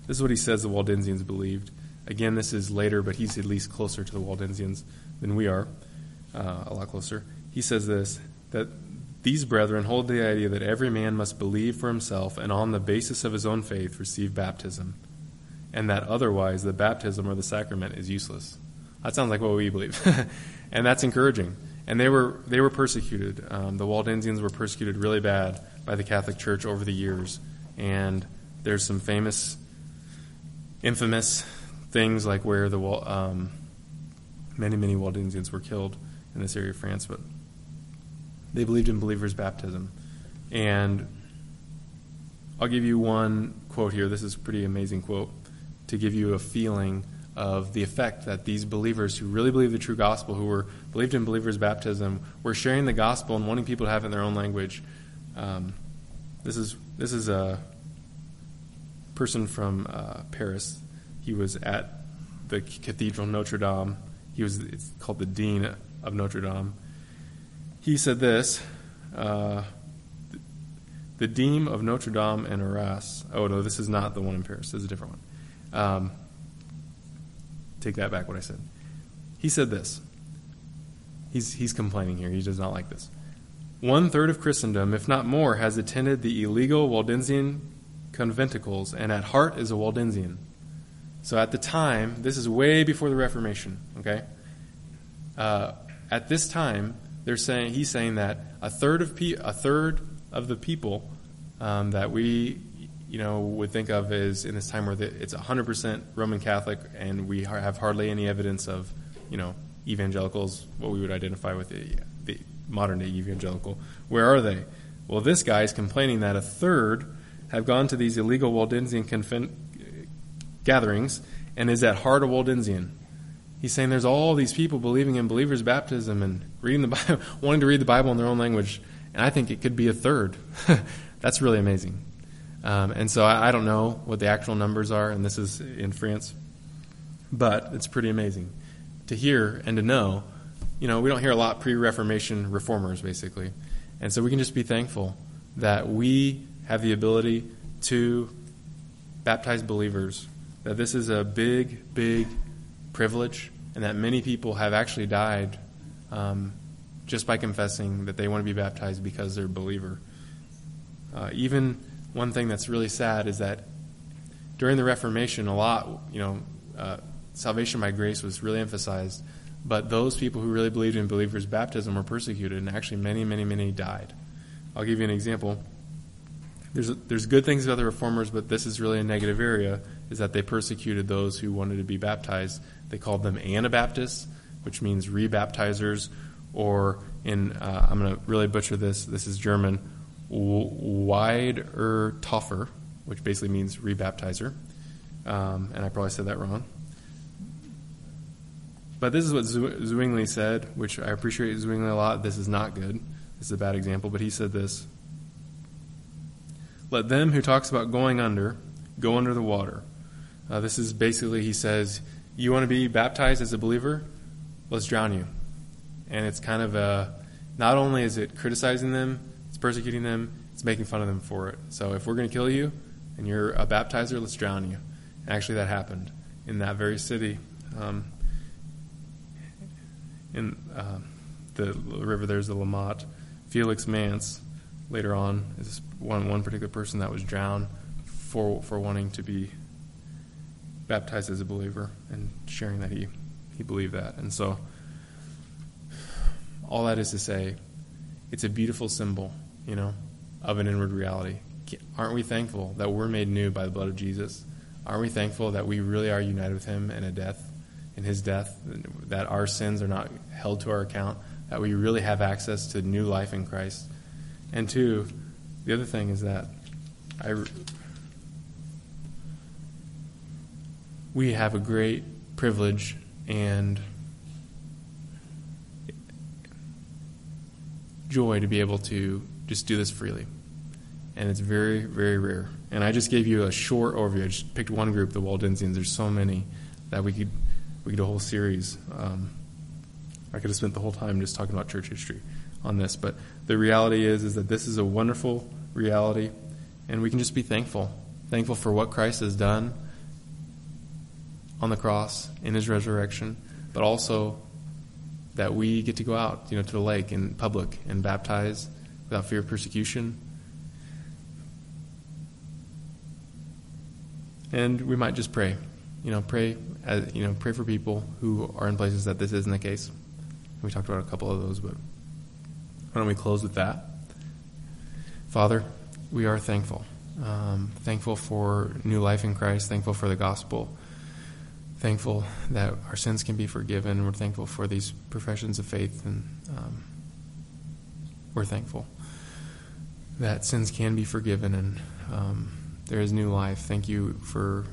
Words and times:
This 0.06 0.18
is 0.18 0.22
what 0.22 0.30
he 0.30 0.36
says 0.36 0.62
the 0.62 0.68
Waldensians 0.68 1.26
believed. 1.26 1.70
Again, 2.06 2.34
this 2.34 2.52
is 2.52 2.70
later, 2.70 3.00
but 3.00 3.16
he's 3.16 3.38
at 3.38 3.46
least 3.46 3.72
closer 3.72 4.04
to 4.04 4.12
the 4.12 4.20
Waldensians 4.20 4.82
than 5.22 5.34
we 5.36 5.46
are, 5.46 5.66
uh, 6.34 6.64
a 6.66 6.74
lot 6.74 6.88
closer. 6.88 7.24
He 7.50 7.62
says 7.62 7.86
this 7.86 8.20
that 8.50 8.68
these 9.24 9.46
brethren 9.46 9.84
hold 9.84 10.06
the 10.06 10.24
idea 10.24 10.50
that 10.50 10.62
every 10.62 10.90
man 10.90 11.16
must 11.16 11.38
believe 11.38 11.76
for 11.76 11.88
himself 11.88 12.36
and 12.36 12.52
on 12.52 12.72
the 12.72 12.78
basis 12.78 13.24
of 13.24 13.32
his 13.32 13.46
own 13.46 13.62
faith 13.62 13.98
receive 13.98 14.34
baptism, 14.34 14.94
and 15.72 15.88
that 15.88 16.04
otherwise 16.04 16.62
the 16.62 16.74
baptism 16.74 17.26
or 17.26 17.34
the 17.34 17.42
sacrament 17.42 17.96
is 17.96 18.10
useless. 18.10 18.58
That 19.02 19.14
sounds 19.14 19.30
like 19.30 19.40
what 19.40 19.54
we 19.54 19.70
believe, 19.70 19.98
and 20.72 20.86
that's 20.86 21.02
encouraging. 21.02 21.56
And 21.86 21.98
they 21.98 22.10
were 22.10 22.40
they 22.46 22.60
were 22.60 22.70
persecuted. 22.70 23.46
Um, 23.50 23.78
the 23.78 23.86
Waldensians 23.86 24.42
were 24.42 24.50
persecuted 24.50 24.98
really 24.98 25.20
bad 25.20 25.58
by 25.86 25.94
the 25.94 26.04
Catholic 26.04 26.38
Church 26.38 26.66
over 26.66 26.84
the 26.84 26.92
years, 26.92 27.40
and 27.78 28.26
there's 28.62 28.84
some 28.84 29.00
famous, 29.00 29.56
infamous 30.82 31.46
things 31.90 32.26
like 32.26 32.44
where 32.44 32.68
the 32.68 32.80
um, 32.80 33.50
many 34.58 34.76
many 34.76 34.96
Waldensians 34.96 35.50
were 35.50 35.60
killed 35.60 35.96
in 36.34 36.42
this 36.42 36.56
area 36.56 36.70
of 36.70 36.76
France, 36.76 37.06
but 37.06 37.20
they 38.54 38.64
believed 38.64 38.88
in 38.88 39.00
believers' 39.00 39.34
baptism. 39.34 39.90
And 40.50 41.06
I'll 42.60 42.68
give 42.68 42.84
you 42.84 42.98
one 42.98 43.60
quote 43.68 43.92
here. 43.92 44.08
This 44.08 44.22
is 44.22 44.36
a 44.36 44.38
pretty 44.38 44.64
amazing 44.64 45.02
quote 45.02 45.30
to 45.88 45.98
give 45.98 46.14
you 46.14 46.34
a 46.34 46.38
feeling 46.38 47.04
of 47.36 47.72
the 47.72 47.82
effect 47.82 48.26
that 48.26 48.44
these 48.44 48.64
believers 48.64 49.18
who 49.18 49.26
really 49.26 49.50
believe 49.50 49.72
the 49.72 49.78
true 49.78 49.96
gospel, 49.96 50.34
who 50.34 50.46
were 50.46 50.66
believed 50.92 51.14
in 51.14 51.24
believers' 51.24 51.58
baptism, 51.58 52.20
were 52.44 52.54
sharing 52.54 52.84
the 52.84 52.92
gospel 52.92 53.34
and 53.34 53.46
wanting 53.48 53.64
people 53.64 53.86
to 53.86 53.90
have 53.90 54.04
it 54.04 54.06
in 54.06 54.12
their 54.12 54.20
own 54.20 54.34
language. 54.34 54.82
Um, 55.36 55.74
this 56.44 56.56
is 56.56 56.76
this 56.96 57.12
is 57.12 57.28
a 57.28 57.58
person 59.16 59.48
from 59.48 59.86
uh, 59.90 60.22
Paris. 60.30 60.78
He 61.22 61.32
was 61.32 61.56
at 61.56 61.90
the 62.48 62.60
Cathedral 62.60 63.26
Notre 63.26 63.58
Dame. 63.58 63.96
He 64.34 64.44
was 64.44 64.60
it's 64.60 64.92
called 65.00 65.18
the 65.18 65.26
dean 65.26 65.74
of 66.04 66.14
Notre 66.14 66.40
Dame. 66.40 66.74
He 67.84 67.98
said 67.98 68.18
this. 68.18 68.62
Uh, 69.14 69.64
the 71.18 71.28
Dean 71.28 71.68
of 71.68 71.82
Notre 71.82 72.10
Dame 72.10 72.46
and 72.46 72.62
Arras. 72.62 73.26
Oh 73.30 73.46
no, 73.46 73.60
this 73.60 73.78
is 73.78 73.90
not 73.90 74.14
the 74.14 74.22
one 74.22 74.36
in 74.36 74.42
Paris. 74.42 74.70
This 74.70 74.78
is 74.78 74.86
a 74.86 74.88
different 74.88 75.12
one. 75.12 75.80
Um, 75.82 76.12
take 77.80 77.96
that 77.96 78.10
back. 78.10 78.26
What 78.26 78.38
I 78.38 78.40
said. 78.40 78.58
He 79.38 79.50
said 79.50 79.70
this. 79.70 80.00
He's 81.30 81.52
he's 81.52 81.74
complaining 81.74 82.16
here. 82.16 82.30
He 82.30 82.40
does 82.40 82.58
not 82.58 82.72
like 82.72 82.88
this. 82.88 83.10
One 83.80 84.08
third 84.08 84.30
of 84.30 84.40
Christendom, 84.40 84.94
if 84.94 85.06
not 85.06 85.26
more, 85.26 85.56
has 85.56 85.76
attended 85.76 86.22
the 86.22 86.42
illegal 86.42 86.88
Waldensian 86.88 87.60
conventicles 88.12 88.94
and 88.94 89.12
at 89.12 89.24
heart 89.24 89.58
is 89.58 89.70
a 89.70 89.74
Waldensian. 89.74 90.38
So 91.20 91.36
at 91.36 91.52
the 91.52 91.58
time, 91.58 92.22
this 92.22 92.38
is 92.38 92.48
way 92.48 92.82
before 92.82 93.10
the 93.10 93.16
Reformation. 93.16 93.82
Okay. 93.98 94.22
Uh, 95.36 95.72
at 96.10 96.28
this 96.28 96.48
time, 96.48 96.96
they're 97.24 97.36
saying 97.36 97.72
he's 97.72 97.90
saying 97.90 98.16
that 98.16 98.38
a 98.60 98.70
third 98.70 99.02
of 99.02 99.16
pe- 99.16 99.36
a 99.38 99.52
third 99.52 100.00
of 100.32 100.48
the 100.48 100.56
people 100.56 101.10
um, 101.60 101.92
that 101.92 102.10
we 102.10 102.58
you 103.08 103.18
know 103.18 103.40
would 103.40 103.70
think 103.70 103.88
of 103.90 104.12
as 104.12 104.44
in 104.44 104.54
this 104.54 104.68
time 104.68 104.86
where 104.86 104.94
the, 104.94 105.06
it's 105.06 105.34
100% 105.34 106.02
Roman 106.14 106.40
Catholic 106.40 106.80
and 106.96 107.28
we 107.28 107.44
have 107.44 107.78
hardly 107.78 108.10
any 108.10 108.28
evidence 108.28 108.68
of 108.68 108.92
you 109.30 109.36
know 109.36 109.54
evangelicals 109.86 110.66
what 110.78 110.90
we 110.90 111.00
would 111.00 111.10
identify 111.10 111.52
with 111.54 111.68
the, 111.68 111.96
the 112.24 112.38
modern 112.68 112.98
day 112.98 113.06
evangelical. 113.06 113.78
Where 114.08 114.32
are 114.32 114.40
they? 114.40 114.64
Well 115.08 115.20
this 115.20 115.42
guy 115.42 115.62
is 115.62 115.72
complaining 115.72 116.20
that 116.20 116.36
a 116.36 116.42
third 116.42 117.16
have 117.48 117.64
gone 117.64 117.86
to 117.88 117.96
these 117.96 118.18
illegal 118.18 118.52
Waldensian 118.52 119.06
confen- 119.06 119.50
gatherings 120.64 121.20
and 121.56 121.70
is 121.70 121.84
at 121.84 121.96
heart 121.96 122.22
a 122.22 122.26
Waldensian 122.26 122.90
he's 123.64 123.72
saying 123.72 123.88
there's 123.88 124.04
all 124.04 124.34
these 124.34 124.52
people 124.52 124.78
believing 124.78 125.14
in 125.14 125.26
believers 125.26 125.62
baptism 125.62 126.22
and 126.22 126.44
reading 126.60 126.82
the 126.82 126.88
Bible 127.08 127.18
wanting 127.40 127.60
to 127.60 127.66
read 127.66 127.80
the 127.80 127.86
Bible 127.86 128.10
in 128.10 128.18
their 128.18 128.26
own 128.26 128.36
language 128.36 128.78
and 129.14 129.24
I 129.24 129.30
think 129.30 129.50
it 129.50 129.62
could 129.62 129.74
be 129.74 129.88
a 129.88 129.94
third. 129.94 130.36
That's 131.20 131.40
really 131.40 131.58
amazing. 131.58 132.04
Um, 132.62 132.90
and 132.90 133.10
so 133.10 133.24
I, 133.24 133.48
I, 133.48 133.52
don't 133.52 133.64
know 133.64 134.02
what 134.04 134.18
the 134.18 134.26
actual 134.26 134.54
numbers 134.54 134.90
are, 134.90 135.10
and 135.10 135.24
this 135.24 135.38
is 135.38 135.62
in 135.62 135.92
France, 135.92 136.34
but 137.32 137.70
it's 137.72 137.86
pretty 137.86 138.10
amazing 138.10 138.52
to 139.06 139.16
hear 139.16 139.62
and 139.64 139.78
to 139.78 139.82
know. 139.82 140.24
You 140.80 140.88
know, 140.88 141.00
we 141.00 141.08
don't 141.08 141.20
hear 141.20 141.30
a 141.30 141.36
lot 141.36 141.60
pre 141.60 141.74
Reformation 141.74 142.50
reformers, 142.50 143.00
basically. 143.00 143.50
And 143.98 144.12
so 144.12 144.22
we 144.22 144.28
can 144.28 144.38
just 144.38 144.54
be 144.54 144.62
thankful 144.62 145.16
that 145.56 145.88
we 145.88 146.46
have 146.66 146.82
the 146.82 146.92
ability 146.92 147.44
to 147.82 148.28
baptize 149.22 149.62
believers, 149.62 150.26
that 150.64 150.76
this 150.76 150.94
is 150.94 151.08
a 151.08 151.24
big, 151.24 151.94
big 151.94 152.28
privilege, 152.92 153.50
and 153.74 153.84
that 153.84 153.96
many 153.96 154.22
people 154.22 154.54
have 154.54 154.72
actually 154.72 155.06
died 155.06 155.58
um, 156.10 156.52
just 157.06 157.26
by 157.26 157.36
confessing 157.36 158.06
that 158.06 158.16
they 158.16 158.28
want 158.28 158.40
to 158.40 158.44
be 158.44 158.52
baptized 158.52 159.02
because 159.02 159.34
they're 159.34 159.46
a 159.46 159.48
believer. 159.48 160.00
Uh, 161.14 161.30
even 161.32 161.80
one 162.12 162.32
thing 162.32 162.48
that's 162.48 162.68
really 162.68 162.88
sad 162.88 163.26
is 163.26 163.38
that 163.38 163.64
during 164.56 164.76
the 164.76 164.84
Reformation, 164.84 165.48
a 165.48 165.56
lot, 165.56 166.02
you 166.12 166.20
know, 166.20 166.40
uh, 166.78 166.98
salvation 167.34 167.80
by 167.80 167.90
grace 167.90 168.22
was 168.22 168.42
really 168.42 168.60
emphasized, 168.60 169.22
but 169.64 169.90
those 169.90 170.16
people 170.16 170.40
who 170.40 170.52
really 170.52 170.70
believed 170.70 170.96
in 170.96 171.06
believers' 171.06 171.46
baptism 171.46 171.94
were 171.94 172.02
persecuted, 172.02 172.58
and 172.58 172.68
actually 172.68 172.98
many, 172.98 173.24
many, 173.24 173.44
many 173.44 173.72
died. 173.72 174.12
I'll 174.76 174.84
give 174.84 174.98
you 174.98 175.04
an 175.04 175.10
example. 175.10 175.60
There's, 176.72 176.88
there's 176.88 177.26
good 177.26 177.44
things 177.44 177.66
about 177.66 177.76
the 177.76 177.84
reformers, 177.84 178.30
but 178.30 178.48
this 178.48 178.66
is 178.66 178.80
really 178.80 179.00
a 179.00 179.04
negative 179.04 179.40
area, 179.40 179.80
is 180.10 180.18
that 180.18 180.32
they 180.32 180.42
persecuted 180.42 181.08
those 181.08 181.38
who 181.38 181.52
wanted 181.52 181.78
to 181.78 181.84
be 181.84 181.96
baptized. 181.96 182.62
They 182.88 182.98
called 182.98 183.22
them 183.22 183.38
Anabaptists, 183.38 184.26
which 184.62 184.82
means 184.82 185.08
rebaptizers, 185.08 186.08
or 186.52 187.04
in, 187.24 187.52
uh, 187.52 187.86
I'm 187.90 188.00
going 188.00 188.14
to 188.14 188.20
really 188.26 188.46
butcher 188.46 188.76
this, 188.76 189.04
this 189.04 189.26
is 189.26 189.36
German, 189.38 189.80
Wiedertäufer, 190.30 192.68
which 193.04 193.24
basically 193.24 193.48
means 193.48 193.78
rebaptizer. 193.78 194.54
Um, 195.26 195.72
and 195.74 195.84
I 195.84 195.88
probably 195.88 196.10
said 196.10 196.26
that 196.26 196.38
wrong. 196.38 196.64
But 199.00 199.12
this 199.12 199.24
is 199.24 199.34
what 199.34 199.44
Zwingli 199.44 200.26
said, 200.26 200.76
which 200.76 200.98
I 200.98 201.08
appreciate 201.08 201.56
Zwingli 201.58 201.90
a 201.90 201.94
lot. 201.94 202.22
This 202.22 202.38
is 202.38 202.48
not 202.48 202.74
good. 202.74 203.00
This 203.38 203.48
is 203.48 203.52
a 203.52 203.58
bad 203.58 203.74
example, 203.74 204.10
but 204.10 204.20
he 204.20 204.30
said 204.30 204.52
this 204.52 204.86
Let 206.90 207.08
them 207.08 207.32
who 207.32 207.42
talks 207.42 207.70
about 207.70 207.90
going 207.90 208.20
under 208.20 208.56
go 208.98 209.18
under 209.18 209.34
the 209.34 209.42
water. 209.42 209.82
Uh, 210.50 210.60
this 210.60 210.78
is 210.78 210.92
basically, 210.92 211.42
he 211.42 211.52
says, 211.52 212.00
You 212.36 212.52
want 212.52 212.64
to 212.64 212.68
be 212.68 212.88
baptized 212.88 213.40
as 213.42 213.52
a 213.52 213.58
believer? 213.58 214.04
Let's 214.70 214.86
drown 214.86 215.12
you 215.12 215.26
and 216.08 216.26
it's 216.26 216.40
kind 216.40 216.62
of 216.62 216.74
a 216.74 217.14
not 217.56 217.76
only 217.76 218.02
is 218.02 218.18
it 218.18 218.36
criticizing 218.36 218.92
them, 218.92 219.20
it's 219.48 219.58
persecuting 219.58 220.02
them, 220.02 220.32
it's 220.52 220.64
making 220.64 220.84
fun 220.84 221.00
of 221.00 221.08
them 221.08 221.20
for 221.20 221.48
it. 221.48 221.58
So 221.68 221.94
if 221.94 222.06
we're 222.06 222.14
going 222.14 222.28
to 222.28 222.32
kill 222.32 222.50
you 222.50 222.72
and 223.16 223.26
you're 223.26 223.50
a 223.50 223.66
baptizer, 223.66 224.20
let's 224.20 224.34
drown 224.34 224.70
you. 224.70 224.78
And 225.26 225.34
actually, 225.34 225.56
that 225.56 225.68
happened 225.68 226.10
in 226.46 226.58
that 226.58 226.76
very 226.76 226.98
city. 226.98 227.38
Um, 227.78 228.12
in 230.32 230.56
uh, 230.74 230.98
the 231.54 231.72
river, 231.72 232.26
there's 232.26 232.48
the 232.48 232.56
Limmat. 232.56 233.04
Felix 233.48 233.86
Manz, 233.86 234.40
later 234.90 235.14
on, 235.14 235.54
is 235.58 235.80
one 236.00 236.28
one 236.28 236.42
particular 236.42 236.68
person 236.68 236.98
that 237.00 237.10
was 237.10 237.22
drowned 237.22 237.68
for 238.04 238.62
for 238.62 238.80
wanting 238.80 239.10
to 239.12 239.22
be 239.22 239.50
baptized 240.86 241.30
as 241.30 241.40
a 241.40 241.44
believer 241.44 241.90
and 242.10 242.30
sharing 242.46 242.80
that 242.80 242.90
he 242.90 243.08
he 243.56 243.62
believed 243.62 243.94
that. 243.94 244.16
And 244.16 244.32
so 244.32 244.58
all 246.68 246.84
that 246.86 246.98
is 246.98 247.10
to 247.10 247.18
say, 247.18 247.56
it's 248.32 248.44
a 248.44 248.48
beautiful 248.48 248.88
symbol, 248.88 249.32
you 249.66 249.76
know, 249.76 249.94
of 250.42 250.58
an 250.58 250.66
inward 250.66 250.92
reality. 250.92 251.38
Aren't 251.96 252.14
we 252.14 252.22
thankful 252.22 252.74
that 252.78 252.90
we're 252.90 253.08
made 253.08 253.28
new 253.28 253.50
by 253.50 253.64
the 253.64 253.70
blood 253.70 253.88
of 253.88 253.96
Jesus? 253.96 254.44
Aren't 254.86 255.02
we 255.02 255.08
thankful 255.08 255.52
that 255.52 255.66
we 255.66 255.80
really 255.80 256.10
are 256.10 256.20
united 256.20 256.54
with 256.54 256.64
Him 256.64 256.90
in 256.90 257.04
a 257.04 257.10
death, 257.10 257.50
in 257.96 258.04
His 258.04 258.20
death, 258.22 258.58
that 258.64 259.26
our 259.28 259.46
sins 259.46 259.82
are 259.82 259.88
not 259.88 260.10
held 260.32 260.60
to 260.62 260.70
our 260.70 260.80
account, 260.80 261.18
that 261.48 261.60
we 261.60 261.74
really 261.74 262.00
have 262.00 262.20
access 262.20 262.72
to 262.72 262.82
new 262.82 263.04
life 263.04 263.32
in 263.32 263.46
Christ? 263.46 263.86
And 264.52 264.68
two, 264.68 265.06
the 265.64 265.74
other 265.74 265.84
thing 265.84 266.10
is 266.10 266.20
that 266.20 266.46
I, 267.20 267.34
we 271.14 271.32
have 271.32 271.54
a 271.54 271.60
great 271.60 272.02
privilege 272.36 272.96
and 273.28 273.80
joy 278.08 278.40
to 278.40 278.46
be 278.48 278.60
able 278.60 278.78
to 278.78 279.22
just 279.46 279.66
do 279.66 279.76
this 279.76 279.90
freely. 279.90 280.26
And 281.16 281.30
it's 281.30 281.40
very, 281.40 281.84
very 281.84 282.18
rare. 282.18 282.48
And 282.72 282.82
I 282.82 282.90
just 282.90 283.10
gave 283.10 283.26
you 283.28 283.44
a 283.44 283.52
short 283.52 283.94
overview. 283.94 284.24
I 284.24 284.28
just 284.28 284.54
picked 284.54 284.70
one 284.70 284.90
group, 284.90 285.12
the 285.12 285.22
Waldensians. 285.22 285.74
There's 285.74 285.90
so 285.90 286.10
many 286.10 286.44
that 286.90 287.04
we 287.04 287.12
could 287.12 287.30
we 287.84 287.92
could 287.92 287.98
do 287.98 288.02
a 288.02 288.06
whole 288.06 288.18
series. 288.18 288.76
Um, 288.96 289.30
I 290.32 290.38
could 290.38 290.50
have 290.50 290.56
spent 290.56 290.74
the 290.74 290.80
whole 290.80 290.90
time 290.90 291.20
just 291.20 291.36
talking 291.36 291.54
about 291.54 291.68
church 291.68 291.88
history 291.88 292.20
on 292.64 292.78
this, 292.78 292.96
but 292.96 293.14
the 293.46 293.56
reality 293.56 294.04
is 294.04 294.24
is 294.24 294.34
that 294.34 294.48
this 294.48 294.66
is 294.66 294.78
a 294.78 294.84
wonderful 294.84 295.48
reality, 295.74 296.30
and 296.88 297.02
we 297.02 297.10
can 297.10 297.18
just 297.18 297.34
be 297.34 297.42
thankful, 297.42 297.92
thankful 298.30 298.54
for 298.56 298.72
what 298.72 298.90
Christ 298.90 299.20
has 299.20 299.36
done 299.36 299.74
on 301.64 301.70
the 301.70 301.76
cross 301.76 302.28
in 302.44 302.54
His 302.54 302.68
resurrection, 302.68 303.36
but 303.72 303.82
also 303.82 304.38
that 305.34 305.54
we 305.54 305.82
get 305.82 305.96
to 305.96 306.04
go 306.04 306.14
out, 306.14 306.46
you 306.50 306.56
know, 306.56 306.62
to 306.62 306.72
the 306.72 306.78
lake 306.78 307.10
in 307.10 307.34
public 307.34 307.78
and 307.88 308.02
baptize 308.02 308.68
without 309.08 309.24
fear 309.24 309.40
of 309.40 309.48
persecution. 309.48 310.20
And 314.52 314.82
we 314.82 314.94
might 314.94 315.14
just 315.14 315.32
pray, 315.32 315.56
you 316.04 316.10
know, 316.12 316.20
pray, 316.20 316.56
as, 316.84 317.12
you 317.14 317.26
know, 317.26 317.34
pray 317.36 317.52
for 317.52 317.64
people 317.64 318.04
who 318.20 318.54
are 318.56 318.68
in 318.68 318.76
places 318.76 319.06
that 319.06 319.18
this 319.18 319.32
isn't 319.32 319.50
the 319.50 319.58
case. 319.58 319.90
We 320.62 320.70
talked 320.70 320.88
about 320.88 321.00
a 321.00 321.10
couple 321.10 321.30
of 321.30 321.42
those, 321.42 321.58
but 321.58 321.72
why 321.72 323.00
don't 323.00 323.06
we 323.06 323.14
close 323.14 323.42
with 323.42 323.54
that? 323.54 323.86
Father, 325.28 325.64
we 326.12 326.26
are 326.26 326.38
thankful. 326.38 326.84
Um, 327.24 327.72
thankful 327.80 328.16
for 328.16 328.70
new 328.84 329.00
life 329.00 329.24
in 329.24 329.34
Christ, 329.34 329.68
thankful 329.68 329.94
for 329.94 330.08
the 330.08 330.16
gospel 330.16 330.76
thankful 331.84 332.24
that 332.48 332.72
our 332.88 332.96
sins 332.96 333.22
can 333.22 333.36
be 333.36 333.46
forgiven. 333.46 334.06
We're 334.06 334.12
thankful 334.12 334.46
for 334.46 334.66
these 334.66 334.92
professions 335.10 335.58
of 335.58 335.66
faith, 335.66 336.06
and 336.06 336.24
um, 336.48 336.82
we're 338.32 338.46
thankful 338.46 338.86
that 340.18 340.46
sins 340.46 340.70
can 340.70 340.96
be 340.96 341.04
forgiven 341.04 341.54
and 341.54 341.80
um, 342.10 342.78
there 342.86 343.00
is 343.00 343.12
new 343.12 343.30
life. 343.30 343.58
Thank 343.58 343.86
you 343.86 344.14
for 344.14 344.64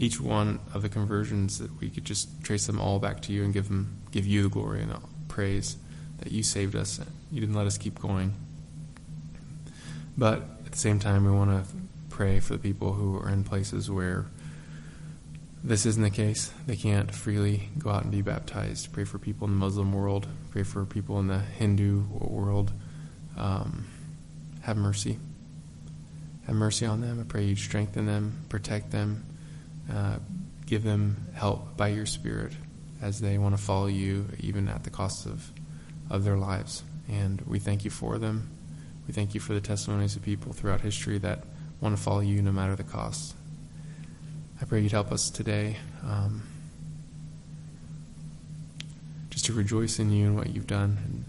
each 0.00 0.20
one 0.20 0.58
of 0.74 0.82
the 0.82 0.88
conversions 0.88 1.60
that 1.60 1.80
we 1.80 1.88
could 1.88 2.04
just 2.04 2.42
trace 2.42 2.66
them 2.66 2.80
all 2.80 2.98
back 2.98 3.22
to 3.22 3.32
you 3.32 3.44
and 3.44 3.54
give 3.54 3.68
them 3.68 4.02
give 4.10 4.26
you 4.26 4.42
the 4.42 4.48
glory 4.48 4.82
and 4.82 4.92
praise 5.28 5.76
that 6.18 6.32
you 6.32 6.42
saved 6.42 6.74
us. 6.74 6.98
You 7.30 7.38
didn't 7.38 7.54
let 7.54 7.68
us 7.68 7.78
keep 7.78 7.96
going. 8.00 8.34
But 10.16 10.42
at 10.66 10.72
the 10.72 10.78
same 10.78 10.98
time, 10.98 11.24
we 11.24 11.30
want 11.30 11.64
to 11.64 11.72
pray 12.10 12.40
for 12.40 12.54
the 12.54 12.58
people 12.58 12.94
who 12.94 13.16
are 13.18 13.28
in 13.28 13.44
places 13.44 13.88
where 13.88 14.26
this 15.62 15.86
isn't 15.86 16.02
the 16.02 16.10
case. 16.10 16.52
They 16.66 16.76
can't 16.76 17.12
freely 17.12 17.68
go 17.78 17.90
out 17.90 18.02
and 18.02 18.12
be 18.12 18.22
baptized. 18.22 18.92
Pray 18.92 19.04
for 19.04 19.18
people 19.18 19.46
in 19.46 19.54
the 19.54 19.58
Muslim 19.58 19.92
world. 19.92 20.26
Pray 20.50 20.62
for 20.62 20.84
people 20.84 21.18
in 21.18 21.26
the 21.26 21.40
Hindu 21.40 22.04
world. 22.10 22.72
Um, 23.36 23.86
have 24.62 24.76
mercy. 24.76 25.18
Have 26.46 26.54
mercy 26.54 26.86
on 26.86 27.00
them. 27.00 27.20
I 27.20 27.24
pray 27.24 27.44
you 27.44 27.56
strengthen 27.56 28.06
them, 28.06 28.44
protect 28.48 28.90
them, 28.90 29.26
uh, 29.92 30.18
give 30.66 30.82
them 30.82 31.26
help 31.34 31.76
by 31.76 31.88
your 31.88 32.06
Spirit 32.06 32.52
as 33.02 33.20
they 33.20 33.38
want 33.38 33.56
to 33.56 33.62
follow 33.62 33.86
you, 33.86 34.26
even 34.40 34.68
at 34.68 34.84
the 34.84 34.90
cost 34.90 35.26
of, 35.26 35.50
of 36.10 36.24
their 36.24 36.36
lives. 36.36 36.82
And 37.08 37.40
we 37.42 37.58
thank 37.58 37.84
you 37.84 37.90
for 37.90 38.18
them. 38.18 38.50
We 39.06 39.12
thank 39.12 39.34
you 39.34 39.40
for 39.40 39.54
the 39.54 39.60
testimonies 39.60 40.16
of 40.16 40.22
people 40.22 40.52
throughout 40.52 40.82
history 40.82 41.18
that 41.18 41.44
want 41.80 41.96
to 41.96 42.02
follow 42.02 42.20
you 42.20 42.42
no 42.42 42.52
matter 42.52 42.76
the 42.76 42.82
cost. 42.82 43.34
I 44.60 44.64
pray 44.64 44.80
you'd 44.80 44.92
help 44.92 45.12
us 45.12 45.30
today 45.30 45.76
um, 46.04 46.42
just 49.30 49.44
to 49.46 49.52
rejoice 49.52 49.98
in 49.98 50.10
you 50.10 50.26
and 50.26 50.36
what 50.36 50.50
you've 50.50 50.66
done. 50.66 50.98
And 51.04 51.24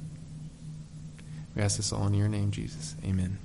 we 1.55 1.61
ask 1.61 1.77
this 1.77 1.93
all 1.93 2.07
in 2.07 2.13
your 2.15 2.27
name, 2.27 2.51
Jesus. 2.51 2.95
Amen. 3.05 3.37